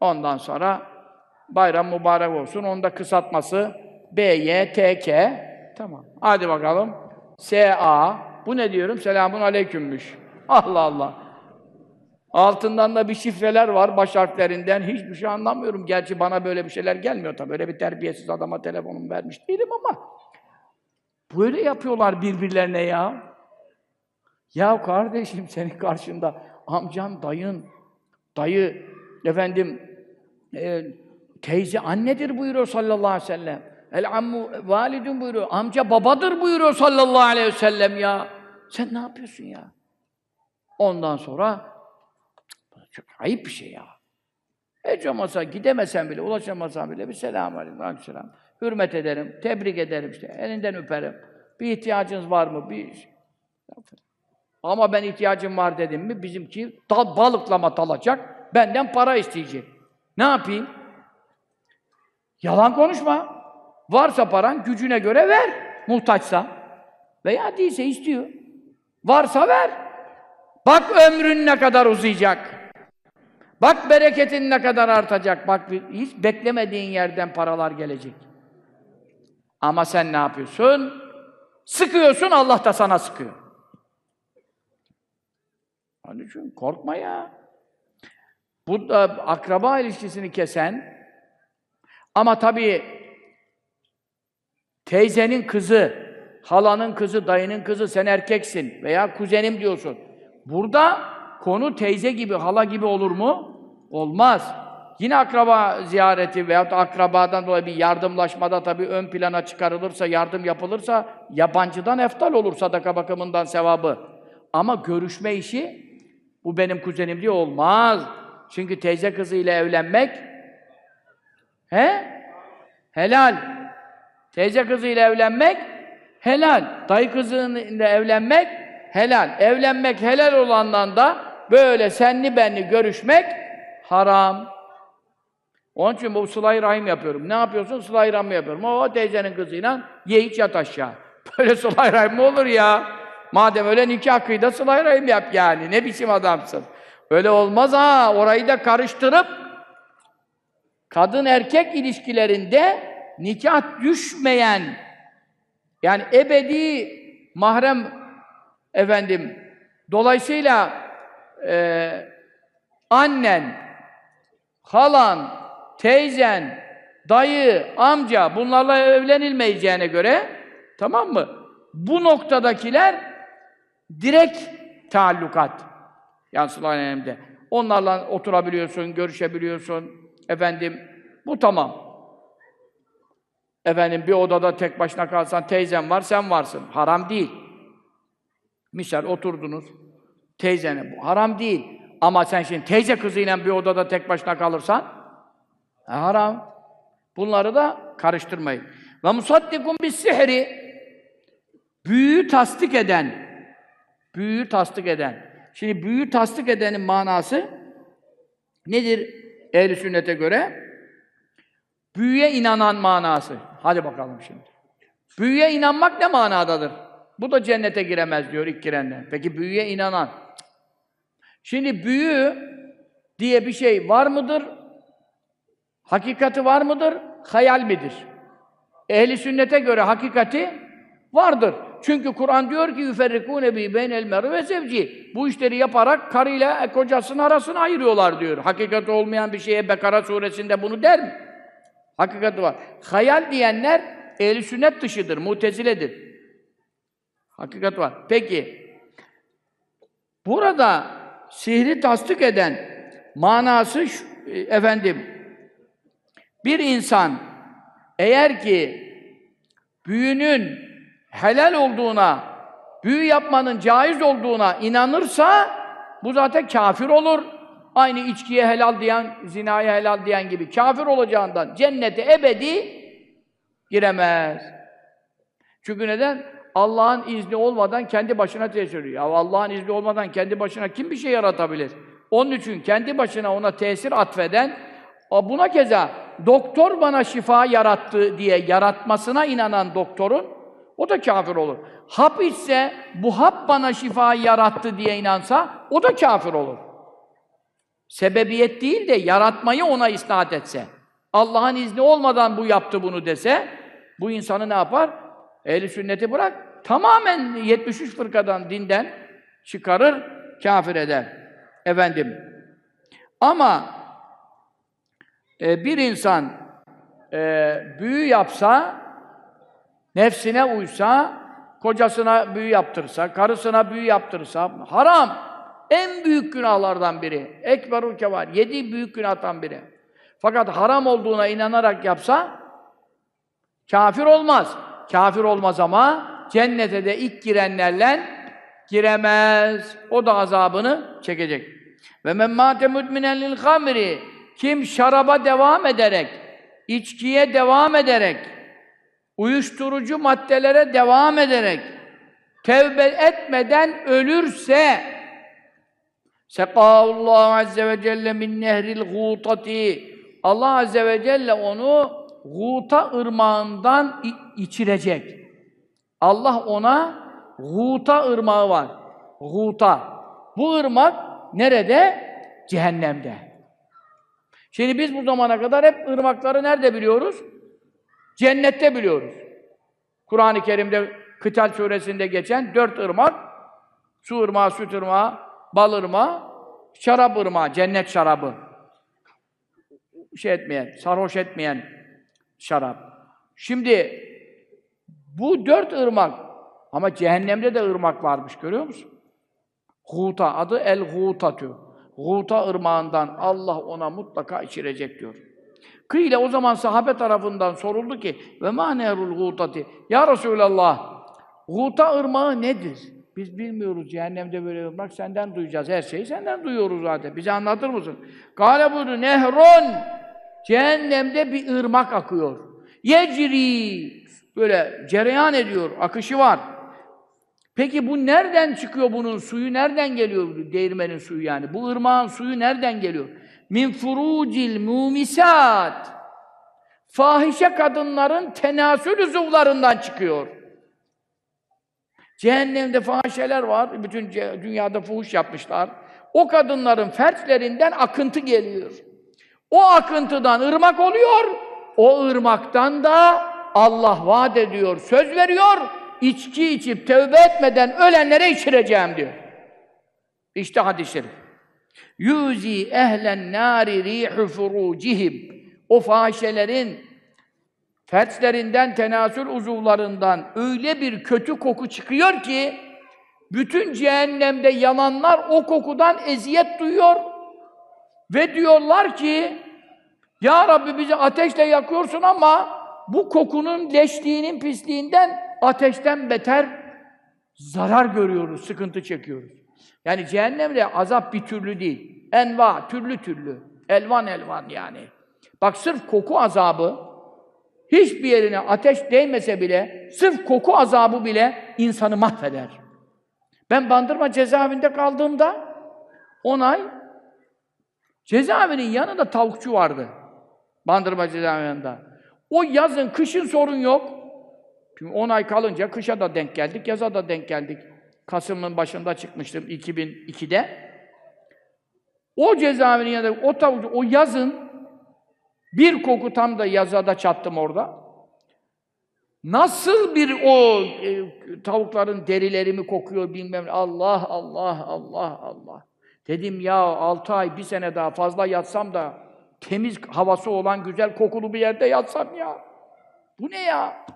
ondan 0.00 0.36
sonra 0.36 0.86
bayram 1.48 1.88
mübarek 1.88 2.30
olsun, 2.30 2.62
onu 2.62 2.82
da 2.82 2.94
kısaltması 2.94 3.72
B, 4.12 4.22
Y, 4.22 4.72
T, 4.72 4.98
K. 4.98 5.48
Tamam. 5.78 6.04
Hadi 6.20 6.48
bakalım. 6.48 6.94
S, 7.38 7.74
A. 7.74 8.16
Bu 8.46 8.56
ne 8.56 8.72
diyorum? 8.72 8.98
Selamun 8.98 9.40
aleykümmüş. 9.40 10.18
Allah 10.48 10.80
Allah. 10.80 11.14
Altından 12.30 12.94
da 12.94 13.08
bir 13.08 13.14
şifreler 13.14 13.68
var 13.68 13.96
baş 13.96 14.16
harflerinden. 14.16 14.82
Hiçbir 14.82 15.14
şey 15.14 15.28
anlamıyorum. 15.28 15.86
Gerçi 15.86 16.20
bana 16.20 16.44
böyle 16.44 16.64
bir 16.64 16.70
şeyler 16.70 16.96
gelmiyor 16.96 17.36
tabii. 17.36 17.50
Böyle 17.50 17.68
bir 17.68 17.78
terbiyesiz 17.78 18.30
adama 18.30 18.62
telefonumu 18.62 19.10
vermiş 19.10 19.48
değilim 19.48 19.68
ama 19.72 19.98
böyle 21.36 21.62
yapıyorlar 21.62 22.22
birbirlerine 22.22 22.82
ya. 22.82 23.22
Ya 24.54 24.82
kardeşim 24.82 25.48
senin 25.48 25.78
karşında 25.78 26.42
amcan, 26.66 27.22
dayın, 27.22 27.66
dayı 28.36 28.86
efendim 29.24 29.82
e, 30.54 30.82
teyze 31.42 31.80
annedir 31.80 32.38
buyuruyor 32.38 32.66
sallallahu 32.66 33.06
aleyhi 33.06 33.22
ve 33.22 33.26
sellem. 33.26 33.62
El 33.92 34.16
ammu 34.16 34.50
validun 34.64 35.20
buyuruyor. 35.20 35.46
Amca 35.50 35.90
babadır 35.90 36.40
buyuruyor 36.40 36.72
sallallahu 36.72 37.22
aleyhi 37.22 37.46
ve 37.46 37.52
sellem 37.52 37.98
ya. 37.98 38.28
Sen 38.70 38.94
ne 38.94 38.98
yapıyorsun 38.98 39.44
ya? 39.44 39.72
Ondan 40.78 41.16
sonra 41.16 41.72
çok 42.90 43.04
ayıp 43.18 43.46
bir 43.46 43.50
şey 43.50 43.70
ya. 43.70 43.84
Hiç 44.88 45.06
olmazsa 45.06 45.42
gidemesem 45.42 46.10
bile, 46.10 46.20
ulaşamasam 46.20 46.90
bile 46.90 47.08
bir 47.08 47.14
selamun 47.14 47.56
aleyküm, 47.58 47.80
aleykümselam. 47.80 48.32
Hürmet 48.62 48.94
ederim, 48.94 49.40
tebrik 49.42 49.78
ederim 49.78 50.10
işte, 50.10 50.26
elinden 50.38 50.74
öperim. 50.74 51.16
Bir 51.60 51.76
ihtiyacınız 51.76 52.30
var 52.30 52.46
mı? 52.46 52.70
Bir 52.70 53.08
Ama 54.62 54.92
ben 54.92 55.02
ihtiyacım 55.02 55.56
var 55.56 55.78
dedim 55.78 56.00
mi 56.00 56.22
bizimki 56.22 56.80
dal, 56.90 57.16
balıklama 57.16 57.76
dalacak, 57.76 58.54
benden 58.54 58.92
para 58.92 59.16
isteyecek. 59.16 59.64
Ne 60.16 60.24
yapayım? 60.24 60.77
Yalan 62.42 62.74
konuşma. 62.74 63.44
Varsa 63.90 64.28
paran 64.28 64.64
gücüne 64.64 64.98
göre 64.98 65.28
ver. 65.28 65.50
Muhtaçsa. 65.88 66.46
Veya 67.24 67.56
değilse 67.56 67.84
istiyor. 67.84 68.28
Varsa 69.04 69.48
ver. 69.48 69.70
Bak 70.66 70.90
ömrün 70.90 71.46
ne 71.46 71.58
kadar 71.58 71.86
uzayacak. 71.86 72.54
Bak 73.60 73.90
bereketin 73.90 74.50
ne 74.50 74.62
kadar 74.62 74.88
artacak. 74.88 75.48
Bak 75.48 75.70
hiç 75.92 76.16
beklemediğin 76.16 76.90
yerden 76.90 77.32
paralar 77.32 77.70
gelecek. 77.70 78.14
Ama 79.60 79.84
sen 79.84 80.12
ne 80.12 80.16
yapıyorsun? 80.16 81.02
Sıkıyorsun, 81.64 82.30
Allah 82.30 82.64
da 82.64 82.72
sana 82.72 82.98
sıkıyor. 82.98 83.34
Onun 86.04 86.18
için 86.18 86.50
korkma 86.50 86.96
ya. 86.96 87.30
Bu 88.68 88.88
da 88.88 89.00
akraba 89.02 89.80
ilişkisini 89.80 90.32
kesen 90.32 90.97
ama 92.18 92.38
tabii 92.38 92.82
teyzenin 94.84 95.42
kızı, 95.42 95.94
halanın 96.44 96.92
kızı, 96.92 97.26
dayının 97.26 97.64
kızı, 97.64 97.88
sen 97.88 98.06
erkeksin 98.06 98.74
veya 98.82 99.14
kuzenim 99.14 99.60
diyorsun. 99.60 99.98
Burada 100.46 100.98
konu 101.40 101.74
teyze 101.74 102.12
gibi, 102.12 102.34
hala 102.34 102.64
gibi 102.64 102.86
olur 102.86 103.10
mu? 103.10 103.60
Olmaz. 103.90 104.54
Yine 104.98 105.16
akraba 105.16 105.82
ziyareti 105.82 106.48
veyahut 106.48 106.70
da 106.70 106.76
akrabadan 106.76 107.46
dolayı 107.46 107.66
bir 107.66 107.74
yardımlaşmada 107.76 108.62
tabii 108.62 108.86
ön 108.86 109.10
plana 109.10 109.44
çıkarılırsa, 109.44 110.06
yardım 110.06 110.44
yapılırsa 110.44 111.08
yabancıdan 111.30 111.98
eftal 111.98 112.32
olur 112.32 112.56
sadaka 112.56 112.96
bakımından 112.96 113.44
sevabı. 113.44 113.98
Ama 114.52 114.74
görüşme 114.74 115.34
işi 115.34 115.88
bu 116.44 116.56
benim 116.56 116.80
kuzenim 116.80 117.20
diye 117.20 117.30
olmaz. 117.30 118.02
Çünkü 118.50 118.80
teyze 118.80 119.14
kızıyla 119.14 119.52
evlenmek 119.52 120.10
he? 121.70 122.04
Helal. 122.92 123.36
Teyze 124.32 124.66
kızıyla 124.66 125.08
evlenmek 125.08 125.56
helal. 126.20 126.64
Dayı 126.88 127.12
kızıyla 127.12 127.88
evlenmek 127.88 128.48
helal. 128.90 129.30
Evlenmek 129.38 130.02
helal 130.02 130.32
olandan 130.32 130.96
da 130.96 131.16
böyle 131.50 131.90
senli 131.90 132.36
benli 132.36 132.68
görüşmek 132.68 133.26
haram. 133.82 134.58
Onun 135.74 135.94
için 135.94 136.14
bu 136.14 136.26
sıla 136.26 136.62
rahim 136.62 136.86
yapıyorum. 136.86 137.28
Ne 137.28 137.34
yapıyorsun? 137.34 137.80
sıla 137.80 138.12
rahim 138.12 138.32
yapıyorum. 138.32 138.64
O 138.64 138.92
teyzenin 138.92 139.34
kızıyla 139.34 139.80
ye 140.06 140.20
iç 140.20 140.38
yat 140.38 140.56
aşağı. 140.56 140.92
Böyle 141.38 141.56
sıla 141.56 141.92
rahim 141.92 142.14
mi 142.14 142.20
olur 142.20 142.46
ya? 142.46 142.84
Madem 143.32 143.66
öyle 143.66 143.88
nikah 143.88 144.26
kıyda 144.26 144.50
sıla 144.50 144.84
rahim 144.84 145.08
yap 145.08 145.24
yani. 145.32 145.70
Ne 145.70 145.84
biçim 145.84 146.10
adamsın? 146.10 146.64
Öyle 147.10 147.30
olmaz 147.30 147.72
ha. 147.72 148.14
Orayı 148.14 148.48
da 148.48 148.62
karıştırıp 148.62 149.26
kadın 150.88 151.24
erkek 151.24 151.74
ilişkilerinde 151.74 152.82
nikah 153.18 153.80
düşmeyen 153.82 154.62
yani 155.82 156.02
ebedi 156.12 156.92
mahrem 157.34 157.92
efendim 158.74 159.38
dolayısıyla 159.90 160.72
e, 161.46 161.90
annen, 162.90 163.56
halan, 164.62 165.30
teyzen, 165.78 166.64
dayı, 167.08 167.66
amca 167.76 168.36
bunlarla 168.36 168.78
evlenilmeyeceğine 168.78 169.86
göre 169.86 170.28
tamam 170.78 171.12
mı? 171.12 171.28
Bu 171.74 172.04
noktadakiler 172.04 173.14
direkt 174.00 174.38
taallukat. 174.90 175.64
Yansılan 176.32 176.78
önemli. 176.78 177.18
Onlarla 177.50 178.08
oturabiliyorsun, 178.08 178.94
görüşebiliyorsun. 178.94 180.07
Efendim, 180.28 180.80
bu 181.26 181.38
tamam. 181.38 181.88
Efendim 183.64 184.04
bir 184.06 184.12
odada 184.12 184.56
tek 184.56 184.78
başına 184.78 185.08
kalsan 185.08 185.46
teyzen 185.46 185.90
var, 185.90 186.00
sen 186.00 186.30
varsın. 186.30 186.62
Haram 186.70 187.08
değil. 187.08 187.30
Misal 188.72 189.04
oturdunuz, 189.04 189.64
teyzene 190.38 190.96
bu 190.96 191.06
haram 191.06 191.38
değil. 191.38 191.64
Ama 192.00 192.24
sen 192.24 192.42
şimdi 192.42 192.64
teyze 192.64 192.96
kızıyla 192.96 193.44
bir 193.44 193.50
odada 193.50 193.88
tek 193.88 194.08
başına 194.08 194.38
kalırsan 194.38 194.84
e, 195.88 195.92
haram. 195.92 196.54
Bunları 197.16 197.54
da 197.54 197.94
karıştırmayın. 197.98 198.62
Ve 199.04 199.12
musaddikum 199.12 199.76
bis 199.82 199.96
sihri 199.96 200.48
büyüyü 201.86 202.28
tasdik 202.28 202.74
eden 202.74 203.28
büyüyü 204.14 204.48
tasdik 204.48 204.86
eden. 204.86 205.28
Şimdi 205.54 205.82
büyüyü 205.82 206.10
tasdik 206.10 206.48
edenin 206.48 206.80
manası 206.80 207.50
nedir 208.66 209.14
ehl 209.52 209.74
sünnete 209.74 210.14
göre? 210.14 210.68
Büyüye 211.96 212.32
inanan 212.32 212.76
manası. 212.76 213.36
Hadi 213.62 213.84
bakalım 213.84 214.22
şimdi. 214.26 214.44
Büyüye 215.18 215.52
inanmak 215.52 216.00
ne 216.00 216.06
manadadır? 216.06 216.72
Bu 217.18 217.30
da 217.30 217.42
cennete 217.42 217.82
giremez 217.82 218.32
diyor 218.32 218.46
ilk 218.46 218.62
girenler. 218.62 219.10
Peki 219.10 219.38
büyüye 219.38 219.68
inanan. 219.68 220.10
Şimdi 221.42 221.84
büyü 221.84 222.36
diye 223.18 223.46
bir 223.46 223.52
şey 223.52 223.88
var 223.88 224.06
mıdır? 224.06 224.42
Hakikati 225.82 226.44
var 226.44 226.62
mıdır? 226.62 226.94
Hayal 227.26 227.62
midir? 227.62 227.92
Ehli 228.88 229.16
sünnete 229.16 229.58
göre 229.58 229.80
hakikati 229.80 230.50
vardır. 231.12 231.54
Çünkü 231.82 232.12
Kur'an 232.12 232.50
diyor 232.50 232.74
ki 232.74 232.80
yüferrikûne 232.80 233.56
bî 233.56 233.74
beynel 233.74 234.04
mer'i 234.04 234.30
ve 234.30 234.42
zevci. 234.42 235.12
Bu 235.14 235.28
işleri 235.28 235.56
yaparak 235.56 236.12
karıyla 236.12 236.72
kocasının 236.72 237.22
arasını 237.22 237.58
ayırıyorlar 237.58 238.20
diyor. 238.20 238.38
Hakikat 238.38 238.88
olmayan 238.88 239.32
bir 239.32 239.38
şeye 239.38 239.68
Bekara 239.68 240.02
suresinde 240.02 240.62
bunu 240.62 240.82
der 240.82 241.00
mi? 241.00 241.12
Hakikati 241.96 242.42
var. 242.42 242.54
Hayal 242.84 243.32
diyenler 243.32 243.82
ehl 244.18 244.42
sünnet 244.42 244.82
dışıdır, 244.82 245.18
muteziledir. 245.18 246.08
Hakikat 247.28 247.78
var. 247.78 247.92
Peki 248.08 248.68
burada 250.26 250.86
sihri 251.30 251.80
tasdik 251.80 252.22
eden 252.22 252.70
manası 253.14 253.86
şu, 253.86 254.04
e, 254.26 254.40
efendim 254.40 255.06
bir 256.44 256.58
insan 256.58 257.18
eğer 257.98 258.40
ki 258.40 258.88
büyünün 259.86 260.67
helal 261.10 261.52
olduğuna, 261.54 262.18
büyü 262.84 263.04
yapmanın 263.04 263.60
caiz 263.60 264.02
olduğuna 264.02 264.54
inanırsa 264.54 265.50
bu 266.04 266.12
zaten 266.12 266.48
kafir 266.48 266.88
olur. 266.88 267.22
Aynı 267.74 267.98
içkiye 267.98 268.46
helal 268.46 268.80
diyen, 268.80 269.14
zinaya 269.24 269.74
helal 269.74 270.06
diyen 270.06 270.28
gibi 270.28 270.50
kafir 270.50 270.86
olacağından 270.86 271.54
cennete 271.54 272.12
ebedi 272.12 272.82
giremez. 273.70 274.42
Çünkü 275.62 275.88
neden? 275.88 276.22
Allah'ın 276.54 277.04
izni 277.08 277.36
olmadan 277.36 277.88
kendi 277.88 278.18
başına 278.18 278.50
tesir 278.50 278.78
ediyor. 278.78 279.04
Allah'ın 279.10 279.50
izni 279.50 279.72
olmadan 279.72 280.12
kendi 280.12 280.40
başına 280.40 280.68
kim 280.68 280.90
bir 280.90 280.96
şey 280.96 281.12
yaratabilir? 281.12 281.72
Onun 282.10 282.30
için 282.30 282.60
kendi 282.60 282.98
başına 282.98 283.34
ona 283.34 283.50
tesir 283.50 284.00
atfeden, 284.00 284.56
buna 285.10 285.48
keza 285.48 285.90
doktor 286.26 286.80
bana 286.80 287.04
şifa 287.04 287.44
yarattı 287.44 288.18
diye 288.18 288.38
yaratmasına 288.38 289.24
inanan 289.24 289.74
doktorun, 289.74 290.26
o 290.78 290.88
da 290.88 291.00
kafir 291.00 291.36
olur. 291.36 291.56
Hap 291.88 292.22
içse, 292.22 292.74
bu 292.94 293.20
hap 293.20 293.48
bana 293.48 293.72
şifa 293.72 294.14
yarattı 294.14 294.78
diye 294.78 294.98
inansa, 294.98 295.66
o 295.70 295.82
da 295.82 295.94
kafir 295.94 296.32
olur. 296.32 296.56
Sebebiyet 297.88 298.60
değil 298.60 298.88
de 298.88 298.94
yaratmayı 298.94 299.64
ona 299.64 299.88
isnat 299.88 300.32
etse. 300.32 300.64
Allah'ın 301.12 301.56
izni 301.56 301.80
olmadan 301.80 302.36
bu 302.36 302.46
yaptı 302.46 302.82
bunu 302.82 303.06
dese, 303.06 303.48
bu 304.00 304.10
insanı 304.10 304.48
ne 304.48 304.54
yapar? 304.54 304.90
Ehli 305.44 305.68
sünneti 305.68 306.12
bırak, 306.12 306.64
tamamen 306.64 307.34
73 307.34 307.96
fırkadan, 307.96 308.50
dinden 308.50 308.92
çıkarır, 309.44 310.02
kafir 310.42 310.76
eder. 310.76 311.16
Efendim. 311.66 312.16
Ama 313.20 313.74
e, 315.40 315.64
bir 315.64 315.78
insan 315.78 316.32
e, 317.12 317.54
büyü 317.80 318.06
yapsa, 318.06 318.77
nefsine 319.94 320.44
uysa, 320.44 321.12
kocasına 321.62 322.34
büyü 322.34 322.48
yaptırsa, 322.48 323.12
karısına 323.12 323.70
büyü 323.70 323.84
yaptırsa, 323.84 324.50
haram. 324.70 325.16
En 325.70 326.04
büyük 326.04 326.32
günahlardan 326.32 327.02
biri. 327.02 327.40
Ekberul 327.42 327.96
kevar. 327.96 328.28
Yedi 328.28 328.72
büyük 328.72 328.94
günahtan 328.94 329.42
biri. 329.42 329.60
Fakat 330.22 330.48
haram 330.48 330.86
olduğuna 330.86 331.26
inanarak 331.26 331.84
yapsa 331.84 332.40
kafir 333.70 334.04
olmaz. 334.04 334.56
Kafir 334.92 335.24
olmaz 335.24 335.60
ama 335.60 336.10
cennete 336.32 336.84
de 336.84 336.98
ilk 336.98 337.22
girenlerle 337.22 338.00
giremez. 338.70 339.76
O 339.90 340.06
da 340.06 340.14
azabını 340.14 341.00
çekecek. 341.02 341.48
Ve 342.04 342.12
men 342.12 342.30
mâte 342.30 342.66
mudminen 342.66 343.20
lil 343.20 343.36
kim 344.38 344.64
şaraba 344.64 345.24
devam 345.24 345.66
ederek, 345.66 346.08
içkiye 346.68 347.34
devam 347.34 347.76
ederek, 347.76 348.16
uyuşturucu 349.18 349.98
maddelere 349.98 350.74
devam 350.74 351.18
ederek, 351.18 351.60
tevbe 352.44 352.82
etmeden 352.82 353.88
ölürse 353.88 354.80
Sekâhullâhu 356.28 357.32
azze 357.32 357.66
ve 357.68 357.82
celle 357.82 358.12
min 358.12 358.40
nehril 358.40 358.80
gûtati 358.80 359.82
Allah 360.22 360.58
azze 360.58 360.86
ve 360.86 361.02
celle 361.02 361.32
onu 361.32 361.98
Gûta 362.24 363.00
ırmağından 363.00 364.02
içirecek. 364.36 365.28
Allah 366.00 366.44
ona 366.46 367.08
Gûta 367.38 368.12
ırmağı 368.12 368.48
var. 368.48 368.66
Gûta. 369.20 369.80
Bu 370.36 370.54
ırmak 370.54 370.94
nerede? 371.34 372.08
Cehennemde. 372.48 373.14
Şimdi 374.50 374.78
biz 374.78 374.94
bu 374.94 375.02
zamana 375.02 375.40
kadar 375.40 375.64
hep 375.64 375.88
ırmakları 375.88 376.42
nerede 376.42 376.74
biliyoruz? 376.74 377.16
Cennette 378.18 378.74
biliyoruz. 378.74 379.14
Kur'an-ı 380.06 380.40
Kerim'de 380.40 380.92
Kıtal 381.20 381.52
suresinde 381.52 382.06
geçen 382.06 382.54
dört 382.54 382.78
ırmak, 382.78 383.14
su 384.02 384.20
ırmağı, 384.20 384.50
süt 384.50 384.72
ırmağı, 384.72 385.18
bal 385.52 385.72
ırmağı, 385.72 386.22
şarap 386.74 387.16
ırmağı, 387.16 387.52
cennet 387.52 387.88
şarabı. 387.88 388.34
Şey 390.16 390.32
etmeyen, 390.32 390.76
sarhoş 390.80 391.16
etmeyen 391.16 391.64
şarap. 392.38 392.76
Şimdi 393.36 394.02
bu 395.18 395.46
dört 395.46 395.72
ırmak 395.72 396.20
ama 396.72 396.94
cehennemde 396.94 397.54
de 397.54 397.62
ırmak 397.62 398.04
varmış 398.04 398.36
görüyor 398.36 398.64
musun? 398.66 398.90
Huta 399.84 400.34
adı 400.34 400.58
El 400.58 400.80
Hutatü. 400.80 401.50
Huta 401.94 402.48
ırmağından 402.48 403.16
Allah 403.18 403.58
ona 403.58 403.90
mutlaka 403.90 404.42
içirecek 404.42 405.00
diyor. 405.00 405.27
Kıyle 405.88 406.16
o 406.18 406.28
zaman 406.28 406.54
sahabe 406.54 406.96
tarafından 406.96 407.54
soruldu 407.54 408.00
ki 408.00 408.16
ve 408.42 408.50
ma 408.50 408.74
nehrul 408.74 409.18
hutati 409.20 409.66
ya 409.90 410.12
Resulallah 410.12 411.02
huta 411.46 411.98
ırmağı 411.98 412.42
nedir? 412.42 412.78
Biz 413.16 413.38
bilmiyoruz 413.38 413.90
cehennemde 413.90 414.44
böyle 414.44 414.66
ırmak 414.66 414.92
senden 414.92 415.34
duyacağız. 415.34 415.68
Her 415.68 415.82
şeyi 415.82 416.06
senden 416.06 416.44
duyuyoruz 416.44 416.82
zaten. 416.82 417.16
Bize 417.16 417.32
anlatır 417.32 417.68
mısın? 417.68 417.96
Kale 418.34 418.74
buyurdu 418.74 419.00
nehrun 419.00 419.74
cehennemde 420.46 421.32
bir 421.32 421.54
ırmak 421.54 421.92
akıyor. 421.92 422.38
Yecri 422.82 423.92
böyle 424.36 424.86
cereyan 424.90 425.34
ediyor, 425.34 425.70
akışı 425.80 426.18
var. 426.18 426.38
Peki 427.56 427.88
bu 427.88 428.06
nereden 428.06 428.54
çıkıyor 428.54 428.92
bunun 428.92 429.18
suyu? 429.18 429.52
Nereden 429.52 429.96
geliyor 429.96 430.52
değirmenin 430.52 430.98
suyu 430.98 431.22
yani? 431.22 431.54
Bu 431.54 431.68
ırmağın 431.68 432.06
suyu 432.06 432.38
nereden 432.38 432.80
geliyor? 432.80 433.08
Min 433.50 433.72
furucil 433.72 434.60
mumisat. 434.60 435.92
Fahişe 436.88 437.54
kadınların 437.54 438.30
tenasül 438.30 438.98
uzuvlarından 438.98 439.76
çıkıyor. 439.76 440.26
Cehennemde 442.18 442.80
fahişeler 442.80 443.42
var. 443.42 443.82
Bütün 443.82 444.12
dünyada 444.12 444.80
fuhuş 444.80 445.14
yapmışlar. 445.14 445.70
O 446.12 446.28
kadınların 446.28 446.90
fertlerinden 446.90 447.72
akıntı 447.72 448.20
geliyor. 448.20 448.72
O 449.50 449.62
akıntıdan 449.62 450.40
ırmak 450.40 450.80
oluyor. 450.80 451.24
O 451.76 452.04
ırmaktan 452.06 452.84
da 452.84 453.24
Allah 453.54 454.06
vaat 454.06 454.36
ediyor, 454.36 454.76
söz 454.76 455.16
veriyor 455.16 455.58
içki 456.00 456.54
içip 456.54 456.86
tövbe 456.86 457.16
etmeden 457.18 457.76
ölenlere 457.76 458.30
içireceğim 458.30 458.96
diyor. 458.96 459.12
İşte 460.34 460.60
hadis-i 460.60 460.92
şerif. 460.92 461.10
Yuzi 461.98 462.68
ehlen 462.68 463.32
nari 463.32 463.84
rihu 463.84 464.26
furucihim. 464.26 465.44
O 465.68 465.80
fahişelerin 465.80 466.80
fertlerinden, 467.86 468.74
tenasül 468.74 469.26
uzuvlarından 469.26 470.24
öyle 470.34 470.80
bir 470.80 471.02
kötü 471.04 471.38
koku 471.38 471.68
çıkıyor 471.68 472.22
ki 472.22 472.54
bütün 473.32 473.72
cehennemde 473.72 474.48
yananlar 474.48 475.20
o 475.30 475.46
kokudan 475.46 475.98
eziyet 476.06 476.60
duyuyor 476.60 476.96
ve 478.14 478.34
diyorlar 478.34 478.96
ki 478.96 479.38
Ya 480.20 480.48
Rabbi 480.48 480.78
bizi 480.78 480.94
ateşle 480.94 481.42
yakıyorsun 481.42 482.02
ama 482.02 482.58
bu 482.88 483.08
kokunun 483.08 483.70
leşliğinin, 483.70 484.40
pisliğinden 484.40 485.20
ateşten 485.42 486.10
beter 486.10 486.48
zarar 487.34 487.86
görüyoruz, 487.86 488.44
sıkıntı 488.44 488.82
çekiyoruz. 488.82 489.37
Yani 489.88 490.06
cehennemde 490.06 490.66
azap 490.66 491.12
bir 491.12 491.20
türlü 491.20 491.60
değil. 491.60 492.08
Enva, 492.12 492.68
türlü 492.68 492.98
türlü. 492.98 493.38
Elvan 493.68 494.06
elvan 494.06 494.44
yani. 494.48 494.80
Bak 495.42 495.56
sırf 495.56 495.86
koku 495.86 496.20
azabı, 496.20 496.76
hiçbir 497.72 498.08
yerine 498.08 498.38
ateş 498.38 498.90
değmese 498.90 499.40
bile, 499.40 499.88
sırf 499.92 500.24
koku 500.24 500.56
azabı 500.56 501.04
bile 501.04 501.54
insanı 501.58 501.96
mahveder. 501.96 502.48
Ben 503.50 503.70
Bandırma 503.70 504.12
cezaevinde 504.12 504.72
kaldığımda 504.72 505.54
10 506.24 506.40
ay 506.40 506.60
cezaevinin 508.04 508.70
yanında 508.70 509.04
tavukçu 509.04 509.52
vardı. 509.52 509.88
Bandırma 510.66 511.08
cezaevinde. 511.08 511.74
O 512.30 512.42
yazın, 512.42 512.88
kışın 512.88 513.24
sorun 513.24 513.56
yok. 513.56 513.90
Çünkü 514.78 514.92
10 514.92 515.08
ay 515.08 515.26
kalınca 515.26 515.70
kışa 515.70 516.00
da 516.00 516.14
denk 516.14 516.34
geldik, 516.34 516.68
yaza 516.68 516.94
da 516.94 517.08
denk 517.08 517.28
geldik. 517.28 517.58
Kasım'ın 518.08 518.56
başında 518.56 518.94
çıkmıştım 518.96 519.44
2002'de. 519.48 520.68
O 522.16 522.36
cezaevinin 522.36 522.90
yanında, 522.90 523.20
o 523.26 523.38
tavukçu, 523.38 523.70
o 523.72 523.82
yazın 523.82 524.50
bir 525.52 525.82
koku 525.82 526.12
tam 526.12 526.38
da 526.38 526.46
yazada 526.46 526.98
çattım 526.98 527.38
orada. 527.38 527.88
Nasıl 529.24 529.94
bir 529.94 530.16
o 530.24 530.60
e, 530.62 531.42
tavukların 531.42 532.06
derilerimi 532.06 532.66
kokuyor 532.66 533.14
bilmem 533.14 533.46
Allah 533.50 534.08
Allah 534.08 534.66
Allah 534.66 535.18
Allah. 535.18 535.66
Dedim 536.06 536.40
ya 536.40 536.56
altı 536.56 537.14
ay 537.14 537.36
bir 537.36 537.42
sene 537.42 537.74
daha 537.74 537.90
fazla 537.90 538.26
yatsam 538.26 538.74
da 538.74 538.98
temiz 539.40 539.76
havası 539.88 540.30
olan 540.30 540.64
güzel 540.64 540.94
kokulu 540.94 541.32
bir 541.32 541.40
yerde 541.40 541.66
yatsam 541.66 542.14
ya. 542.16 542.44
Bu 543.20 543.30
ne 543.30 543.42
ya? 543.42 543.86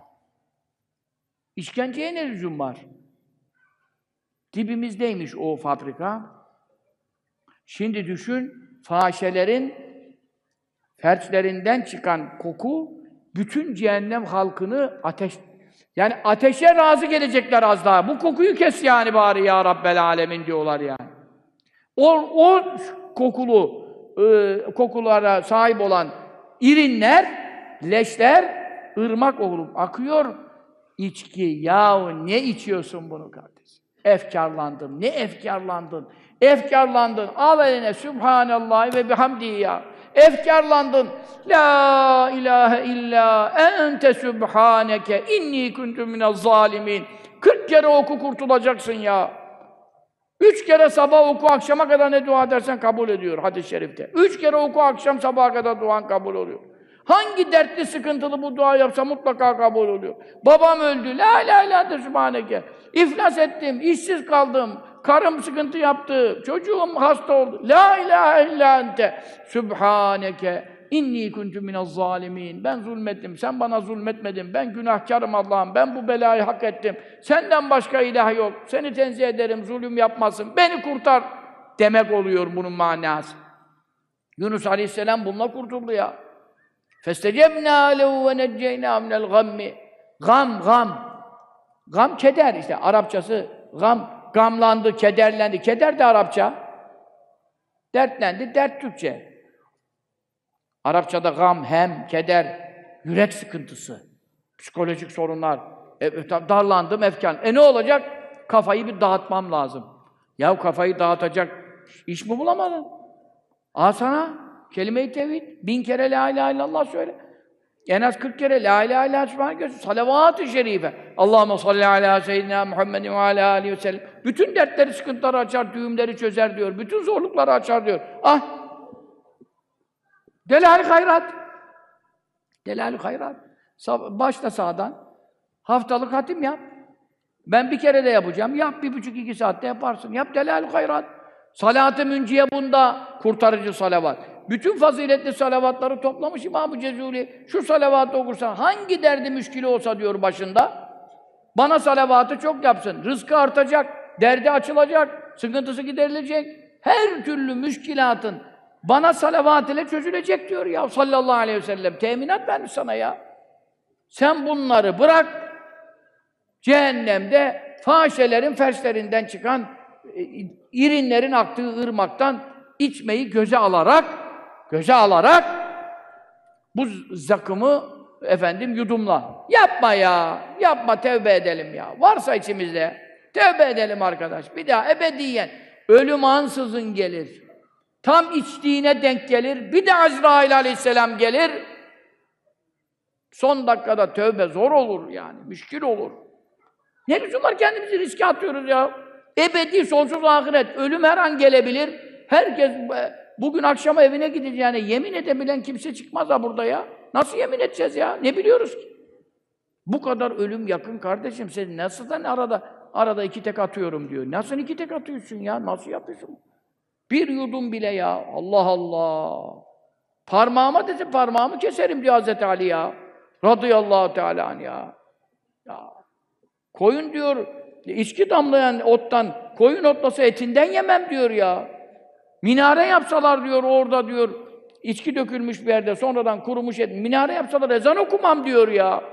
İşkenceye 1.57 2.15
ne 2.15 2.29
lüzum 2.29 2.59
var? 2.59 2.77
Dibimizdeymiş 4.55 5.37
o 5.37 5.57
fabrika. 5.57 6.23
Şimdi 7.67 8.07
düşün, 8.07 8.53
fahişelerin 8.85 9.75
ferçlerinden 10.97 11.81
çıkan 11.83 12.39
koku 12.39 12.91
bütün 13.37 13.75
cehennem 13.75 14.25
halkını 14.25 15.01
ateş 15.03 15.39
yani 15.97 16.15
ateşe 16.25 16.75
razı 16.75 17.07
gelecekler 17.07 17.63
az 17.63 17.85
daha. 17.85 18.09
Bu 18.09 18.19
kokuyu 18.19 18.55
kes 18.55 18.85
yani 18.85 19.15
bari 19.15 19.45
ya 19.45 19.65
Rabbel 19.65 20.03
alemin 20.03 20.47
diyorlar 20.47 20.81
yani. 20.81 21.11
O, 21.97 22.13
o 22.47 22.77
kokulu 23.15 23.89
e, 24.19 24.57
kokulara 24.73 25.43
sahip 25.43 25.81
olan 25.81 26.09
irinler, 26.61 27.27
leşler 27.85 28.63
ırmak 28.99 29.41
olup 29.41 29.79
akıyor. 29.79 30.35
İçki, 30.99 31.43
yahu 31.43 32.27
ne 32.27 32.43
içiyorsun 32.43 33.11
bunu? 33.11 33.31
Efkarlandım. 34.05 35.01
Ne 35.01 35.07
efkarlandın? 35.07 36.09
Efkarlandın. 36.41 37.29
Al 37.37 37.69
eline 37.69 37.95
Sübhanallah 37.95 38.95
ve 38.95 39.09
bihamdihi 39.09 39.61
ya. 39.61 39.83
Efkarlandın. 40.15 41.09
La 41.47 42.31
ilahe 42.31 42.85
illa 42.85 43.53
ente 43.59 44.15
sübhaneke 44.15 45.23
inni 45.39 45.75
kuntum 45.75 46.11
minez 46.11 46.43
zalimin. 46.43 47.05
40 47.41 47.69
kere 47.69 47.87
oku 47.87 48.19
kurtulacaksın 48.19 48.93
ya. 48.93 49.31
Üç 50.41 50.65
kere 50.65 50.91
sabah 50.91 51.29
oku, 51.29 51.47
akşama 51.47 51.89
kadar 51.89 52.11
ne 52.11 52.27
dua 52.27 52.45
edersen 52.45 52.81
kabul 52.81 53.09
ediyor 53.09 53.39
hadis-i 53.39 53.69
şerifte. 53.69 54.11
Üç 54.15 54.41
kere 54.41 54.57
oku, 54.57 54.83
akşam 54.83 55.21
sabaha 55.21 55.53
kadar 55.53 55.81
duan 55.81 56.07
kabul 56.07 56.35
oluyor. 56.35 56.61
Hangi 57.05 57.53
dertli, 57.53 57.87
sıkıntılı 57.87 58.43
bu 58.43 58.57
dua 58.57 58.77
yapsa 58.77 59.05
mutlaka 59.05 59.57
kabul 59.57 59.89
oluyor. 59.89 60.15
Babam 60.47 60.81
öldü, 60.81 61.19
la 61.19 61.47
la 61.47 61.71
la 61.71 61.91
de 61.91 61.99
sübhaneke. 61.99 62.63
İflas 62.94 63.38
ettim, 63.38 63.82
işsiz 63.82 64.26
kaldım, 64.26 64.80
karım 65.04 65.44
sıkıntı 65.44 65.78
yaptı, 65.78 66.44
çocuğum 66.46 66.96
hasta 66.96 67.34
oldu. 67.34 67.62
La 67.64 67.98
ilahe 67.98 68.54
illa 68.54 68.80
ente 68.80 69.24
sübhaneke 69.46 70.70
inni 70.92 71.32
kuntu 71.32 71.62
minez 71.62 71.94
zalimin. 71.94 72.64
Ben 72.64 72.80
zulmettim, 72.80 73.38
sen 73.38 73.60
bana 73.60 73.82
zulmetmedin. 73.82 74.54
Ben 74.54 74.74
günahkarım 74.74 75.36
Allah'ım, 75.36 75.76
ben 75.76 75.96
bu 75.96 76.08
belayı 76.08 76.42
hak 76.42 76.64
ettim. 76.64 76.98
Senden 77.22 77.70
başka 77.70 78.02
ilah 78.02 78.36
yok. 78.36 78.54
Seni 78.66 78.94
tenzih 78.94 79.28
ederim, 79.28 79.66
zulüm 79.66 79.98
yapmasın. 79.98 80.54
Beni 80.58 80.82
kurtar. 80.82 81.24
demek 81.80 82.12
oluyor 82.12 82.56
bunun 82.56 82.72
manası. 82.72 83.36
Yunus 84.38 84.68
Aleyhisselam 84.68 85.26
bununla 85.26 85.52
kurtuldu 85.52 85.92
ya. 85.92 86.14
فَاسْتَجَبْنَا 87.06 87.78
لَهُ 88.00 88.12
وَنَجَّيْنَا 88.28 88.92
مِنَ 89.00 89.14
الْغَمِّ 89.22 89.74
Gam, 90.20 90.62
gam. 90.62 91.11
Gam, 91.87 92.17
keder 92.17 92.55
işte. 92.55 92.77
Arapçası 92.77 93.47
gam, 93.73 94.31
gamlandı, 94.35 94.97
kederlendi. 94.97 95.63
Keder 95.63 95.99
de 95.99 96.05
Arapça. 96.05 96.55
Dertlendi, 97.95 98.55
dert 98.55 98.81
Türkçe. 98.81 99.33
Arapçada 100.85 101.29
gam, 101.31 101.65
hem, 101.65 102.07
keder, 102.07 102.73
yürek 103.05 103.33
sıkıntısı, 103.33 104.07
psikolojik 104.59 105.13
sorunlar. 105.13 105.61
E, 106.01 106.31
darlandım, 106.31 107.03
efkan. 107.03 107.39
E 107.43 107.55
ne 107.55 107.61
olacak? 107.61 108.03
Kafayı 108.49 108.87
bir 108.87 109.01
dağıtmam 109.01 109.53
lazım. 109.53 109.85
Ya 110.39 110.59
kafayı 110.59 110.99
dağıtacak 110.99 111.65
iş 112.07 112.27
mi 112.27 112.39
bulamadın? 112.39 112.87
Al 113.75 113.93
sana 113.93 114.35
kelime-i 114.75 115.13
tevhid. 115.13 115.43
Bin 115.63 115.83
kere 115.83 116.11
la 116.11 116.31
ilahe 116.31 116.55
illallah 116.55 116.85
söyle. 116.85 117.32
En 117.89 118.03
az 118.03 118.19
40 118.19 118.39
kere 118.39 118.63
la 118.63 118.85
ilahe 118.85 119.09
illallah 119.09 119.27
subhanahu 119.27 119.59
göster. 119.59 119.81
Salavat-ı 119.81 120.47
şerife. 120.47 121.15
Allahümme 121.17 121.59
salli 121.59 121.87
ala 121.87 122.21
seyyidina 122.21 122.65
Muhammedin 122.65 123.13
ve 123.13 123.17
ala 123.17 123.51
aleyhi 123.51 123.77
ve 123.77 123.81
sellem. 123.81 124.01
Bütün 124.25 124.55
dertleri, 124.55 124.93
sıkıntıları 124.93 125.39
açar, 125.39 125.75
düğümleri 125.75 126.17
çözer 126.17 126.57
diyor. 126.57 126.79
Bütün 126.79 127.03
zorlukları 127.03 127.53
açar 127.53 127.87
diyor. 127.87 128.01
Ah! 128.23 128.41
Delal 130.49 130.85
hayrat. 130.85 131.33
Delal 132.67 132.99
hayrat. 132.99 133.37
Başla 133.89 134.51
sağdan. 134.51 134.95
Haftalık 135.63 136.13
hatim 136.13 136.43
yap. 136.43 136.59
Ben 137.47 137.71
bir 137.71 137.79
kere 137.79 138.05
de 138.05 138.11
yapacağım. 138.11 138.55
Yap 138.55 138.83
bir 138.83 138.93
buçuk 138.93 139.17
iki 139.17 139.35
saatte 139.35 139.67
yaparsın. 139.67 140.13
Yap 140.13 140.35
delal 140.35 140.71
hayrat. 140.71 141.05
Salat-ı 141.55 142.07
münciye 142.07 142.51
bunda 142.53 143.09
kurtarıcı 143.23 143.73
salavat. 143.73 144.32
Bütün 144.53 144.79
faziletli 144.79 145.33
salavatları 145.33 146.01
toplamış 146.01 146.45
İmam-ı 146.45 146.81
Cezuli. 146.81 147.45
Şu 147.49 147.63
salavatı 147.63 148.17
okursan 148.17 148.55
hangi 148.55 149.03
derdi 149.03 149.31
müşkili 149.31 149.67
olsa 149.67 149.99
diyor 149.99 150.23
başında. 150.23 150.89
Bana 151.57 151.79
salavatı 151.79 152.39
çok 152.39 152.65
yapsın. 152.65 153.05
Rızkı 153.05 153.37
artacak, 153.37 153.87
derdi 154.21 154.51
açılacak, 154.51 155.33
sıkıntısı 155.37 155.83
giderilecek. 155.83 156.47
Her 156.81 157.25
türlü 157.25 157.55
müşkilatın 157.55 158.43
bana 158.83 159.13
salavat 159.13 159.71
ile 159.71 159.87
çözülecek 159.87 160.49
diyor 160.49 160.67
ya 160.67 160.89
sallallahu 160.89 161.37
aleyhi 161.37 161.59
ve 161.59 161.63
sellem. 161.63 161.99
Teminat 161.99 162.49
vermiş 162.49 162.73
sana 162.73 162.95
ya. 162.95 163.19
Sen 164.09 164.47
bunları 164.47 164.99
bırak. 164.99 165.53
Cehennemde 166.63 167.63
fahişelerin 167.85 168.55
ferslerinden 168.55 169.25
çıkan 169.25 169.67
e, 170.17 170.23
irinlerin 170.73 171.33
aktığı 171.33 171.83
ırmaktan 171.83 172.41
içmeyi 172.79 173.31
göze 173.31 173.59
alarak 173.59 174.22
göze 174.73 174.95
alarak 174.95 175.45
bu 176.77 176.87
zakımı 177.11 177.85
efendim 178.23 178.75
yudumla. 178.75 179.47
Yapma 179.51 179.95
ya. 179.95 180.39
Yapma 180.61 181.01
tevbe 181.01 181.35
edelim 181.35 181.75
ya. 181.75 181.95
Varsa 181.99 182.35
içimizde 182.35 182.97
tevbe 183.35 183.71
edelim 183.71 184.03
arkadaş. 184.03 184.57
Bir 184.57 184.67
daha 184.67 184.91
ebediyen 184.91 185.51
ölüm 185.89 186.25
ansızın 186.25 186.95
gelir. 186.95 187.43
Tam 188.03 188.33
içtiğine 188.35 189.03
denk 189.03 189.29
gelir. 189.29 189.73
Bir 189.73 189.87
de 189.87 189.95
Azrail 189.95 190.57
aleyhisselam 190.57 191.19
gelir. 191.19 191.51
Son 193.33 193.67
dakikada 193.67 194.13
tövbe 194.13 194.47
zor 194.47 194.71
olur 194.71 195.09
yani. 195.09 195.39
Müşkil 195.47 195.83
olur. 195.83 196.11
Ne 197.09 197.21
lüzum 197.21 197.43
var 197.43 197.59
kendimizi 197.59 197.99
riske 197.99 198.27
atıyoruz 198.27 198.69
ya. 198.69 198.91
Ebedi, 199.39 199.87
sonsuz 199.87 200.25
ahiret. 200.25 200.77
Ölüm 200.77 201.05
her 201.05 201.19
an 201.19 201.39
gelebilir. 201.39 202.01
Herkes 202.29 202.73
bugün 203.39 203.63
akşama 203.63 204.03
evine 204.03 204.29
gideceğine 204.29 204.79
yemin 204.79 205.15
edebilen 205.15 205.63
kimse 205.63 205.95
çıkmaz 205.95 206.31
ha 206.31 206.43
burada 206.43 206.65
ya. 206.65 206.87
Nasıl 207.15 207.39
yemin 207.39 207.61
edeceğiz 207.61 207.97
ya? 207.97 208.17
Ne 208.17 208.37
biliyoruz 208.37 208.75
ki? 208.75 208.97
Bu 209.87 210.03
kadar 210.03 210.31
ölüm 210.31 210.69
yakın 210.69 210.99
kardeşim. 210.99 211.51
Sen 211.51 211.77
nasıl 211.77 212.11
da 212.11 212.15
arada 212.15 212.63
arada 212.95 213.25
iki 213.25 213.43
tek 213.43 213.59
atıyorum 213.59 214.11
diyor. 214.11 214.25
Nasıl 214.29 214.59
iki 214.59 214.77
tek 214.77 214.93
atıyorsun 214.93 215.37
ya? 215.37 215.67
Nasıl 215.67 215.91
yapıyorsun? 215.91 216.39
Bir 217.11 217.29
yudum 217.29 217.73
bile 217.73 217.89
ya. 217.89 218.25
Allah 218.35 218.65
Allah. 218.65 219.65
Parmağıma 220.27 220.89
dedi 220.89 221.11
parmağımı 221.11 221.59
keserim 221.59 222.03
diyor 222.03 222.15
Hazreti 222.15 222.45
Ali 222.45 222.65
ya. 222.65 222.95
Radıyallahu 223.45 224.15
teala 224.15 224.57
ya. 224.63 224.95
Ya. 225.67 225.81
Koyun 226.75 227.13
diyor, 227.13 227.47
içki 227.85 228.31
damlayan 228.31 228.81
ottan, 228.81 229.35
koyun 229.59 229.85
otlasa 229.85 230.23
etinden 230.23 230.73
yemem 230.73 231.11
diyor 231.11 231.31
ya. 231.31 231.69
Minare 232.43 232.87
yapsalar 232.87 233.45
diyor 233.45 233.63
orada 233.63 234.09
diyor, 234.09 234.31
içki 234.83 235.15
dökülmüş 235.15 235.61
bir 235.61 235.67
yerde, 235.67 235.97
sonradan 235.97 236.43
kurumuş 236.43 236.79
et, 236.79 236.93
minare 236.95 237.33
yapsalar 237.33 237.71
ezan 237.71 237.97
okumam 237.97 238.47
diyor 238.47 238.69
ya. 238.69 239.05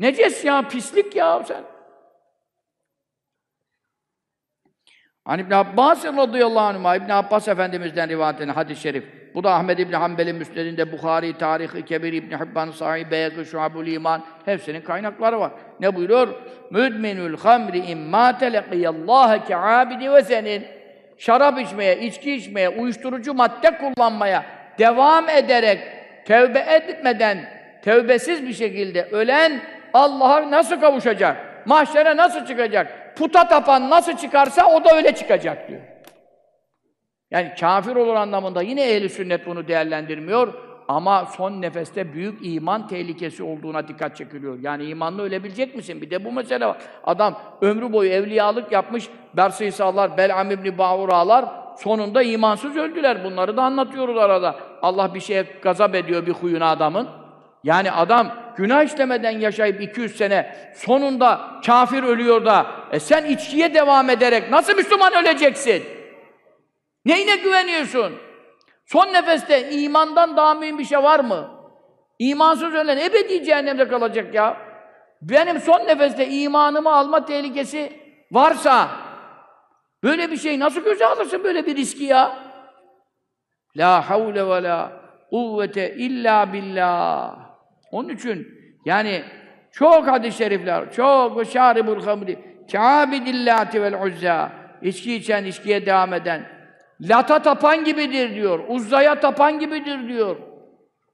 Neces 0.00 0.44
ya, 0.44 0.68
pislik 0.68 1.16
ya 1.16 1.42
sen. 1.44 1.64
Hani 5.24 5.42
İbn 5.42 5.52
Abbas 5.52 6.04
radıyallahu 6.04 6.88
anh, 6.88 6.96
İbn 6.96 7.10
Abbas 7.10 7.48
Efendimiz'den 7.48 8.08
rivayet 8.08 8.40
eden 8.40 8.48
hadis-i 8.48 8.80
şerif. 8.80 9.04
Bu 9.34 9.44
da 9.44 9.54
Ahmed 9.54 9.78
İbn 9.78 9.92
Hanbel'in 9.92 10.36
müsnedinde 10.36 10.92
Bukhari, 10.92 11.38
Tarih-i 11.38 11.84
Kebir, 11.84 12.12
İbn 12.12 12.36
Hibban, 12.36 12.70
Sahih, 12.70 13.10
Beyakı, 13.10 13.44
Şuabul 13.44 13.86
İman 13.86 14.24
hepsinin 14.44 14.80
kaynakları 14.80 15.40
var. 15.40 15.52
Ne 15.80 15.96
buyuruyor? 15.96 16.28
Müdminül 16.70 17.36
hamri 17.36 17.78
imma 17.78 18.38
telekiyallâhe 18.38 19.44
ke'abidi 19.44 20.12
ve 20.12 20.22
senin. 20.22 20.75
Şarap 21.18 21.60
içmeye, 21.60 21.98
içki 21.98 22.34
içmeye, 22.34 22.68
uyuşturucu 22.68 23.34
madde 23.34 23.78
kullanmaya 23.78 24.44
devam 24.78 25.28
ederek 25.28 25.80
tevbe 26.24 26.58
etmeden, 26.58 27.38
tevbesiz 27.82 28.42
bir 28.46 28.52
şekilde 28.52 29.02
ölen 29.04 29.62
Allah'a 29.94 30.50
nasıl 30.50 30.80
kavuşacak? 30.80 31.36
Mahşere 31.66 32.16
nasıl 32.16 32.46
çıkacak? 32.46 33.16
Puta 33.16 33.48
tapan 33.48 33.90
nasıl 33.90 34.16
çıkarsa 34.16 34.66
o 34.66 34.84
da 34.84 34.96
öyle 34.96 35.14
çıkacak 35.14 35.68
diyor. 35.68 35.80
Yani 37.30 37.52
kafir 37.60 37.96
olur 37.96 38.14
anlamında 38.14 38.62
yine 38.62 38.82
ehli 38.82 39.08
sünnet 39.08 39.46
bunu 39.46 39.68
değerlendirmiyor 39.68 40.65
ama 40.88 41.26
son 41.36 41.62
nefeste 41.62 42.12
büyük 42.12 42.38
iman 42.42 42.88
tehlikesi 42.88 43.42
olduğuna 43.42 43.88
dikkat 43.88 44.16
çekiliyor. 44.16 44.58
Yani 44.60 44.84
imanlı 44.84 45.22
ölebilecek 45.22 45.76
misin? 45.76 46.02
Bir 46.02 46.10
de 46.10 46.24
bu 46.24 46.32
mesele 46.32 46.66
var. 46.66 46.76
Adam 47.04 47.38
ömrü 47.60 47.92
boyu 47.92 48.10
evliyalık 48.10 48.72
yapmış, 48.72 49.08
Bers 49.36 49.60
İsa'lar, 49.60 50.16
Bel'am 50.16 50.50
İbni 50.50 50.78
Bağura'lar 50.78 51.44
sonunda 51.78 52.22
imansız 52.22 52.76
öldüler. 52.76 53.24
Bunları 53.24 53.56
da 53.56 53.62
anlatıyoruz 53.62 54.16
arada. 54.16 54.56
Allah 54.82 55.14
bir 55.14 55.20
şeye 55.20 55.46
gazap 55.62 55.94
ediyor 55.94 56.26
bir 56.26 56.32
huyuna 56.32 56.70
adamın. 56.70 57.08
Yani 57.64 57.92
adam 57.92 58.34
günah 58.56 58.84
işlemeden 58.84 59.30
yaşayıp 59.30 59.80
200 59.80 60.16
sene 60.16 60.56
sonunda 60.74 61.60
kafir 61.66 62.02
ölüyor 62.02 62.44
da 62.44 62.66
e 62.92 63.00
sen 63.00 63.24
içkiye 63.24 63.74
devam 63.74 64.10
ederek 64.10 64.50
nasıl 64.50 64.76
Müslüman 64.76 65.12
öleceksin? 65.14 65.84
Neyine 67.04 67.36
güveniyorsun? 67.36 68.12
Son 68.86 69.12
nefeste 69.12 69.70
imandan 69.70 70.36
daha 70.36 70.54
mühim 70.54 70.78
bir 70.78 70.84
şey 70.84 70.98
var 70.98 71.20
mı? 71.20 71.50
İmansız 72.18 72.74
ölen 72.74 72.96
ebedi 72.96 73.44
cehennemde 73.44 73.88
kalacak 73.88 74.34
ya. 74.34 74.56
Benim 75.22 75.60
son 75.60 75.78
nefeste 75.86 76.28
imanımı 76.28 76.92
alma 76.92 77.24
tehlikesi 77.24 77.92
varsa 78.32 78.88
böyle 80.02 80.30
bir 80.30 80.36
şey 80.36 80.58
nasıl 80.58 80.80
göze 80.80 81.06
alırsın 81.06 81.44
böyle 81.44 81.66
bir 81.66 81.76
riski 81.76 82.04
ya? 82.04 82.38
La 83.76 84.10
havle 84.10 84.48
ve 84.48 84.62
la 84.62 84.92
kuvvete 85.30 85.94
illa 85.94 86.52
billah. 86.52 87.36
Onun 87.92 88.08
için 88.08 88.48
yani 88.84 89.24
çok 89.72 90.08
hadis-i 90.08 90.38
şerifler, 90.38 90.92
çok 90.92 91.38
ve 91.38 91.44
şaribul 91.44 92.02
hamri, 92.02 92.38
kâbidillâti 92.72 93.82
vel 93.82 94.02
uzzâ, 94.02 94.52
içki 94.82 95.14
içen, 95.14 95.44
içkiye 95.44 95.86
devam 95.86 96.12
eden, 96.14 96.55
Lata 97.00 97.42
tapan 97.42 97.84
gibidir 97.84 98.34
diyor. 98.34 98.60
Uzzaya 98.68 99.20
tapan 99.20 99.58
gibidir 99.58 100.08
diyor. 100.08 100.36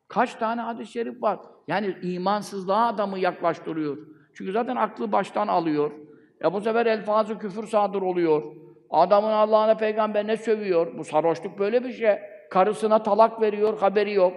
Kaç 0.09 0.35
tane 0.35 0.61
hadis-i 0.61 0.93
şerif 0.93 1.23
var. 1.23 1.39
Yani 1.69 1.97
imansızlığa 2.03 2.87
adamı 2.87 3.19
yaklaştırıyor. 3.19 3.97
Çünkü 4.35 4.53
zaten 4.53 4.77
aklı 4.77 5.13
baştan 5.13 5.49
alıyor. 5.49 5.91
Ya 6.41 6.53
bu 6.53 6.61
sefer 6.61 6.87
elfazı 6.87 7.39
küfür 7.39 7.67
sadır 7.67 8.03
oluyor. 8.03 8.43
Adamın 8.91 9.31
Allah'ına 9.31 9.77
peygamberine 9.77 10.37
sövüyor. 10.37 10.99
Bu 10.99 11.05
sarhoşluk 11.05 11.59
böyle 11.59 11.85
bir 11.85 11.93
şey. 11.93 12.19
Karısına 12.51 13.03
talak 13.03 13.41
veriyor, 13.41 13.79
haberi 13.79 14.13
yok. 14.13 14.33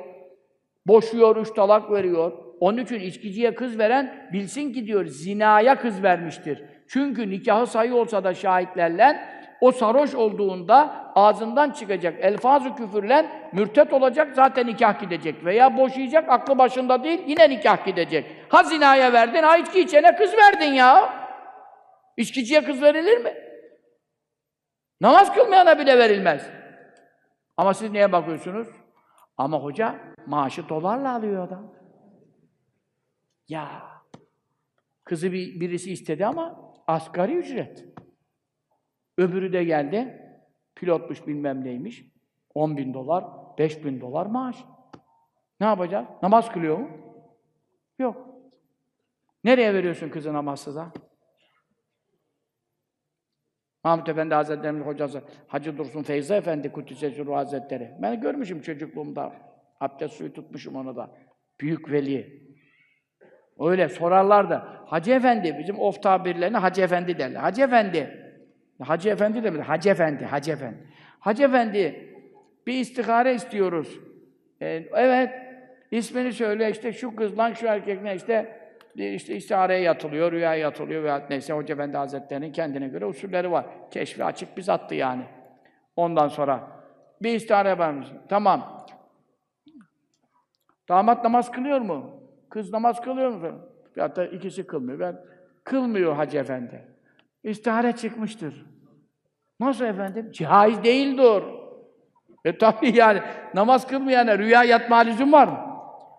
Boşuyor, 0.88 1.36
üç 1.36 1.54
talak 1.54 1.92
veriyor. 1.92 2.32
Onun 2.60 2.78
için 2.78 3.00
içkiciye 3.00 3.56
kız 3.56 3.80
veren 3.80 4.30
bilsin 4.34 4.74
ki 4.74 4.86
diyor 4.88 5.06
zinaya 5.06 5.80
kız 5.80 6.04
vermiştir. 6.04 6.64
Çünkü 6.88 7.30
nikahı 7.30 7.68
sayı 7.68 7.96
olsa 7.96 8.24
da 8.24 8.34
şahitlerle 8.34 9.18
o 9.66 9.72
sarhoş 9.72 10.16
olduğunda 10.16 11.12
ağzından 11.16 11.72
çıkacak 11.72 12.20
elfaz-ı 12.20 12.76
küfürlen 12.76 13.50
mürtet 13.54 13.94
olacak 13.94 14.36
zaten 14.36 14.68
nikah 14.68 15.00
gidecek 15.00 15.46
veya 15.46 15.78
boşayacak 15.78 16.30
aklı 16.30 16.58
başında 16.58 17.04
değil 17.04 17.24
yine 17.28 17.50
nikah 17.50 17.86
gidecek. 17.86 18.26
Ha 18.50 18.64
zinaya 18.64 19.14
verdin 19.14 19.44
ha 19.44 19.58
içki 19.58 19.80
içene 19.80 20.16
kız 20.16 20.34
verdin 20.38 20.74
ya. 20.74 21.14
İçkiciye 22.18 22.64
kız 22.64 22.82
verilir 22.82 23.18
mi? 23.18 23.34
Namaz 25.02 25.36
kılmayana 25.36 25.80
bile 25.80 25.98
verilmez. 25.98 26.50
Ama 27.58 27.74
siz 27.74 27.92
neye 27.92 28.12
bakıyorsunuz? 28.12 28.68
Ama 29.38 29.58
hoca 29.58 29.96
maaşı 30.28 30.70
dolarla 30.70 31.16
alıyor 31.16 31.48
adam. 31.48 31.74
Ya 33.48 33.68
kızı 35.04 35.32
bir, 35.32 35.60
birisi 35.60 35.92
istedi 35.92 36.26
ama 36.26 36.74
asgari 36.88 37.34
ücret. 37.34 37.95
Öbürü 39.18 39.54
de 39.54 39.64
geldi. 39.64 40.22
Pilotmuş 40.76 41.28
bilmem 41.28 41.64
neymiş. 41.64 42.06
10 42.54 42.78
bin 42.78 42.94
dolar, 42.94 43.26
5 43.58 43.86
bin 43.86 44.02
dolar 44.02 44.26
maaş. 44.26 44.66
Ne 45.60 45.66
yapacağız? 45.68 46.06
Namaz 46.24 46.52
kılıyor 46.52 46.78
mu? 46.78 46.90
Yok. 48.00 48.28
Nereye 49.44 49.74
veriyorsun 49.74 50.10
kızı 50.10 50.34
namazsıza? 50.34 50.94
Mahmut 53.84 54.10
Efendi 54.10 54.36
Hazretleri'nin 54.36 54.82
hocası 54.82 55.24
Hacı 55.48 55.78
Dursun 55.78 56.04
Feyza 56.04 56.36
Efendi 56.36 56.72
Kudüs'e 56.72 57.24
Hazretleri. 57.24 57.92
Ben 58.02 58.22
görmüşüm 58.22 58.62
çocukluğumda. 58.62 59.34
Abdest 59.80 60.14
suyu 60.14 60.34
tutmuşum 60.34 60.76
onu 60.76 60.96
da. 60.96 61.12
Büyük 61.62 61.92
veli. 61.92 62.46
Öyle 63.60 63.90
sorarlar 63.90 64.50
da. 64.50 64.84
Hacı 64.86 65.12
Efendi, 65.12 65.56
bizim 65.60 65.80
of 65.80 66.04
tabirlerine 66.04 66.58
Hacı 66.58 66.82
Efendi 66.82 67.20
derler. 67.20 67.40
Hacı 67.40 67.62
Efendi. 67.62 68.25
Hacı 68.84 69.10
Efendi 69.10 69.44
de 69.44 69.52
mi? 69.52 69.62
Hacı 69.62 69.90
Efendi, 69.90 70.26
Hacı 70.26 70.52
Efendi. 70.52 70.78
Hacı 71.20 71.44
Efendi, 71.44 72.14
bir 72.68 72.74
istihare 72.74 73.34
istiyoruz. 73.34 74.00
Ee, 74.62 74.84
evet, 74.94 75.30
ismini 75.92 76.34
söyle 76.34 76.72
işte 76.72 76.94
şu 76.94 77.16
kızla 77.16 77.56
şu 77.56 77.68
erkekle 77.68 78.16
işte 78.16 78.62
işte 78.96 79.36
istihareye 79.36 79.82
yatılıyor, 79.82 80.32
rüya 80.32 80.56
yatılıyor 80.56 81.04
veya 81.04 81.26
neyse 81.30 81.54
Hoca 81.54 81.74
Efendi 81.74 81.98
Hazretleri'nin 81.98 82.52
kendine 82.52 82.88
göre 82.88 83.06
usulleri 83.06 83.52
var. 83.52 83.66
Keşfi 83.92 84.24
açık 84.24 84.58
bir 84.58 84.70
attı 84.70 84.96
yani. 84.96 85.24
Ondan 85.96 86.28
sonra 86.28 86.68
bir 87.22 87.36
istihare 87.36 87.70
yaparmış. 87.70 88.08
Tamam. 88.30 88.86
Damat 90.90 91.24
namaz 91.24 91.52
kılıyor 91.52 91.80
mu? 91.80 92.24
Kız 92.50 92.74
namaz 92.74 93.02
kılıyor 93.02 93.32
mu? 93.32 93.60
Hatta 94.00 94.26
ikisi 94.26 94.68
kılmıyor. 94.68 95.00
Ben 95.00 95.22
kılmıyor 95.64 96.16
Hacı 96.16 96.38
Efendi. 96.38 96.95
İstihare 97.46 97.92
çıkmıştır. 97.92 98.66
Nasıl 99.60 99.86
efendim? 99.86 100.32
Caiz 100.32 100.84
değildir. 100.84 101.44
E 102.46 102.58
tabii 102.58 102.98
yani 102.98 103.22
namaz 103.54 103.88
kılmayana 103.88 104.38
rüya 104.38 104.64
yatma 104.64 104.98
lüzum 104.98 105.34
var 105.34 105.48
mı? 105.48 105.60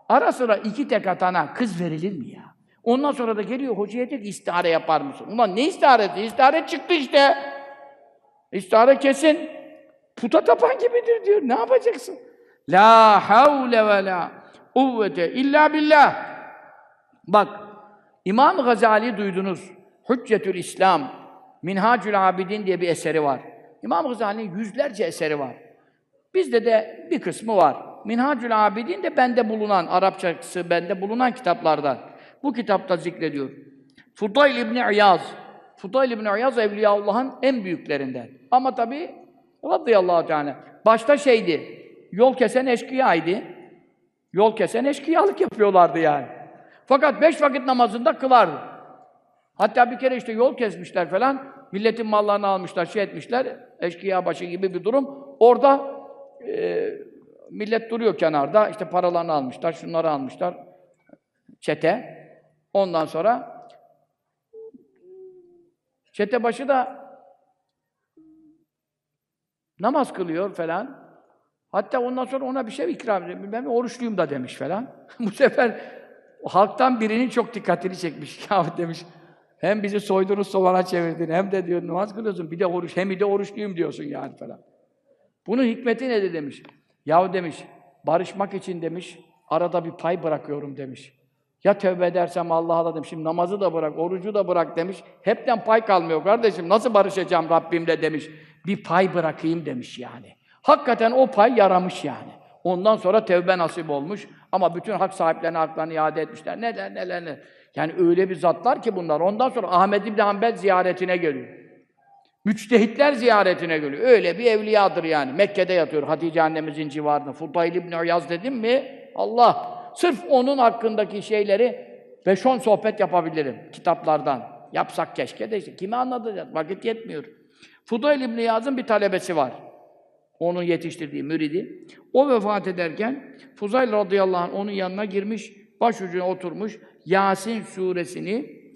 Ara 0.08 0.32
sıra 0.32 0.56
iki 0.56 0.88
tek 0.88 1.06
atana 1.06 1.54
kız 1.54 1.80
verilir 1.80 2.18
mi 2.18 2.28
ya? 2.28 2.42
Ondan 2.82 3.12
sonra 3.12 3.36
da 3.36 3.42
geliyor 3.42 3.76
hocaya 3.76 4.10
diyor 4.10 4.22
ki 4.22 4.28
istihare 4.28 4.68
yapar 4.68 5.00
mısın? 5.00 5.26
Ulan 5.26 5.56
ne 5.56 5.62
istiharesi? 5.62 6.20
İstihare 6.20 6.66
çıktı 6.66 6.94
işte. 6.94 7.34
İstihare 8.52 8.98
kesin. 8.98 9.50
Puta 10.16 10.40
tapan 10.40 10.78
gibidir 10.78 11.24
diyor. 11.26 11.40
Ne 11.42 11.54
yapacaksın? 11.54 12.18
La 12.68 13.20
havle 13.30 13.86
ve 13.86 14.04
la 14.04 14.32
kuvvete 14.74 15.32
illa 15.32 15.72
billah. 15.72 16.14
Bak, 17.26 17.48
İmam 18.24 18.56
Gazali 18.56 19.16
duydunuz. 19.16 19.75
Hüccetül 20.08 20.54
İslam, 20.54 21.12
Minhacül 21.62 22.28
Abidin 22.28 22.66
diye 22.66 22.80
bir 22.80 22.88
eseri 22.88 23.22
var. 23.22 23.40
İmam 23.82 24.08
Gazali'nin 24.08 24.58
yüzlerce 24.58 25.04
eseri 25.04 25.38
var. 25.38 25.54
Bizde 26.34 26.64
de 26.64 27.06
bir 27.10 27.20
kısmı 27.20 27.56
var. 27.56 27.76
Minhacül 28.04 28.66
Abidin 28.66 29.02
de 29.02 29.16
bende 29.16 29.48
bulunan, 29.48 29.86
Arapçası 29.86 30.70
bende 30.70 31.00
bulunan 31.00 31.32
kitaplardan. 31.32 31.98
Bu 32.42 32.52
kitapta 32.52 32.96
zikrediyor. 32.96 33.50
Fudayl 34.14 34.56
İbni 34.56 34.92
İyaz. 34.92 35.20
Fudayl 35.76 36.10
İbni 36.10 36.28
İyaz 36.38 36.58
Evliyaullah'ın 36.58 37.32
en 37.42 37.64
büyüklerinden. 37.64 38.28
Ama 38.50 38.74
tabi 38.74 39.14
radıyallahu 39.64 40.26
teala. 40.26 40.56
Başta 40.86 41.16
şeydi, 41.16 41.82
yol 42.12 42.36
kesen 42.36 42.66
eşkıyaydı. 42.66 43.42
Yol 44.32 44.56
kesen 44.56 44.84
eşkıyalık 44.84 45.40
yapıyorlardı 45.40 45.98
yani. 45.98 46.26
Fakat 46.86 47.22
beş 47.22 47.42
vakit 47.42 47.66
namazında 47.66 48.12
kılardı. 48.12 48.75
Hatta 49.56 49.90
bir 49.90 49.98
kere 49.98 50.16
işte 50.16 50.32
yol 50.32 50.56
kesmişler 50.56 51.10
falan, 51.10 51.52
milletin 51.72 52.06
mallarını 52.06 52.46
almışlar, 52.46 52.86
şey 52.86 53.02
etmişler, 53.02 53.56
eşkıya 53.80 54.26
başı 54.26 54.44
gibi 54.44 54.74
bir 54.74 54.84
durum. 54.84 55.36
Orada 55.40 55.90
e, 56.48 56.88
millet 57.50 57.90
duruyor 57.90 58.18
kenarda, 58.18 58.68
işte 58.68 58.88
paralarını 58.88 59.32
almışlar, 59.32 59.72
şunları 59.72 60.10
almışlar, 60.10 60.54
çete. 61.60 62.16
Ondan 62.72 63.04
sonra 63.04 63.56
çete 66.12 66.42
başı 66.42 66.68
da 66.68 67.06
namaz 69.80 70.12
kılıyor 70.12 70.54
falan. 70.54 71.06
Hatta 71.68 72.00
ondan 72.00 72.24
sonra 72.24 72.44
ona 72.44 72.66
bir 72.66 72.72
şey 72.72 72.92
ikram 72.92 73.22
ediyor. 73.22 73.52
Ben 73.52 73.64
oruçluyum 73.64 74.18
da 74.18 74.30
demiş 74.30 74.54
falan. 74.54 74.90
Bu 75.18 75.30
sefer 75.30 75.80
halktan 76.44 77.00
birinin 77.00 77.28
çok 77.28 77.54
dikkatini 77.54 77.96
çekmiş. 77.96 78.46
Ya 78.50 78.66
demiş, 78.76 79.04
hem 79.58 79.82
bizi 79.82 80.00
soydunuz, 80.00 80.48
sovana 80.48 80.82
çevirdin, 80.82 81.30
hem 81.30 81.52
de 81.52 81.66
diyor 81.66 81.86
namaz 81.86 82.14
kılıyorsun, 82.14 82.50
bir 82.50 82.58
de 82.58 82.66
oruç, 82.66 82.96
hem 82.96 83.20
de 83.20 83.24
oruçluyum 83.24 83.76
diyorsun 83.76 84.04
yani 84.04 84.36
falan. 84.36 84.60
Bunun 85.46 85.64
hikmeti 85.64 86.08
nedir 86.08 86.32
demiş. 86.32 86.62
Yahu 87.06 87.32
demiş, 87.32 87.64
barışmak 88.06 88.54
için 88.54 88.82
demiş, 88.82 89.18
arada 89.48 89.84
bir 89.84 89.90
pay 89.90 90.22
bırakıyorum 90.22 90.76
demiş. 90.76 91.12
Ya 91.64 91.78
tövbe 91.78 92.06
edersem 92.06 92.52
Allah'a 92.52 92.84
da 92.84 92.94
demiş, 92.94 93.08
şimdi 93.08 93.24
namazı 93.24 93.60
da 93.60 93.74
bırak, 93.74 93.98
orucu 93.98 94.34
da 94.34 94.48
bırak 94.48 94.76
demiş. 94.76 95.04
Hepten 95.22 95.64
pay 95.64 95.84
kalmıyor 95.84 96.24
kardeşim, 96.24 96.68
nasıl 96.68 96.94
barışacağım 96.94 97.50
Rabbimle 97.50 98.02
demiş. 98.02 98.30
Bir 98.66 98.82
pay 98.82 99.14
bırakayım 99.14 99.66
demiş 99.66 99.98
yani. 99.98 100.36
Hakikaten 100.62 101.10
o 101.10 101.26
pay 101.26 101.54
yaramış 101.56 102.04
yani. 102.04 102.32
Ondan 102.64 102.96
sonra 102.96 103.24
tevbe 103.24 103.58
nasip 103.58 103.90
olmuş. 103.90 104.28
Ama 104.52 104.74
bütün 104.74 104.92
hak 104.92 105.14
sahiplerine 105.14 105.58
haklarını 105.58 105.92
iade 105.92 106.22
etmişler. 106.22 106.60
Neler 106.60 106.94
neler 106.94 107.22
neler. 107.22 107.38
Yani 107.76 107.92
öyle 107.98 108.30
bir 108.30 108.34
zatlar 108.34 108.82
ki 108.82 108.96
bunlar. 108.96 109.20
Ondan 109.20 109.48
sonra 109.48 109.66
Ahmed 109.70 110.06
İbni 110.06 110.22
Hanbel 110.22 110.56
ziyaretine 110.56 111.16
geliyor. 111.16 111.46
Müçtehitler 112.44 113.12
ziyaretine 113.12 113.78
geliyor. 113.78 114.02
Öyle 114.08 114.38
bir 114.38 114.44
evliyadır 114.44 115.04
yani. 115.04 115.32
Mekke'de 115.32 115.72
yatıyor 115.72 116.02
Hatice 116.02 116.42
annemizin 116.42 116.88
civarında. 116.88 117.32
Fudayl 117.32 117.74
İbni 117.74 117.96
Uyaz 117.96 118.30
dedim 118.30 118.54
mi? 118.54 118.82
Allah! 119.14 119.76
Sırf 119.94 120.24
onun 120.28 120.58
hakkındaki 120.58 121.22
şeyleri 121.22 121.86
5-10 122.26 122.60
sohbet 122.60 123.00
yapabilirim 123.00 123.56
kitaplardan. 123.72 124.42
Yapsak 124.72 125.16
keşke 125.16 125.50
de 125.50 125.58
işte. 125.58 125.76
Kime 125.76 125.96
anlatacağız? 125.96 126.54
Vakit 126.54 126.84
yetmiyor. 126.84 127.24
Fudayl 127.84 128.20
İbni 128.20 128.42
Yaz'ın 128.42 128.76
bir 128.76 128.86
talebesi 128.86 129.36
var. 129.36 129.52
Onun 130.38 130.62
yetiştirdiği 130.62 131.22
müridi. 131.22 131.86
O 132.12 132.28
vefat 132.28 132.66
ederken 132.66 133.36
Fuzayl 133.56 133.92
radıyallahu 133.92 134.44
anh 134.44 134.54
onun 134.54 134.70
yanına 134.70 135.04
girmiş, 135.04 135.52
başucuna 135.80 136.28
oturmuş, 136.28 136.78
Yasin 137.06 137.62
suresini 137.62 138.66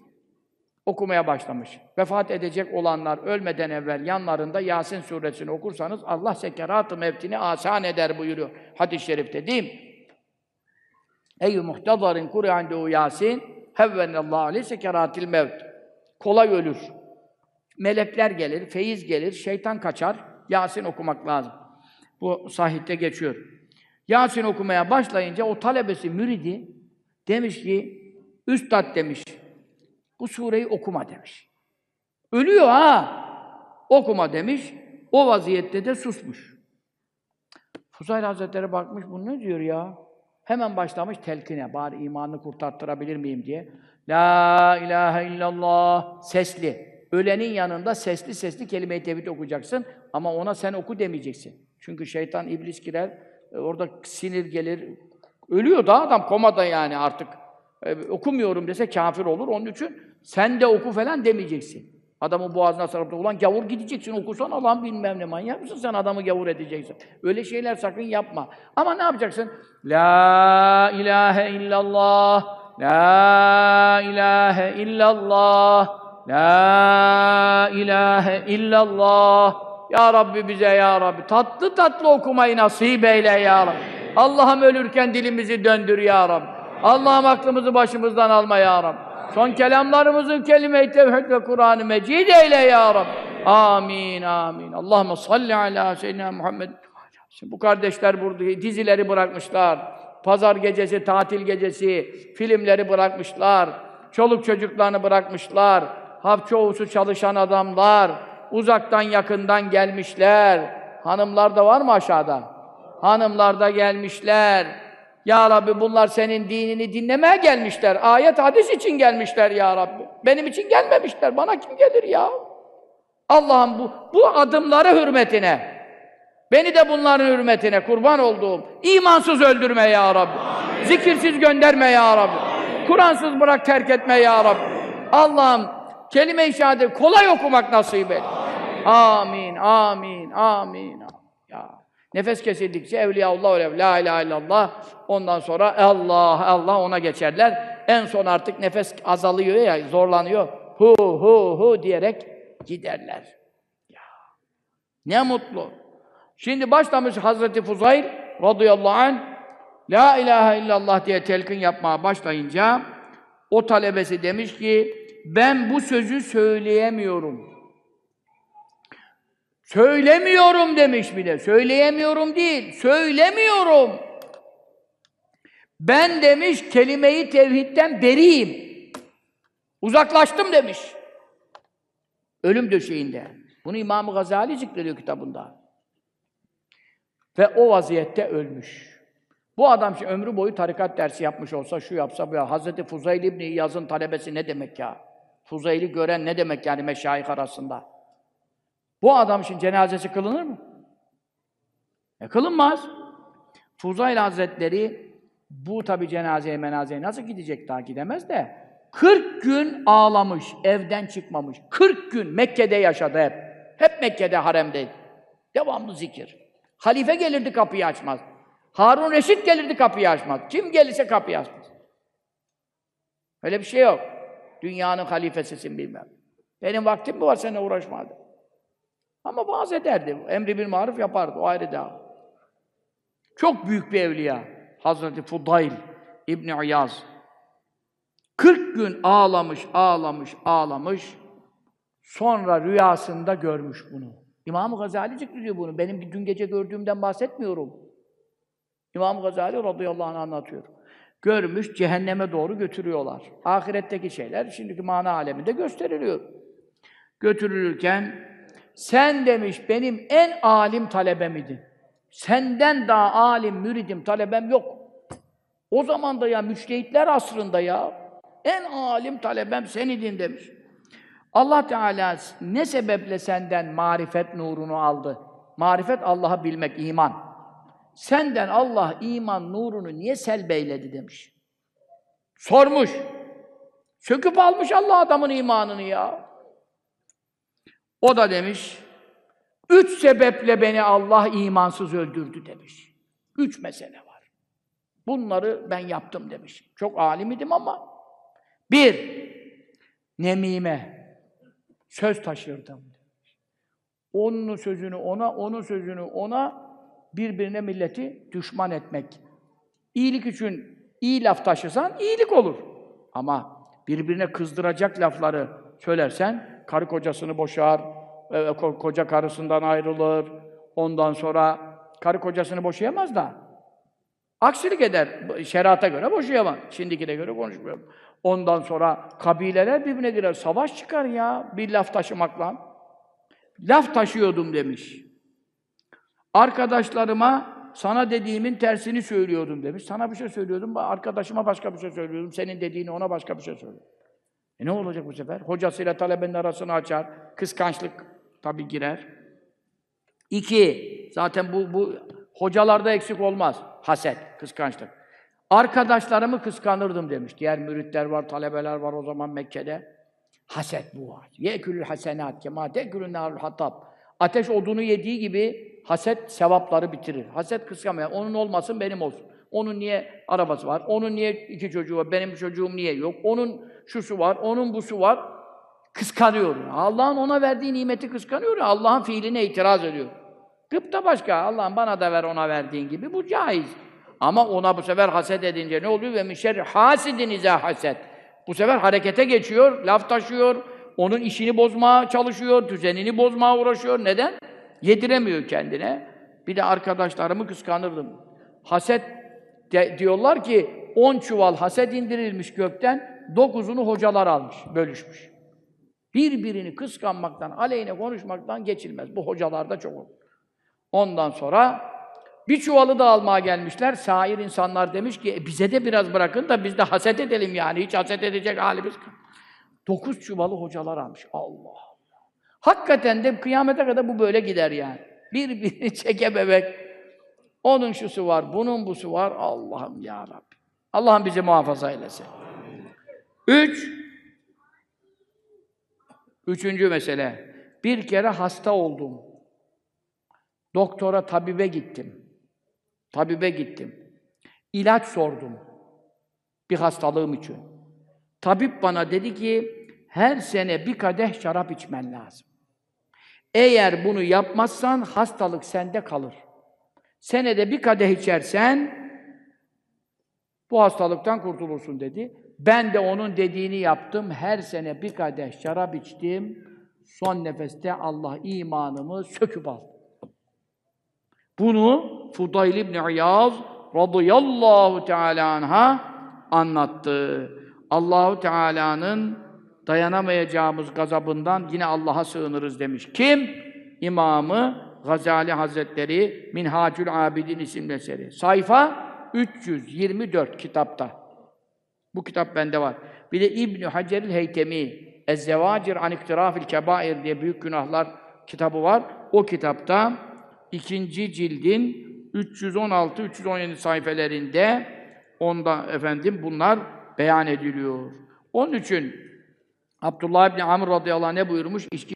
okumaya 0.86 1.26
başlamış. 1.26 1.78
Vefat 1.98 2.30
edecek 2.30 2.74
olanlar 2.74 3.18
ölmeden 3.18 3.70
evvel 3.70 4.06
yanlarında 4.06 4.60
Yasin 4.60 5.00
suresini 5.00 5.50
okursanız 5.50 6.00
Allah 6.04 6.34
sekerat-ı 6.34 6.96
mevtini 6.96 7.38
asan 7.38 7.84
eder 7.84 8.18
buyuruyor 8.18 8.50
hadis-i 8.78 9.04
şerifte 9.04 9.46
değil 9.46 9.62
mi? 9.62 9.80
Ey 11.40 11.56
muhtadarin 11.56 12.28
Kur'an'da 12.28 12.90
Yasin 12.90 13.42
hevvenallahu 13.74 14.40
aleyhi 14.40 14.64
sekeratil 14.64 15.28
mevt. 15.28 15.62
Kolay 16.18 16.48
ölür. 16.48 16.78
Melekler 17.78 18.30
gelir, 18.30 18.66
feyiz 18.66 19.06
gelir, 19.06 19.32
şeytan 19.32 19.80
kaçar. 19.80 20.16
Yasin 20.48 20.84
okumak 20.84 21.26
lazım. 21.26 21.52
Bu 22.20 22.48
sahihte 22.50 22.94
geçiyor. 22.94 23.36
Yasin 24.08 24.44
okumaya 24.44 24.90
başlayınca 24.90 25.44
o 25.44 25.60
talebesi, 25.60 26.10
müridi 26.10 26.68
demiş 27.28 27.62
ki, 27.62 27.99
Üstad 28.50 28.94
demiş, 28.94 29.24
bu 30.20 30.28
sureyi 30.28 30.66
okuma 30.66 31.08
demiş. 31.08 31.50
Ölüyor 32.32 32.66
ha! 32.66 33.26
Okuma 33.88 34.32
demiş. 34.32 34.74
O 35.12 35.26
vaziyette 35.26 35.84
de 35.84 35.94
susmuş. 35.94 36.60
Fuzayl 37.90 38.24
Hazretleri 38.24 38.72
bakmış, 38.72 39.04
bu 39.10 39.26
ne 39.26 39.40
diyor 39.40 39.60
ya? 39.60 39.98
Hemen 40.44 40.76
başlamış 40.76 41.18
telkine, 41.18 41.74
bari 41.74 42.04
imanını 42.04 42.42
kurtarttırabilir 42.42 43.16
miyim 43.16 43.42
diye. 43.42 43.68
La 44.08 44.78
ilahe 44.82 45.26
illallah, 45.26 46.22
sesli. 46.22 46.90
Ölenin 47.12 47.50
yanında 47.50 47.94
sesli 47.94 48.34
sesli 48.34 48.66
kelime-i 48.66 49.02
tevhid 49.02 49.26
okuyacaksın 49.26 49.84
ama 50.12 50.34
ona 50.34 50.54
sen 50.54 50.72
oku 50.72 50.98
demeyeceksin. 50.98 51.68
Çünkü 51.80 52.06
şeytan, 52.06 52.48
iblis 52.48 52.80
girer, 52.80 53.18
e, 53.52 53.58
orada 53.58 53.88
sinir 54.02 54.46
gelir. 54.46 54.98
Ölüyor 55.48 55.86
da 55.86 56.00
adam 56.00 56.26
komada 56.26 56.64
yani 56.64 56.96
artık. 56.96 57.28
E, 57.82 57.96
okumuyorum 58.08 58.66
dese 58.66 58.90
kafir 58.90 59.24
olur. 59.24 59.48
Onun 59.48 59.66
için 59.66 59.96
sen 60.22 60.60
de 60.60 60.66
oku 60.66 60.92
falan 60.92 61.24
demeyeceksin. 61.24 62.00
Adamın 62.20 62.54
boğazına 62.54 62.86
sarıp 62.86 63.10
da 63.12 63.16
ulan 63.16 63.38
gavur 63.38 63.64
gideceksin 63.64 64.12
okusan 64.12 64.50
Allah'ım 64.50 64.84
bilmem 64.84 65.18
ne 65.18 65.24
manyak 65.24 65.62
mısın 65.62 65.76
sen 65.76 65.94
adamı 65.94 66.22
gavur 66.22 66.46
edeceksin. 66.46 66.96
Öyle 67.22 67.44
şeyler 67.44 67.74
sakın 67.74 68.02
yapma. 68.02 68.48
Ama 68.76 68.94
ne 68.94 69.02
yapacaksın? 69.02 69.50
La 69.84 70.92
ilahe 70.94 71.50
illallah 71.50 72.44
La 72.80 74.00
ilahe 74.00 74.82
illallah 74.82 75.88
La 76.28 77.70
ilahe 77.74 78.44
illallah 78.46 79.54
Ya 79.90 80.12
Rabbi 80.12 80.48
bize 80.48 80.68
ya 80.68 81.00
Rabbi 81.00 81.26
tatlı 81.26 81.74
tatlı 81.74 82.08
okumayı 82.08 82.56
nasip 82.56 83.04
eyle 83.04 83.28
ya 83.28 83.66
Rabbi. 83.66 83.76
Allah'ım 84.16 84.62
ölürken 84.62 85.14
dilimizi 85.14 85.64
döndür 85.64 85.98
ya 85.98 86.28
Rabbi. 86.28 86.59
Allah'ım 86.82 87.26
aklımızı 87.26 87.74
başımızdan 87.74 88.30
alma 88.30 88.58
ya 88.58 88.82
Rabbi. 88.82 89.10
Son 89.34 89.52
kelamlarımızı 89.52 90.42
kelime-i 90.42 90.90
tevhid 90.90 91.30
ve 91.30 91.44
Kur'an-ı 91.44 91.84
Mecid 91.84 92.28
eyle 92.42 92.56
ya 92.56 92.94
Rabbi. 92.94 93.44
Amin, 93.46 94.22
amin. 94.22 94.72
Allahümme 94.72 95.16
salli 95.16 95.54
ala 95.54 95.96
seyyidina 95.96 96.32
Muhammed. 96.32 96.70
Şimdi 97.30 97.52
bu 97.52 97.58
kardeşler 97.58 98.20
burada 98.20 98.38
dizileri 98.38 99.08
bırakmışlar. 99.08 99.78
Pazar 100.24 100.56
gecesi, 100.56 101.04
tatil 101.04 101.40
gecesi, 101.40 102.14
filmleri 102.36 102.88
bırakmışlar. 102.88 103.68
Çoluk 104.12 104.44
çocuklarını 104.44 105.02
bırakmışlar. 105.02 105.84
Hap 106.22 106.48
çoğusu 106.48 106.90
çalışan 106.90 107.34
adamlar. 107.34 108.10
Uzaktan 108.50 109.02
yakından 109.02 109.70
gelmişler. 109.70 110.60
Hanımlar 111.04 111.56
da 111.56 111.66
var 111.66 111.80
mı 111.80 111.92
aşağıda? 111.92 112.42
Hanımlar 113.00 113.60
da 113.60 113.70
gelmişler. 113.70 114.66
Ya 115.24 115.50
Rabbi 115.50 115.80
bunlar 115.80 116.06
senin 116.06 116.48
dinini 116.48 116.92
dinlemeye 116.92 117.36
gelmişler. 117.36 117.98
Ayet 118.02 118.38
hadis 118.38 118.70
için 118.70 118.98
gelmişler 118.98 119.50
ya 119.50 119.76
Rabbi. 119.76 120.02
Benim 120.24 120.46
için 120.46 120.68
gelmemişler. 120.68 121.36
Bana 121.36 121.60
kim 121.60 121.76
gelir 121.76 122.02
ya? 122.02 122.30
Allah'ım 123.28 123.78
bu, 123.78 123.90
bu 124.14 124.26
adımları 124.26 124.88
hürmetine, 124.88 125.60
beni 126.52 126.74
de 126.74 126.88
bunların 126.88 127.26
hürmetine 127.26 127.84
kurban 127.84 128.18
olduğum, 128.18 128.64
imansız 128.82 129.42
öldürme 129.42 129.82
ya 129.82 130.14
Rabbi. 130.14 130.38
Zikirsiz 130.84 131.38
gönderme 131.38 131.86
ya 131.86 132.16
Rabbi. 132.16 132.36
Kur'ansız 132.86 133.40
bırak 133.40 133.64
terk 133.64 133.90
etme 133.90 134.14
ya 134.14 134.44
Rabbi. 134.44 134.60
Allah'ım 135.12 135.66
kelime-i 136.12 136.92
kolay 136.94 137.28
okumak 137.28 137.72
nasip 137.72 138.10
et. 138.10 138.22
Amin, 138.84 139.56
amin, 139.56 140.30
amin. 140.30 141.00
Ya. 141.00 141.19
Nefes 142.14 142.42
kesildikçe 142.42 142.96
Evliyaullah 142.96 143.54
öyle 143.54 143.78
la 143.78 143.98
ilahe 143.98 144.24
illallah 144.26 144.84
ondan 145.08 145.40
sonra 145.40 145.76
Allah 145.76 146.46
Allah 146.46 146.80
ona 146.80 146.98
geçerler. 146.98 147.78
En 147.88 148.06
son 148.06 148.26
artık 148.26 148.60
nefes 148.60 148.94
azalıyor 149.04 149.56
ya 149.56 149.88
zorlanıyor. 149.88 150.48
Hu 150.76 150.94
hu 150.98 151.56
hu 151.60 151.82
diyerek 151.82 152.26
giderler. 152.66 153.24
Ya. 153.90 154.00
Ne 155.06 155.22
mutlu. 155.22 155.70
Şimdi 156.36 156.70
başlamış 156.70 157.16
Hazreti 157.16 157.62
Fuzayl 157.62 158.04
radıyallahu 158.42 158.88
anh 158.88 159.30
La 159.90 160.16
ilahe 160.16 160.58
illallah 160.58 161.06
diye 161.06 161.24
telkin 161.24 161.58
yapmaya 161.58 162.02
başlayınca 162.02 162.82
o 163.50 163.66
talebesi 163.66 164.22
demiş 164.22 164.58
ki 164.58 164.94
ben 165.24 165.70
bu 165.74 165.80
sözü 165.80 166.20
söyleyemiyorum. 166.20 167.59
Söylemiyorum 169.72 170.76
demiş 170.76 171.16
bir 171.16 171.26
de. 171.26 171.38
Söyleyemiyorum 171.38 172.36
değil, 172.36 172.72
söylemiyorum. 172.72 173.90
Ben 175.80 176.22
demiş 176.22 176.68
kelimeyi 176.68 177.30
tevhidden 177.30 178.02
beriyim. 178.02 178.70
Uzaklaştım 179.80 180.52
demiş. 180.52 180.78
Ölüm 182.42 182.70
döşeğinde. 182.70 183.30
Bunu 183.64 183.76
İmam-ı 183.76 184.14
Gazali 184.14 184.56
zikrediyor 184.56 184.96
kitabında. 184.96 185.60
Ve 187.38 187.48
o 187.48 187.68
vaziyette 187.68 188.26
ölmüş. 188.26 189.00
Bu 189.56 189.70
adam 189.70 189.96
şimdi 189.96 190.10
ömrü 190.10 190.36
boyu 190.36 190.54
tarikat 190.54 190.98
dersi 190.98 191.24
yapmış 191.24 191.52
olsa, 191.52 191.80
şu 191.80 191.94
yapsa 191.94 192.30
bu 192.30 192.34
ya. 192.34 192.50
Hazreti 192.50 192.84
Fuzayl 192.84 193.22
İbni 193.22 193.44
İyaz'ın 193.44 193.86
talebesi 193.86 194.34
ne 194.34 194.46
demek 194.46 194.78
ya? 194.78 195.00
Fuzayl'i 195.44 195.92
gören 195.92 196.26
ne 196.26 196.36
demek 196.36 196.66
yani 196.66 196.82
meşayih 196.82 197.30
arasında? 197.30 197.99
Bu 199.02 199.16
adam 199.16 199.40
için 199.40 199.58
cenazesi 199.58 200.12
kılınır 200.12 200.42
mı? 200.42 200.58
E 202.20 202.28
kılınmaz. 202.28 202.86
Fuzayl 203.76 204.16
Hazretleri 204.16 205.14
bu 205.50 205.84
tabi 205.84 206.08
cenazeye 206.08 206.56
menazeye 206.56 207.02
nasıl 207.02 207.22
gidecek 207.22 207.68
daha 207.68 207.80
gidemez 207.80 208.28
de 208.28 208.56
40 208.92 209.42
gün 209.42 209.82
ağlamış, 209.86 210.44
evden 210.64 211.06
çıkmamış. 211.06 211.58
40 211.70 212.12
gün 212.12 212.26
Mekke'de 212.26 212.76
yaşadı 212.76 213.18
hep. 213.18 213.32
Hep 213.76 214.00
Mekke'de 214.00 214.36
haremde. 214.36 214.88
Devamlı 215.56 215.94
zikir. 215.94 216.36
Halife 216.78 217.14
gelirdi 217.14 217.52
kapıyı 217.52 217.86
açmaz. 217.86 218.20
Harun 218.72 219.10
Reşit 219.10 219.46
gelirdi 219.46 219.76
kapıyı 219.76 220.10
açmaz. 220.10 220.40
Kim 220.50 220.72
gelirse 220.72 221.06
kapıyı 221.06 221.38
açmaz. 221.38 221.66
Öyle 223.42 223.58
bir 223.58 223.64
şey 223.64 223.80
yok. 223.82 224.00
Dünyanın 224.62 225.04
halifesisin 225.04 225.78
bilmem. 225.78 226.08
Benim 226.62 226.84
vaktim 226.84 227.16
mi 227.16 227.22
var 227.22 227.36
seninle 227.36 227.60
uğraşmadı. 227.60 228.16
Ama 229.24 229.48
vaaz 229.48 229.72
ederdi. 229.72 230.16
Emri 230.28 230.58
bil 230.58 230.68
maruf 230.68 230.98
yapardı. 230.98 231.38
O 231.38 231.46
ayrı 231.46 231.72
daha. 231.72 232.00
Çok 233.36 233.66
büyük 233.66 233.92
bir 233.92 234.00
evliya. 234.00 234.44
Hazreti 234.78 235.22
Fudayl 235.22 235.72
İbni 236.26 236.66
İyaz. 236.66 237.02
40 238.36 238.74
gün 238.74 239.00
ağlamış, 239.02 239.66
ağlamış, 239.74 240.36
ağlamış. 240.44 241.18
Sonra 242.02 242.64
rüyasında 242.64 243.34
görmüş 243.34 243.84
bunu. 243.92 244.12
İmam-ı 244.46 244.78
Gazali 244.78 245.18
zikrediyor 245.18 245.56
bunu. 245.56 245.78
Benim 245.78 246.12
dün 246.12 246.24
gece 246.24 246.46
gördüğümden 246.46 247.02
bahsetmiyorum. 247.02 247.72
İmam 248.94 249.22
Gazali 249.22 249.56
radıyallahu 249.56 250.08
anh 250.08 250.16
anlatıyor. 250.16 250.62
Görmüş, 251.22 251.74
cehenneme 251.74 252.32
doğru 252.32 252.58
götürüyorlar. 252.58 253.22
Ahiretteki 253.44 254.10
şeyler 254.10 254.50
şimdiki 254.50 254.82
mana 254.82 255.10
aleminde 255.10 255.52
gösteriliyor. 255.52 256.20
Götürülürken 257.20 258.29
sen 258.80 259.26
demiş 259.26 259.68
benim 259.68 260.06
en 260.10 260.38
alim 260.42 260.88
talebem 260.88 261.36
idin. 261.36 261.60
Senden 262.10 262.88
daha 262.88 263.12
alim, 263.12 263.54
müridim, 263.54 264.04
talebem 264.04 264.50
yok. 264.50 264.64
O 265.70 265.82
zaman 265.82 266.20
da 266.20 266.28
ya 266.28 266.42
müçtehitler 266.42 267.08
asrında 267.08 267.60
ya 267.60 267.92
en 268.44 268.64
alim 268.64 269.18
talebem 269.18 269.66
sen 269.66 269.88
idin 269.88 270.18
demiş. 270.18 270.50
Allah 271.32 271.66
Teala 271.66 272.16
ne 272.40 272.64
sebeple 272.64 273.18
senden 273.18 273.66
marifet 273.66 274.34
nurunu 274.34 274.76
aldı? 274.76 275.18
Marifet 275.56 275.98
Allah'ı 276.02 276.44
bilmek, 276.44 276.72
iman. 276.76 277.12
Senden 277.94 278.48
Allah 278.48 278.94
iman 279.00 279.52
nurunu 279.52 279.88
niye 279.88 280.16
selbeyledi 280.16 280.92
demiş. 280.92 281.34
Sormuş. 282.36 282.90
Söküp 283.98 284.38
almış 284.38 284.72
Allah 284.72 284.98
adamın 284.98 285.30
imanını 285.30 285.82
ya. 285.82 286.29
O 288.00 288.16
da 288.16 288.30
demiş, 288.30 288.78
üç 289.70 289.90
sebeple 289.90 290.60
beni 290.60 290.82
Allah 290.82 291.28
imansız 291.28 291.94
öldürdü 291.94 292.46
demiş. 292.46 292.94
Üç 293.38 293.62
mesele 293.62 293.96
var. 293.96 294.32
Bunları 295.06 295.66
ben 295.70 295.78
yaptım 295.78 296.30
demiş. 296.30 296.70
Çok 296.76 296.98
alim 296.98 297.32
idim 297.32 297.52
ama. 297.52 297.88
Bir, 298.70 299.20
nemime. 300.18 301.00
Söz 301.88 302.22
taşırdım. 302.22 302.90
Onun 304.12 304.56
sözünü 304.56 304.94
ona, 304.94 305.34
onun 305.34 305.62
sözünü 305.62 306.00
ona, 306.00 306.70
birbirine 307.14 307.60
milleti 307.60 308.28
düşman 308.32 308.70
etmek. 308.70 309.20
İyilik 309.94 310.26
için 310.26 310.78
iyi 311.00 311.24
laf 311.24 311.44
taşısan 311.44 311.92
iyilik 312.00 312.32
olur. 312.32 312.56
Ama 313.12 313.66
birbirine 313.88 314.32
kızdıracak 314.32 315.00
lafları 315.00 315.48
söylersen 315.78 316.59
karı 316.70 316.86
kocasını 316.86 317.38
boşar, 317.38 317.80
e, 318.32 318.52
koca 318.56 319.06
karısından 319.06 319.62
ayrılır. 319.62 320.26
Ondan 320.76 321.12
sonra 321.12 321.58
karı 322.00 322.20
kocasını 322.20 322.64
boşayamaz 322.64 323.14
da. 323.14 323.34
Aksilik 324.40 324.80
eder. 324.80 325.08
Şerata 325.44 325.88
göre 325.88 326.10
boşayamaz. 326.10 326.56
Şimdikine 326.70 327.14
göre 327.14 327.36
konuşmuyorum. 327.36 327.88
Ondan 328.22 328.60
sonra 328.60 329.08
kabileler 329.18 329.86
birbirine 329.86 330.10
girer. 330.10 330.32
Savaş 330.32 330.76
çıkar 330.76 331.04
ya 331.04 331.52
bir 331.56 331.70
laf 331.70 331.92
taşımakla. 331.92 332.56
Laf 333.60 333.94
taşıyordum 333.94 334.52
demiş. 334.52 334.96
Arkadaşlarıma 336.34 337.56
sana 337.74 338.10
dediğimin 338.10 338.54
tersini 338.54 339.02
söylüyordum 339.02 339.62
demiş. 339.62 339.84
Sana 339.84 340.10
bir 340.10 340.16
şey 340.16 340.28
söylüyordum, 340.28 340.76
arkadaşıma 340.76 341.46
başka 341.46 341.74
bir 341.74 341.78
şey 341.78 341.90
söylüyordum. 341.90 342.32
Senin 342.32 342.60
dediğini 342.60 342.90
ona 342.90 343.10
başka 343.10 343.38
bir 343.38 343.42
şey 343.42 343.54
söylüyordum. 343.54 343.89
E 344.60 344.66
ne 344.66 344.70
olacak 344.70 345.06
bu 345.06 345.12
sefer? 345.12 345.40
Hocasıyla 345.40 345.96
talebenin 345.96 346.34
arasını 346.34 346.72
açar. 346.72 347.06
Kıskançlık 347.36 347.92
tabii 348.42 348.68
girer. 348.68 349.06
İki, 350.30 351.10
zaten 351.14 351.52
bu, 351.52 351.72
bu 351.72 351.94
hocalarda 352.34 352.92
eksik 352.92 353.20
olmaz. 353.20 353.62
Haset, 353.82 354.16
kıskançlık. 354.38 354.88
Arkadaşlarımı 355.50 356.42
kıskanırdım 356.42 357.10
demiş. 357.10 357.38
Diğer 357.38 357.58
müritler 357.58 358.04
var, 358.04 358.28
talebeler 358.28 358.76
var 358.76 358.92
o 358.92 359.02
zaman 359.02 359.30
Mekke'de. 359.30 359.96
Haset 360.46 360.94
bu 360.94 361.08
var. 361.08 361.28
Yekülül 361.38 361.82
hasenat 361.82 362.42
kema 362.42 362.72
tekülün 362.72 363.12
narul 363.12 363.38
hatab. 363.38 363.72
Ateş 364.20 364.50
odunu 364.50 364.82
yediği 364.82 365.18
gibi 365.18 365.70
haset 365.84 366.32
sevapları 366.32 366.92
bitirir. 366.92 367.26
Haset 367.26 367.66
kıskanmaya. 367.66 368.10
Onun 368.10 368.34
olmasın 368.34 368.80
benim 368.80 369.02
olsun. 369.02 369.26
Onun 369.50 369.80
niye 369.80 370.24
arabası 370.28 370.66
var? 370.66 370.82
Onun 370.86 371.16
niye 371.16 371.46
iki 371.46 371.70
çocuğu 371.70 371.96
var? 371.96 372.10
Benim 372.10 372.34
çocuğum 372.34 372.76
niye 372.76 372.94
yok? 372.94 373.14
Onun 373.22 373.69
şusu 373.92 374.18
var, 374.18 374.36
onun 374.36 374.74
busu 374.74 375.00
var. 375.00 375.18
Kıskanıyor. 375.92 376.56
Allah'ın 376.74 377.16
ona 377.16 377.40
verdiği 377.40 377.74
nimeti 377.74 378.10
kıskanıyor. 378.10 378.58
Allah'ın 378.58 379.02
fiiline 379.02 379.44
itiraz 379.44 379.84
ediyor. 379.84 380.06
Gıpta 380.70 381.04
başka. 381.04 381.34
Allah'ım 381.36 381.76
bana 381.76 382.00
da 382.00 382.12
ver 382.12 382.24
ona 382.24 382.48
verdiğin 382.48 382.88
gibi. 382.88 383.12
Bu 383.12 383.26
caiz. 383.26 383.76
Ama 384.20 384.46
ona 384.46 384.76
bu 384.76 384.82
sefer 384.82 385.08
haset 385.08 385.44
edince 385.44 385.82
ne 385.82 385.88
oluyor? 385.88 386.12
Ve 386.14 386.22
mişer 386.22 386.56
hasidin 386.56 387.30
izâ 387.30 387.62
haset. 387.62 387.96
Bu 388.46 388.54
sefer 388.54 388.76
harekete 388.76 389.24
geçiyor, 389.24 389.84
laf 389.84 390.08
taşıyor, 390.08 390.56
onun 390.96 391.20
işini 391.20 391.56
bozmaya 391.56 392.08
çalışıyor, 392.08 392.68
düzenini 392.68 393.16
bozmaya 393.18 393.56
uğraşıyor. 393.56 393.98
Neden? 394.04 394.34
Yediremiyor 394.82 395.48
kendine. 395.48 396.06
Bir 396.46 396.56
de 396.56 396.64
arkadaşlarımı 396.64 397.46
kıskanırdım. 397.46 398.06
Haset 398.64 399.02
de- 399.72 399.98
diyorlar 399.98 400.44
ki 400.44 400.79
10 400.96 401.18
çuval 401.18 401.56
haset 401.56 401.94
indirilmiş 401.94 402.54
gökten, 402.54 403.26
9'unu 403.36 403.86
hocalar 403.86 404.26
almış, 404.26 404.56
bölüşmüş. 404.74 405.30
Birbirini 406.14 406.74
kıskanmaktan, 406.74 407.50
aleyhine 407.50 407.98
konuşmaktan 407.98 408.64
geçilmez. 408.64 409.16
Bu 409.16 409.26
hocalarda 409.26 409.78
çok 409.78 409.92
olur. 409.96 410.10
Ondan 410.92 411.30
sonra 411.30 411.90
bir 412.48 412.60
çuvalı 412.60 412.98
da 412.98 413.04
almaya 413.04 413.38
gelmişler. 413.38 413.92
Sair 413.94 414.38
insanlar 414.38 414.94
demiş 414.94 415.18
ki 415.18 415.34
"E, 415.34 415.46
bize 415.46 415.72
de 415.72 415.84
biraz 415.84 416.12
bırakın 416.14 416.48
da 416.48 416.64
biz 416.64 416.78
de 416.78 416.82
haset 416.82 417.20
edelim 417.20 417.54
yani. 417.54 417.84
Hiç 417.84 417.94
haset 417.94 418.22
edecek 418.22 418.58
halimiz 418.58 418.94
yok. 418.94 419.14
Dokuz 419.88 420.20
çuvalı 420.20 420.54
hocalar 420.54 420.98
almış. 420.98 421.26
Allah 421.32 421.68
Allah. 421.68 421.90
Hakikaten 422.60 423.24
de 423.24 423.40
kıyamete 423.40 423.84
kadar 423.84 424.08
bu 424.08 424.18
böyle 424.18 424.40
gider 424.40 424.70
yani. 424.70 424.98
Birbirini 425.32 425.94
çeke 425.94 426.34
bebek. 426.34 426.74
Onun 427.62 427.92
şusu 427.92 428.26
var, 428.26 428.52
bunun 428.52 428.86
busu 428.86 429.12
var. 429.12 429.32
Allah'ım 429.36 430.02
ya 430.02 430.20
Rabbi. 430.22 430.59
Allah'ım 430.92 431.24
bizi 431.24 431.42
muhafaza 431.42 431.90
eylesin. 431.90 432.26
Üç. 433.48 433.88
Üçüncü 436.46 436.88
mesele. 436.88 437.54
Bir 437.84 438.06
kere 438.06 438.28
hasta 438.28 438.72
oldum. 438.72 439.20
Doktora, 440.74 441.26
tabibe 441.26 441.66
gittim. 441.66 442.30
Tabibe 443.12 443.50
gittim. 443.50 444.14
İlaç 444.72 445.04
sordum. 445.04 445.58
Bir 446.70 446.76
hastalığım 446.76 447.34
için. 447.34 447.56
Tabip 448.40 448.82
bana 448.82 449.10
dedi 449.10 449.34
ki, 449.34 449.76
her 450.08 450.36
sene 450.36 450.86
bir 450.86 450.98
kadeh 450.98 451.40
şarap 451.40 451.70
içmen 451.70 452.12
lazım. 452.12 452.46
Eğer 453.54 454.04
bunu 454.04 454.22
yapmazsan 454.22 455.02
hastalık 455.02 455.64
sende 455.64 456.04
kalır. 456.04 456.34
Senede 457.20 457.70
bir 457.70 457.82
kadeh 457.82 458.10
içersen 458.10 458.99
bu 460.70 460.80
hastalıktan 460.80 461.42
kurtulursun 461.42 462.00
dedi. 462.00 462.34
Ben 462.58 462.92
de 462.92 462.98
onun 462.98 463.36
dediğini 463.36 463.76
yaptım. 463.76 464.30
Her 464.30 464.58
sene 464.58 465.02
bir 465.02 465.14
kadeh 465.14 465.62
şarap 465.62 465.94
içtim. 465.94 466.64
Son 467.04 467.44
nefeste 467.44 467.92
Allah 467.92 468.38
imanımı 468.42 469.24
söküp 469.24 469.68
aldı. 469.68 469.90
Bunu 471.58 472.04
Fudayl 472.34 472.76
İbn 472.76 473.08
İyaz 473.08 473.52
radıyallahu 473.94 475.04
teala 475.04 475.46
anha 475.46 476.00
anlattı. 476.50 477.50
Allahu 477.90 478.40
Teala'nın 478.40 479.38
dayanamayacağımız 479.86 480.94
gazabından 480.94 481.68
yine 481.72 481.84
Allah'a 481.84 482.24
sığınırız 482.24 482.80
demiş. 482.80 483.08
Kim? 483.14 483.50
İmamı 484.00 484.90
Gazali 485.04 485.52
Hazretleri 485.52 486.50
Minhacül 486.54 487.26
Abidin 487.26 487.58
isimli 487.58 487.92
eseri. 487.92 488.32
Sayfa 488.32 489.09
324 489.34 490.56
kitapta. 490.56 491.20
Bu 492.14 492.24
kitap 492.24 492.56
bende 492.56 492.80
var. 492.80 492.94
Bir 493.32 493.40
de 493.40 493.50
İbn 493.50 493.82
Hacer'il 493.82 494.30
Heytemi 494.30 495.10
Ez-Zevacir 495.28 495.96
an 495.96 496.12
İktirafil 496.12 496.62
Kebair 496.62 497.24
diye 497.24 497.40
büyük 497.40 497.62
günahlar 497.62 498.08
kitabı 498.46 498.82
var. 498.82 499.02
O 499.32 499.46
kitapta 499.46 500.12
ikinci 500.72 501.32
cildin 501.32 502.10
316-317 502.34 503.74
sayfelerinde 503.74 504.86
onda 505.40 505.86
efendim 505.92 506.40
bunlar 506.42 506.78
beyan 507.18 507.46
ediliyor. 507.46 508.12
Onun 508.52 508.72
için 508.72 509.14
Abdullah 510.02 510.52
İbni 510.52 510.64
Amr 510.64 510.88
radıyallahu 510.88 511.26
anh 511.26 511.34
ne 511.34 511.48
buyurmuş? 511.48 511.88
İçki 511.92 512.14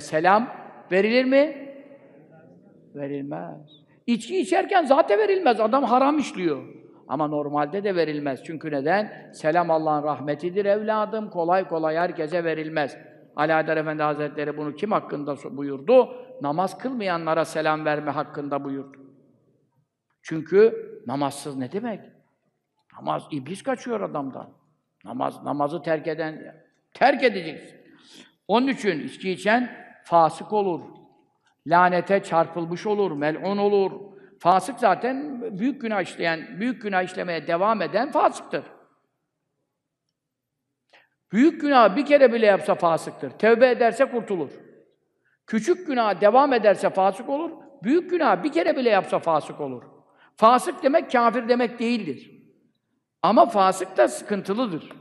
selam 0.00 0.54
verilir 0.92 1.24
mi? 1.24 1.72
Verilmez. 2.94 3.81
İçki 4.06 4.40
içerken 4.40 4.84
zaten 4.84 5.18
verilmez. 5.18 5.60
Adam 5.60 5.84
haram 5.84 6.18
işliyor. 6.18 6.62
Ama 7.08 7.26
normalde 7.26 7.84
de 7.84 7.96
verilmez. 7.96 8.44
Çünkü 8.44 8.70
neden? 8.72 9.30
Selam 9.34 9.70
Allah'ın 9.70 10.02
rahmetidir 10.02 10.64
evladım. 10.64 11.30
Kolay 11.30 11.68
kolay 11.68 11.96
herkese 11.96 12.44
verilmez. 12.44 12.96
Ali 13.36 13.52
Haydar 13.52 13.76
Efendi 13.76 14.02
Hazretleri 14.02 14.56
bunu 14.56 14.74
kim 14.74 14.92
hakkında 14.92 15.36
buyurdu? 15.56 16.08
Namaz 16.42 16.78
kılmayanlara 16.78 17.44
selam 17.44 17.84
verme 17.84 18.10
hakkında 18.10 18.64
buyurdu. 18.64 18.98
Çünkü 20.22 20.74
namazsız 21.06 21.56
ne 21.56 21.72
demek? 21.72 22.00
Namaz, 22.96 23.28
iblis 23.30 23.62
kaçıyor 23.62 24.00
adamdan. 24.00 24.50
Namaz, 25.04 25.44
namazı 25.44 25.82
terk 25.82 26.06
eden, 26.06 26.54
terk 26.94 27.22
edeceksin. 27.22 27.80
Onun 28.48 28.68
için 28.68 29.00
içki 29.00 29.30
içen 29.30 29.70
fasık 30.04 30.52
olur. 30.52 30.80
Lanete 31.66 32.22
çarpılmış 32.22 32.86
olur, 32.86 33.12
mel'un 33.12 33.58
olur. 33.58 33.92
Fasık 34.38 34.78
zaten 34.78 35.42
büyük 35.58 35.80
günah 35.80 36.02
işleyen, 36.02 36.60
büyük 36.60 36.82
günah 36.82 37.02
işlemeye 37.02 37.46
devam 37.46 37.82
eden 37.82 38.10
fasıktır. 38.10 38.64
Büyük 41.32 41.60
günah 41.60 41.96
bir 41.96 42.06
kere 42.06 42.32
bile 42.32 42.46
yapsa 42.46 42.74
fasıktır. 42.74 43.30
Tevbe 43.30 43.70
ederse 43.70 44.04
kurtulur. 44.04 44.50
Küçük 45.46 45.86
günah 45.86 46.20
devam 46.20 46.52
ederse 46.52 46.90
fasık 46.90 47.28
olur. 47.28 47.50
Büyük 47.82 48.10
günah 48.10 48.44
bir 48.44 48.52
kere 48.52 48.76
bile 48.76 48.90
yapsa 48.90 49.18
fasık 49.18 49.60
olur. 49.60 49.82
Fasık 50.36 50.82
demek 50.82 51.12
kafir 51.12 51.48
demek 51.48 51.78
değildir. 51.78 52.30
Ama 53.22 53.46
fasık 53.46 53.96
da 53.96 54.08
sıkıntılıdır. 54.08 54.92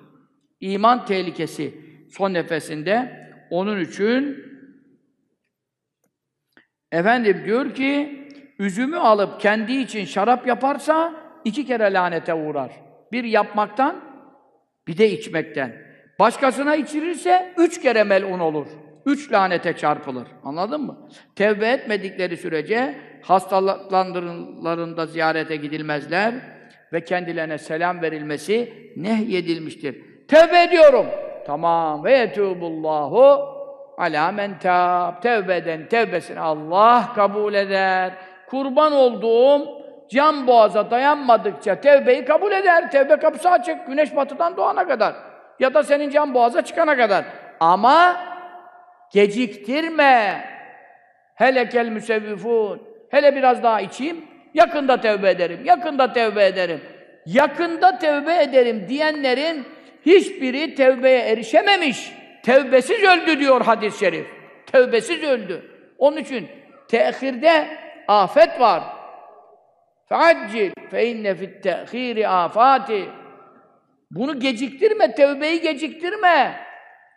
İman 0.59 1.05
tehlikesi 1.05 1.81
son 2.11 2.33
nefesinde. 2.33 3.21
Onun 3.49 3.79
için 3.79 4.50
efendim 6.91 7.41
diyor 7.45 7.73
ki 7.73 8.21
üzümü 8.59 8.97
alıp 8.97 9.39
kendi 9.39 9.73
için 9.73 10.05
şarap 10.05 10.47
yaparsa 10.47 11.13
iki 11.45 11.65
kere 11.65 11.93
lanete 11.93 12.33
uğrar. 12.33 12.71
Bir 13.11 13.23
yapmaktan, 13.23 13.95
bir 14.87 14.97
de 14.97 15.09
içmekten. 15.11 15.75
Başkasına 16.19 16.75
içirirse 16.75 17.53
üç 17.57 17.81
kere 17.81 18.03
melun 18.03 18.39
olur. 18.39 18.67
Üç 19.05 19.31
lanete 19.31 19.77
çarpılır. 19.77 20.27
Anladın 20.43 20.81
mı? 20.81 21.09
Tevbe 21.35 21.67
etmedikleri 21.67 22.37
sürece 22.37 22.95
hastalıklarında 23.21 25.05
ziyarete 25.05 25.55
gidilmezler 25.55 26.33
ve 26.93 27.03
kendilerine 27.03 27.57
selam 27.57 28.01
verilmesi 28.01 28.73
nehyedilmiştir. 28.95 29.95
Tevbe 30.27 30.63
ediyorum. 30.63 31.05
Tamam. 31.47 32.03
Ve 32.03 32.11
yetûbullahu 32.17 33.60
alâ 33.97 34.31
men 34.31 34.59
tâb. 34.59 35.21
Tevbe 35.21 35.55
eden 35.55 35.85
tevbesini 35.87 36.39
Allah 36.39 37.11
kabul 37.15 37.53
eder. 37.53 38.11
Kurban 38.47 38.93
olduğum 38.93 39.81
can 40.09 40.47
boğaza 40.47 40.91
dayanmadıkça 40.91 41.81
tevbeyi 41.81 42.25
kabul 42.25 42.51
eder. 42.51 42.91
Tevbe 42.91 43.15
kapısı 43.15 43.49
açık. 43.49 43.87
Güneş 43.87 44.15
batıdan 44.15 44.57
doğana 44.57 44.87
kadar. 44.87 45.13
Ya 45.59 45.73
da 45.73 45.83
senin 45.83 46.09
can 46.09 46.33
boğaza 46.33 46.61
çıkana 46.61 46.97
kadar. 46.97 47.25
Ama 47.59 48.15
geciktirme. 49.13 50.45
Helekel 51.35 51.87
müsevvifun. 51.87 52.81
Hele 53.09 53.35
biraz 53.35 53.63
daha 53.63 53.81
içeyim. 53.81 54.25
Yakında 54.53 55.01
tevbe 55.01 55.29
ederim. 55.29 55.59
Yakında 55.65 56.13
tevbe 56.13 56.45
ederim. 56.45 56.81
Yakında 57.25 57.97
tevbe 57.97 58.41
ederim 58.41 58.85
diyenlerin 58.89 59.65
hiçbiri 60.05 60.75
tevbeye 60.75 61.19
erişememiş. 61.19 62.20
Tevbesiz 62.43 63.03
öldü 63.03 63.39
diyor 63.39 63.61
hadis-i 63.61 63.99
şerif. 63.99 64.27
Tevbesiz 64.65 65.23
öldü. 65.23 65.71
Onun 65.97 66.17
için 66.17 66.47
tehirde 66.87 67.77
afet 68.07 68.59
var. 68.59 68.83
Feaccil 70.09 70.71
fe 70.91 71.07
inne 71.07 71.35
fit 71.35 71.63
tehiri 71.63 72.27
afati. 72.27 73.09
Bunu 74.11 74.39
geciktirme, 74.39 75.15
tevbeyi 75.15 75.61
geciktirme. 75.61 76.55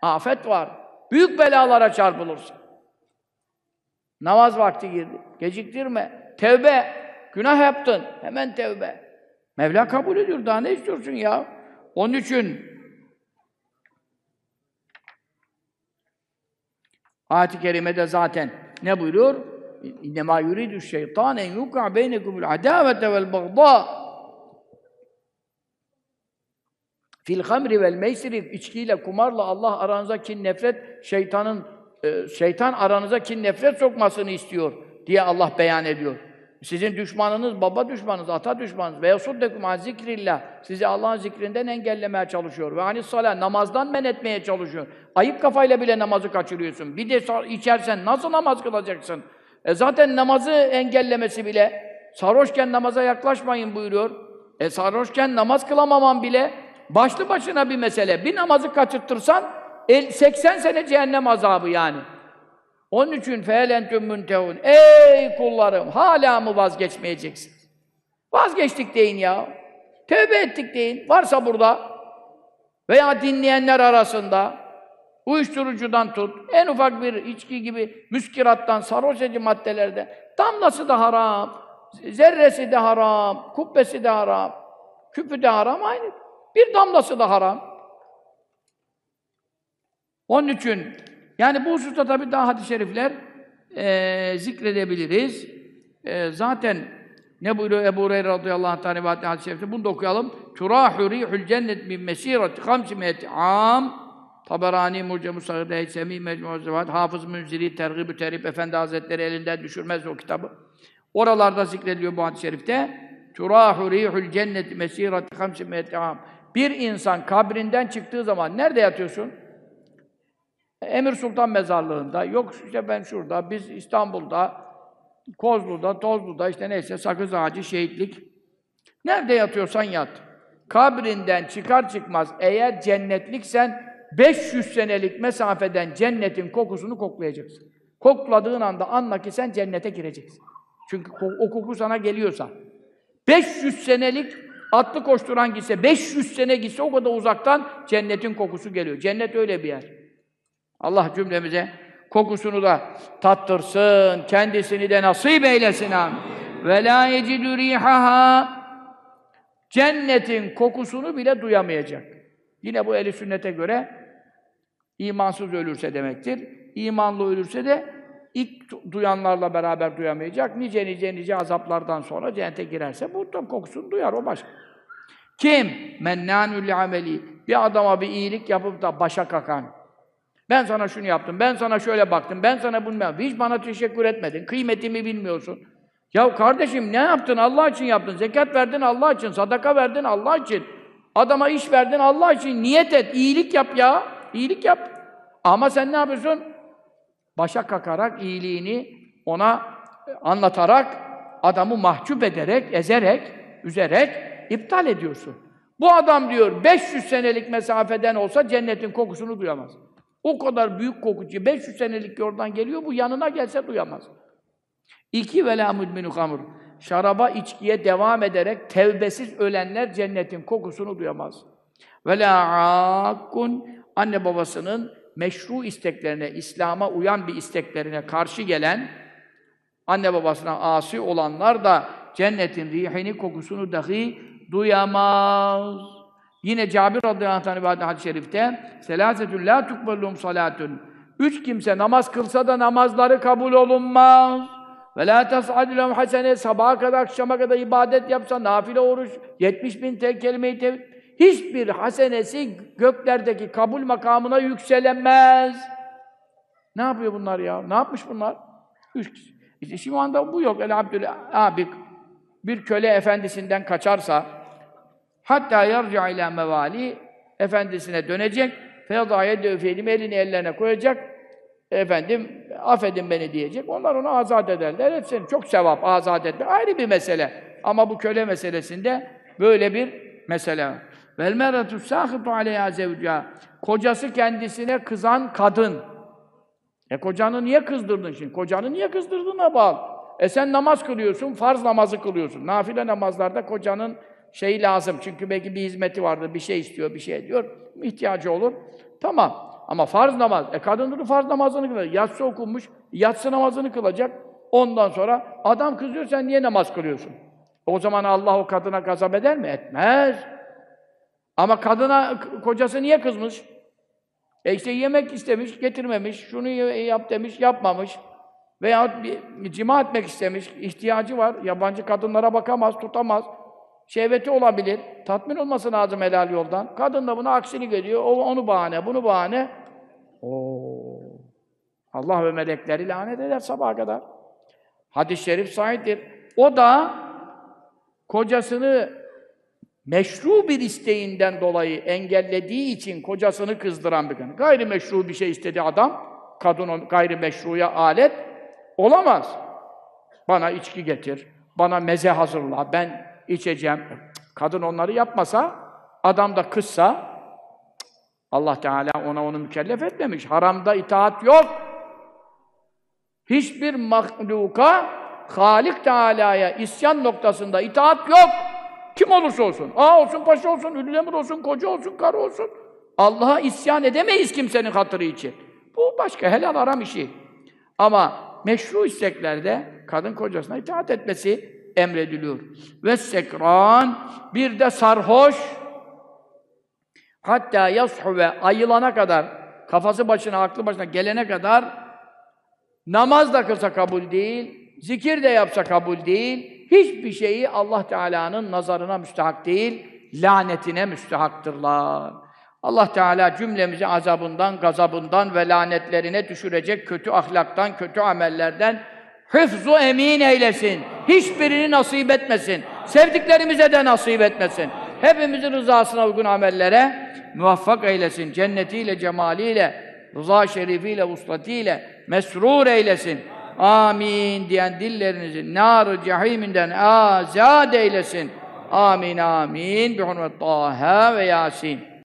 Afet 0.03 0.47
var. 0.47 0.71
Büyük 1.13 1.39
belalara 1.39 1.93
çarpılırsın. 1.93 2.57
Namaz 4.21 4.59
vakti 4.59 4.91
girdi. 4.91 5.19
Geciktirme. 5.41 6.35
Tevbe. 6.39 6.85
Günah 7.33 7.61
yaptın. 7.61 8.03
Hemen 8.21 8.55
tevbe. 8.55 9.01
Mevla 9.57 9.89
kabul 9.89 10.17
ediyor. 10.17 10.47
Daha 10.47 10.61
ne 10.61 10.73
istiyorsun 10.73 11.13
ya? 11.13 11.47
Onun 11.95 12.13
için 12.13 12.74
ayet-i 17.35 17.61
kerimede 17.61 18.07
zaten 18.07 18.51
ne 18.83 19.01
buyuruyor? 19.01 19.35
İnnemâ 20.03 20.41
yuridü 20.41 20.81
şeytân 20.81 21.37
en 21.37 21.53
yuk'a 21.53 21.95
beynekumul 21.95 22.43
adâvete 22.43 23.13
vel 23.13 23.33
bagdâ 23.33 24.05
Fil 27.25 27.43
hamri 27.43 27.81
vel 27.81 27.95
meysiri 27.95 28.55
içkiyle, 28.55 29.03
kumarla 29.03 29.43
Allah 29.43 29.79
aranıza 29.79 30.23
kin 30.23 30.45
nefret, 30.45 31.05
şeytanın 31.05 31.67
e, 32.05 32.29
şeytan 32.29 32.73
aranıza 32.73 33.19
kin 33.19 33.43
nefret 33.43 33.79
sokmasını 33.79 34.31
istiyor 34.31 34.73
diye 35.07 35.23
Allah 35.23 35.53
beyan 35.59 35.85
ediyor. 35.85 36.17
Sizin 36.63 36.97
düşmanınız, 36.97 37.61
baba 37.61 37.89
düşmanınız, 37.89 38.31
ata 38.31 38.59
düşmanınız 38.59 39.03
ve 39.03 39.09
yasuddekum 39.09 39.65
an 39.65 39.77
zikrillah. 39.77 40.41
Sizi 40.63 40.87
Allah'ın 40.87 41.17
zikrinden 41.17 41.67
engellemeye 41.67 42.29
çalışıyor. 42.29 42.77
Ve 42.77 42.83
anis 42.83 43.07
salah, 43.07 43.37
namazdan 43.37 43.91
men 43.91 44.05
etmeye 44.05 44.43
çalışıyor. 44.45 44.87
Ayıp 45.15 45.43
kafayla 45.43 45.81
bile 45.81 45.99
namazı 45.99 46.33
kaçırıyorsun. 46.33 46.97
Bir 46.97 47.11
de 47.11 47.45
içersen 47.49 48.05
nasıl 48.05 48.33
namaz 48.33 48.63
kılacaksın? 48.63 49.23
E 49.65 49.75
zaten 49.75 50.17
namazı 50.17 50.51
engellemesi 50.51 51.47
bile, 51.47 51.95
sarhoşken 52.15 52.73
namaza 52.73 53.03
yaklaşmayın 53.03 53.75
buyuruyor. 53.75 54.11
E 54.61 54.71
sarhoşken 54.71 55.37
namaz 55.37 55.69
kılamaman 55.69 56.23
bile 56.23 56.51
başlı 56.91 57.29
başına 57.29 57.71
bir 57.71 57.77
mesele. 57.77 58.25
Bir 58.25 58.37
namazı 58.37 58.73
kaçırtırsan 58.73 59.45
el- 59.89 60.11
80 60.11 60.59
sene 60.59 60.87
cehennem 60.87 61.27
azabı 61.27 61.69
yani. 61.69 61.97
Onun 62.95 63.13
için 63.13 63.43
fe'lentüm 63.43 64.05
müntehun. 64.05 64.59
Ey 64.63 65.37
kullarım, 65.37 65.91
hala 65.91 66.41
mı 66.41 66.57
vazgeçmeyeceksiniz? 66.57 67.71
Vazgeçtik 68.33 68.95
deyin 68.95 69.17
ya. 69.17 69.49
Tövbe 70.09 70.37
ettik 70.37 70.75
deyin. 70.75 71.09
Varsa 71.09 71.47
burada 71.47 71.79
veya 72.91 73.23
dinleyenler 73.23 73.81
arasında 73.81 74.57
uyuşturucudan 75.27 76.15
tut, 76.15 76.55
en 76.55 76.67
ufak 76.67 77.03
bir 77.03 77.15
içki 77.15 77.63
gibi 77.63 78.07
müskirattan, 78.11 78.81
sarhoş 78.81 79.23
edici 79.23 79.39
maddelerde 79.39 80.33
damlası 80.39 80.89
da 80.89 81.01
haram, 81.01 81.63
zerresi 82.11 82.73
de 82.73 82.77
haram, 82.77 83.53
kubbesi 83.55 84.05
de 84.05 84.09
haram, 84.09 84.55
küpü 85.13 85.43
de 85.43 85.49
haram 85.49 85.83
aynı. 85.83 86.13
Bir 86.55 86.75
damlası 86.75 87.19
da 87.19 87.31
haram. 87.31 87.81
Onun 90.29 90.49
için 90.49 90.97
yani 91.39 91.65
bu 91.65 91.73
hususta 91.73 92.05
tabii 92.05 92.33
daha 92.33 92.49
hadis-i 92.49 92.69
şerifler 92.69 93.13
eee, 93.77 94.39
zikredebiliriz. 94.39 95.47
Eee, 96.05 96.31
zaten 96.33 96.77
ne 97.41 97.59
buyuruyor 97.59 97.85
Ebu 97.85 98.03
Hureyre 98.03 98.29
radıyallahu 98.29 98.89
anh 98.89 98.95
rivayetli 98.95 99.27
hadis-i 99.27 99.45
şerifte 99.45 99.73
bunu 99.73 99.85
da 99.85 99.89
okuyalım. 99.89 100.35
Turahu 100.57 101.11
rihul 101.11 101.47
cennet 101.47 101.87
min 101.87 102.01
mesirati 102.01 102.63
hamsimiyeti 102.63 103.29
am 103.29 104.05
Taberani 104.49 105.03
Mucem-i 105.03 105.41
Sahir'de 105.41 105.77
Heysemi 105.77 106.21
Mecmu 106.21 106.59
Zevat 106.59 106.89
Hafız 106.89 107.25
Münziri 107.25 107.75
Tergib-ü 107.75 108.17
Terib 108.17 108.45
Efendi 108.45 108.77
Hazretleri 108.77 109.23
elinden 109.23 109.63
düşürmez 109.63 110.07
o 110.07 110.17
kitabı. 110.17 110.53
Oralarda 111.15 111.65
zikrediliyor 111.65 112.17
bu 112.17 112.25
hadis-i 112.25 112.43
şerifte. 112.43 113.01
Turahu 113.35 113.91
rihul 113.91 114.31
cennet 114.31 114.77
mesirati 114.77 115.37
hamsimiyeti 115.37 115.99
am 115.99 116.19
Bir 116.55 116.71
insan 116.71 117.27
kabrinden 117.27 117.87
çıktığı 117.87 118.25
zaman 118.25 118.57
nerede 118.57 118.81
yatıyorsun? 118.81 119.33
Emir 120.85 121.13
Sultan 121.13 121.51
Mezarlığı'nda, 121.51 122.25
yok 122.25 122.55
işte 122.67 122.89
ben 122.89 123.03
şurada, 123.03 123.51
biz 123.51 123.71
İstanbul'da, 123.71 124.65
Kozlu'da, 125.39 126.01
Tozlu'da, 126.01 126.49
işte 126.49 126.71
neyse 126.71 126.99
sakız 126.99 127.35
ağacı, 127.35 127.65
şehitlik. 127.65 128.19
Nerede 129.05 129.35
yatıyorsan 129.35 129.83
yat. 129.83 130.09
Kabrinden 130.69 131.45
çıkar 131.45 131.89
çıkmaz 131.89 132.35
eğer 132.41 132.81
cennetliksen 132.81 133.95
500 134.19 134.67
senelik 134.67 135.21
mesafeden 135.21 135.95
cennetin 135.95 136.49
kokusunu 136.49 136.99
koklayacaksın. 136.99 137.73
Kokladığın 138.01 138.61
anda 138.61 138.89
anla 138.89 139.19
ki 139.19 139.31
sen 139.31 139.53
cennete 139.53 139.91
gireceksin. 139.91 140.43
Çünkü 140.91 141.11
o 141.41 141.51
koku 141.51 141.75
sana 141.75 141.97
geliyorsa. 141.97 142.49
500 143.29 143.85
senelik 143.85 144.33
atlı 144.73 145.05
koşturan 145.05 145.55
gitse, 145.55 145.83
500 145.83 146.35
sene 146.35 146.57
gitse 146.57 146.83
o 146.83 146.93
kadar 146.93 147.11
uzaktan 147.11 147.69
cennetin 147.89 148.35
kokusu 148.35 148.73
geliyor. 148.73 148.99
Cennet 148.99 149.35
öyle 149.35 149.63
bir 149.63 149.69
yer. 149.69 150.04
Allah 150.85 151.13
cümlemize 151.17 151.69
kokusunu 152.11 152.63
da 152.63 152.81
tattırsın, 153.21 154.23
kendisini 154.27 154.91
de 154.91 155.03
nasip 155.03 155.45
eylesin 155.45 155.91
amin. 155.91 156.19
Ve 156.65 156.85
la 156.85 157.07
yecidü 157.07 157.57
Cennetin 159.71 160.55
kokusunu 160.55 161.17
bile 161.17 161.41
duyamayacak. 161.41 162.05
Yine 162.63 162.87
bu 162.87 162.97
eli 162.97 163.13
sünnete 163.13 163.51
göre 163.51 163.89
imansız 164.99 165.53
ölürse 165.53 165.95
demektir. 165.95 166.49
İmanlı 166.75 167.33
ölürse 167.33 167.65
de 167.65 167.95
ilk 168.35 168.73
duyanlarla 168.93 169.55
beraber 169.55 169.97
duyamayacak. 169.97 170.57
Nice 170.57 170.87
nice 170.87 171.15
nice 171.15 171.37
azaplardan 171.37 172.01
sonra 172.01 172.35
cennete 172.35 172.65
girerse 172.65 173.15
bu 173.15 173.33
da 173.33 173.41
kokusunu 173.41 173.91
duyar 173.91 174.13
o 174.13 174.27
başka. 174.27 174.49
Kim? 175.39 175.71
Mennânül 176.01 176.83
ameli. 176.83 177.21
Bir 177.49 177.67
adama 177.67 178.01
bir 178.01 178.09
iyilik 178.09 178.51
yapıp 178.51 178.83
da 178.83 179.01
başa 179.01 179.29
kakan. 179.29 179.74
Ben 180.51 180.65
sana 180.65 180.89
şunu 180.89 181.07
yaptım, 181.07 181.41
ben 181.41 181.55
sana 181.55 181.79
şöyle 181.79 182.11
baktım, 182.11 182.43
ben 182.43 182.57
sana 182.57 182.87
bunu 182.87 183.03
yaptım. 183.03 183.27
Hiç 183.27 183.39
bana 183.39 183.61
teşekkür 183.61 184.05
etmedin, 184.05 184.47
kıymetimi 184.47 185.05
bilmiyorsun. 185.05 185.59
Ya 186.15 186.35
kardeşim 186.35 186.93
ne 186.93 186.97
yaptın? 186.97 187.37
Allah 187.37 187.69
için 187.69 187.85
yaptın. 187.85 188.17
Zekat 188.17 188.55
verdin 188.55 188.81
Allah 188.81 189.13
için, 189.13 189.31
sadaka 189.31 189.77
verdin 189.77 190.05
Allah 190.05 190.37
için. 190.37 190.65
Adama 191.15 191.49
iş 191.49 191.73
verdin 191.73 191.99
Allah 191.99 192.33
için. 192.33 192.63
Niyet 192.63 192.93
et, 192.93 193.15
iyilik 193.15 193.55
yap 193.55 193.77
ya. 193.77 194.03
İyilik 194.35 194.65
yap. 194.65 194.91
Ama 195.45 195.71
sen 195.71 195.93
ne 195.93 195.97
yapıyorsun? 195.97 196.45
Başa 197.39 197.67
kakarak, 197.67 198.23
iyiliğini 198.23 198.99
ona 199.27 199.63
anlatarak, 200.23 200.97
adamı 201.43 201.77
mahcup 201.77 202.23
ederek, 202.23 202.75
ezerek, 202.75 203.33
üzerek 203.65 204.11
iptal 204.51 204.87
ediyorsun. 204.87 205.37
Bu 205.81 205.93
adam 205.93 206.31
diyor 206.31 206.65
500 206.65 207.05
senelik 207.05 207.51
mesafeden 207.51 208.15
olsa 208.15 208.49
cennetin 208.49 208.93
kokusunu 208.93 209.41
duyamaz. 209.41 209.71
O 210.25 210.39
kadar 210.39 210.79
büyük 210.79 211.03
kokucu, 211.03 211.47
500 211.47 211.77
senelik 211.77 212.19
yoldan 212.19 212.55
geliyor, 212.55 212.85
bu 212.85 212.93
yanına 212.93 213.29
gelse 213.29 213.67
duyamaz. 213.67 214.03
İki 215.13 215.47
velâ 215.47 215.73
müdminu 215.73 216.17
hamur. 216.17 216.41
Şaraba, 216.81 217.31
içkiye 217.31 217.85
devam 217.85 218.23
ederek 218.23 218.71
tevbesiz 218.71 219.41
ölenler 219.41 219.93
cennetin 219.93 220.43
kokusunu 220.43 220.99
duyamaz. 220.99 221.45
Ve 222.07 222.19
lâ 222.19 223.05
akkun 223.05 223.67
anne 223.97 224.25
babasının 224.25 224.93
meşru 225.17 225.65
isteklerine, 225.65 226.31
İslam'a 226.31 226.89
uyan 226.89 227.27
bir 227.27 227.35
isteklerine 227.35 228.07
karşı 228.07 228.43
gelen, 228.43 228.89
anne 229.87 230.15
babasına 230.15 230.59
asi 230.59 231.01
olanlar 231.01 231.65
da 231.65 231.89
cennetin 232.15 232.71
rihini, 232.71 233.17
kokusunu 233.17 233.73
dahi 233.73 234.19
duyamaz. 234.51 235.94
Yine 236.45 236.71
Cabir 236.71 237.01
radıyallahu 237.05 237.51
anh 237.51 237.57
rivayet 237.57 237.83
hadis-i 237.83 238.03
şerifte 238.03 238.61
selâsetün 238.81 239.47
lâ 239.47 239.67
tukbellûm 239.67 240.17
salâtun 240.17 240.81
Üç 241.19 241.43
kimse 241.43 241.79
namaz 241.79 242.11
kılsa 242.11 242.47
da 242.47 242.59
namazları 242.59 243.21
kabul 243.21 243.53
olunmaz. 243.53 244.41
Ve 244.97 245.07
lâ 245.07 245.29
tes'adilehum 245.29 245.93
hasene 245.93 246.37
sabaha 246.37 246.79
kadar 246.79 247.01
akşama 247.01 247.39
kadar 247.39 247.59
ibadet 247.59 248.11
yapsa, 248.11 248.43
nafile 248.43 248.81
oruç, 248.81 249.11
70 249.41 249.83
bin 249.83 249.97
tek 249.97 250.21
kelime-i 250.21 250.59
tevhid, 250.59 250.81
hiçbir 251.21 251.69
hasenesi 251.69 252.59
göklerdeki 252.79 253.53
kabul 253.53 253.81
makamına 253.81 254.39
yükselemez. 254.39 255.57
Ne 256.77 256.83
yapıyor 256.83 257.13
bunlar 257.13 257.39
ya? 257.39 257.63
Ne 257.63 257.75
yapmış 257.75 258.09
bunlar? 258.09 258.37
Üç 258.95 259.13
kişi. 259.13 259.35
İşte 259.61 259.77
şu 259.77 259.99
anda 259.99 260.33
bu 260.33 260.43
yok. 260.43 260.61
El 260.61 260.79
Abdülhamid 260.79 261.29
abi 261.33 261.69
bir 262.45 262.65
köle 262.65 262.89
efendisinden 262.89 263.65
kaçarsa 263.65 264.27
hatta 265.25 265.65
yarca 265.65 266.09
ila 266.09 266.31
mevali 266.31 266.99
efendisine 267.41 268.09
dönecek. 268.09 268.53
Feyadâye 268.89 269.43
dövfeydim 269.43 269.89
elini 269.89 270.15
ellerine 270.15 270.57
koyacak. 270.57 271.05
Efendim 271.71 272.47
affedin 272.63 273.11
beni 273.11 273.33
diyecek. 273.33 273.69
Onlar 273.69 273.95
onu 273.95 274.09
azat 274.09 274.51
ederler. 274.51 274.93
Etsin. 274.93 275.27
Çok 275.27 275.47
sevap 275.47 275.85
azat 275.85 276.27
etmek. 276.27 276.49
Ayrı 276.49 276.79
bir 276.79 276.87
mesele. 276.87 277.45
Ama 277.65 277.91
bu 277.91 277.99
köle 277.99 278.25
meselesinde 278.25 279.11
böyle 279.41 279.75
bir 279.75 279.95
mesele. 280.29 280.71
Vel 281.19 281.35
meratu 281.35 281.81
sâhıtu 281.81 282.31
aleyhâ 282.31 282.71
zevcâ. 282.71 283.27
Kocası 283.63 284.13
kendisine 284.13 284.79
kızan 284.79 285.33
kadın. 285.33 285.83
E 286.91 286.97
kocanı 286.97 287.45
niye 287.45 287.65
kızdırdın 287.65 288.13
şimdi? 288.13 288.33
Kocanı 288.33 288.73
niye 288.73 288.91
kızdırdığına 288.91 289.55
bağlı. 289.55 289.79
E 290.19 290.29
sen 290.29 290.53
namaz 290.53 290.85
kılıyorsun, 290.85 291.33
farz 291.33 291.63
namazı 291.63 292.01
kılıyorsun. 292.01 292.47
Nafile 292.47 292.87
namazlarda 292.87 293.47
kocanın 293.47 293.97
şeyi 294.35 294.63
lazım. 294.63 294.97
Çünkü 295.01 295.31
belki 295.31 295.55
bir 295.55 295.61
hizmeti 295.61 296.03
vardır, 296.03 296.35
bir 296.35 296.41
şey 296.41 296.59
istiyor, 296.61 296.95
bir 296.95 296.99
şey 296.99 297.29
diyor. 297.29 297.45
ihtiyacı 297.83 298.33
olur. 298.33 298.53
Tamam. 299.01 299.51
Ama 299.69 299.87
farz 299.87 300.17
namaz. 300.17 300.47
E 300.53 300.59
kadın 300.59 300.99
da 300.99 301.05
farz 301.05 301.27
namazını 301.27 301.69
kılacak. 301.69 301.95
Yatsı 301.95 302.25
okunmuş, 302.25 302.69
yatsı 302.93 303.33
namazını 303.33 303.73
kılacak. 303.73 304.11
Ondan 304.51 304.89
sonra 304.89 305.27
adam 305.45 305.77
kızıyor, 305.77 306.07
sen 306.07 306.27
niye 306.27 306.43
namaz 306.43 306.75
kılıyorsun? 306.75 307.13
O 307.67 307.79
zaman 307.79 308.05
Allah 308.05 308.39
o 308.39 308.47
kadına 308.47 308.79
gazap 308.79 309.15
eder 309.15 309.39
mi? 309.39 309.47
Etmez. 309.49 310.17
Ama 311.37 311.61
kadına, 311.61 312.21
kocası 312.45 312.83
niye 312.83 313.01
kızmış? 313.01 313.45
E 314.45 314.55
işte 314.55 314.71
yemek 314.71 315.13
istemiş, 315.13 315.61
getirmemiş, 315.61 316.21
şunu 316.21 316.49
yap 316.49 317.11
demiş, 317.11 317.41
yapmamış. 317.41 317.99
Veya 318.63 319.03
bir 319.37 319.53
cima 319.53 319.81
etmek 319.81 320.07
istemiş, 320.07 320.49
ihtiyacı 320.61 321.19
var. 321.19 321.35
Yabancı 321.45 321.87
kadınlara 321.87 322.35
bakamaz, 322.35 322.79
tutamaz. 322.79 323.25
Şehveti 323.87 324.31
olabilir. 324.31 324.81
Tatmin 325.07 325.37
olması 325.37 325.73
lazım 325.73 326.01
helal 326.01 326.31
yoldan. 326.31 326.75
Kadın 326.75 327.07
da 327.07 327.17
buna 327.17 327.35
aksini 327.35 327.69
geliyor. 327.69 328.03
O 328.05 328.13
onu 328.13 328.47
bahane, 328.47 328.87
bunu 328.87 329.05
bahane. 329.05 329.49
Oo. 330.23 330.95
Allah 331.93 332.25
ve 332.25 332.33
melekleri 332.33 332.89
lanet 332.89 333.21
eder 333.21 333.39
sabaha 333.39 333.77
kadar. 333.77 334.01
Hadis-i 334.91 335.23
şerif 335.23 335.49
sahiptir. 335.49 335.99
O 336.37 336.57
da 336.57 336.95
kocasını 338.09 339.05
meşru 339.87 340.49
bir 340.49 340.61
isteğinden 340.61 341.41
dolayı 341.41 341.79
engellediği 341.79 342.77
için 342.77 343.03
kocasını 343.03 343.59
kızdıran 343.59 344.11
bir 344.11 344.15
kadın. 344.15 344.37
Gayri 344.37 344.67
meşru 344.67 345.09
bir 345.09 345.15
şey 345.15 345.31
istedi 345.31 345.63
adam, 345.63 346.21
kadın 346.41 346.69
o 346.69 346.89
gayri 346.89 347.17
meşruya 347.17 347.73
alet 347.73 348.13
olamaz. 348.77 349.37
Bana 350.29 350.51
içki 350.51 350.85
getir, 350.85 351.27
bana 351.59 351.81
meze 351.81 352.11
hazırla, 352.11 352.73
ben 352.73 353.14
içeceğim. 353.29 353.81
Kadın 354.35 354.63
onları 354.63 354.93
yapmasa, 354.93 355.55
adam 356.03 356.37
da 356.37 356.51
kızsa, 356.51 357.15
Allah 358.31 358.61
Teala 358.61 358.91
ona 359.09 359.25
onu 359.25 359.39
mükellef 359.39 359.83
etmemiş. 359.83 360.31
Haramda 360.31 360.75
itaat 360.75 361.25
yok. 361.25 361.45
Hiçbir 363.31 363.75
mahluka 363.75 364.87
Halik 365.29 365.85
Teala'ya 365.85 366.57
isyan 366.57 367.05
noktasında 367.05 367.61
itaat 367.61 368.09
yok. 368.09 368.31
Kim 368.97 369.11
olursa 369.11 369.43
olsun. 369.43 369.73
A 369.77 370.01
olsun, 370.01 370.25
paşa 370.25 370.49
olsun, 370.49 370.75
ünlü 370.75 370.97
emir 370.97 371.13
olsun, 371.13 371.43
koca 371.43 371.69
olsun, 371.69 371.97
karı 371.97 372.19
olsun. 372.19 372.51
Allah'a 372.99 373.41
isyan 373.41 373.85
edemeyiz 373.85 374.33
kimsenin 374.33 374.71
hatırı 374.71 375.05
için. 375.05 375.35
Bu 375.77 375.95
başka 375.99 376.31
helal 376.31 376.55
aram 376.55 376.81
işi. 376.81 377.11
Ama 377.79 378.13
meşru 378.45 378.87
isteklerde 378.87 379.85
kadın 379.87 380.15
kocasına 380.15 380.57
itaat 380.57 380.91
etmesi 380.91 381.54
emrediliyor. 381.77 382.41
Ve 382.85 382.97
sekran 382.97 383.99
bir 384.35 384.59
de 384.59 384.71
sarhoş 384.71 385.37
hatta 387.23 387.69
yashu 387.69 388.17
ve 388.17 388.41
ayılana 388.41 388.95
kadar 388.95 389.27
kafası 389.69 390.09
başına, 390.09 390.43
aklı 390.43 390.67
başına 390.67 390.85
gelene 390.85 391.27
kadar 391.27 391.65
namaz 392.87 393.33
da 393.33 393.47
kılsa 393.47 393.73
kabul 393.73 394.11
değil, 394.11 394.71
zikir 394.81 395.23
de 395.23 395.29
yapsa 395.29 395.65
kabul 395.65 396.05
değil, 396.05 396.69
hiçbir 396.71 397.13
şeyi 397.13 397.49
Allah 397.49 397.87
Teala'nın 397.87 398.53
nazarına 398.53 398.99
müstahak 398.99 399.47
değil, 399.47 399.87
lanetine 400.15 400.87
müstahaktırlar. 400.87 402.13
Allah 402.63 402.93
Teala 402.93 403.37
cümlemizi 403.37 403.87
azabından, 403.87 404.61
gazabından 404.61 405.35
ve 405.35 405.49
lanetlerine 405.49 406.29
düşürecek 406.29 406.89
kötü 406.89 407.11
ahlaktan, 407.11 407.77
kötü 407.77 408.01
amellerden 408.01 408.83
hıfzu 409.35 409.71
emin 409.71 410.21
eylesin. 410.21 410.81
Hiçbirini 411.09 411.71
nasip 411.71 412.11
etmesin. 412.11 412.63
Sevdiklerimize 412.87 413.73
de 413.73 413.85
nasip 413.85 414.21
etmesin. 414.21 414.71
Hepimizin 415.01 415.53
rızasına 415.53 416.07
uygun 416.07 416.25
amellere 416.25 417.13
muvaffak 417.35 417.85
eylesin. 417.85 418.33
Cennetiyle, 418.33 418.99
cemaliyle, 418.99 419.95
rıza 420.17 420.47
şerifiyle, 420.47 421.05
uslatiyle 421.05 421.91
mesrur 422.07 422.67
eylesin. 422.67 423.21
Amin 423.59 424.49
diyen 424.49 424.81
dillerinizi 424.81 425.55
nar-ı 425.55 425.99
cehiminden 426.05 426.71
azad 426.71 427.73
eylesin. 427.73 428.31
Amin 428.73 429.19
amin. 429.19 429.99
Bi 429.99 430.03
hurmet 430.03 430.41
ve 431.17 431.25
Yasin. 431.25 431.81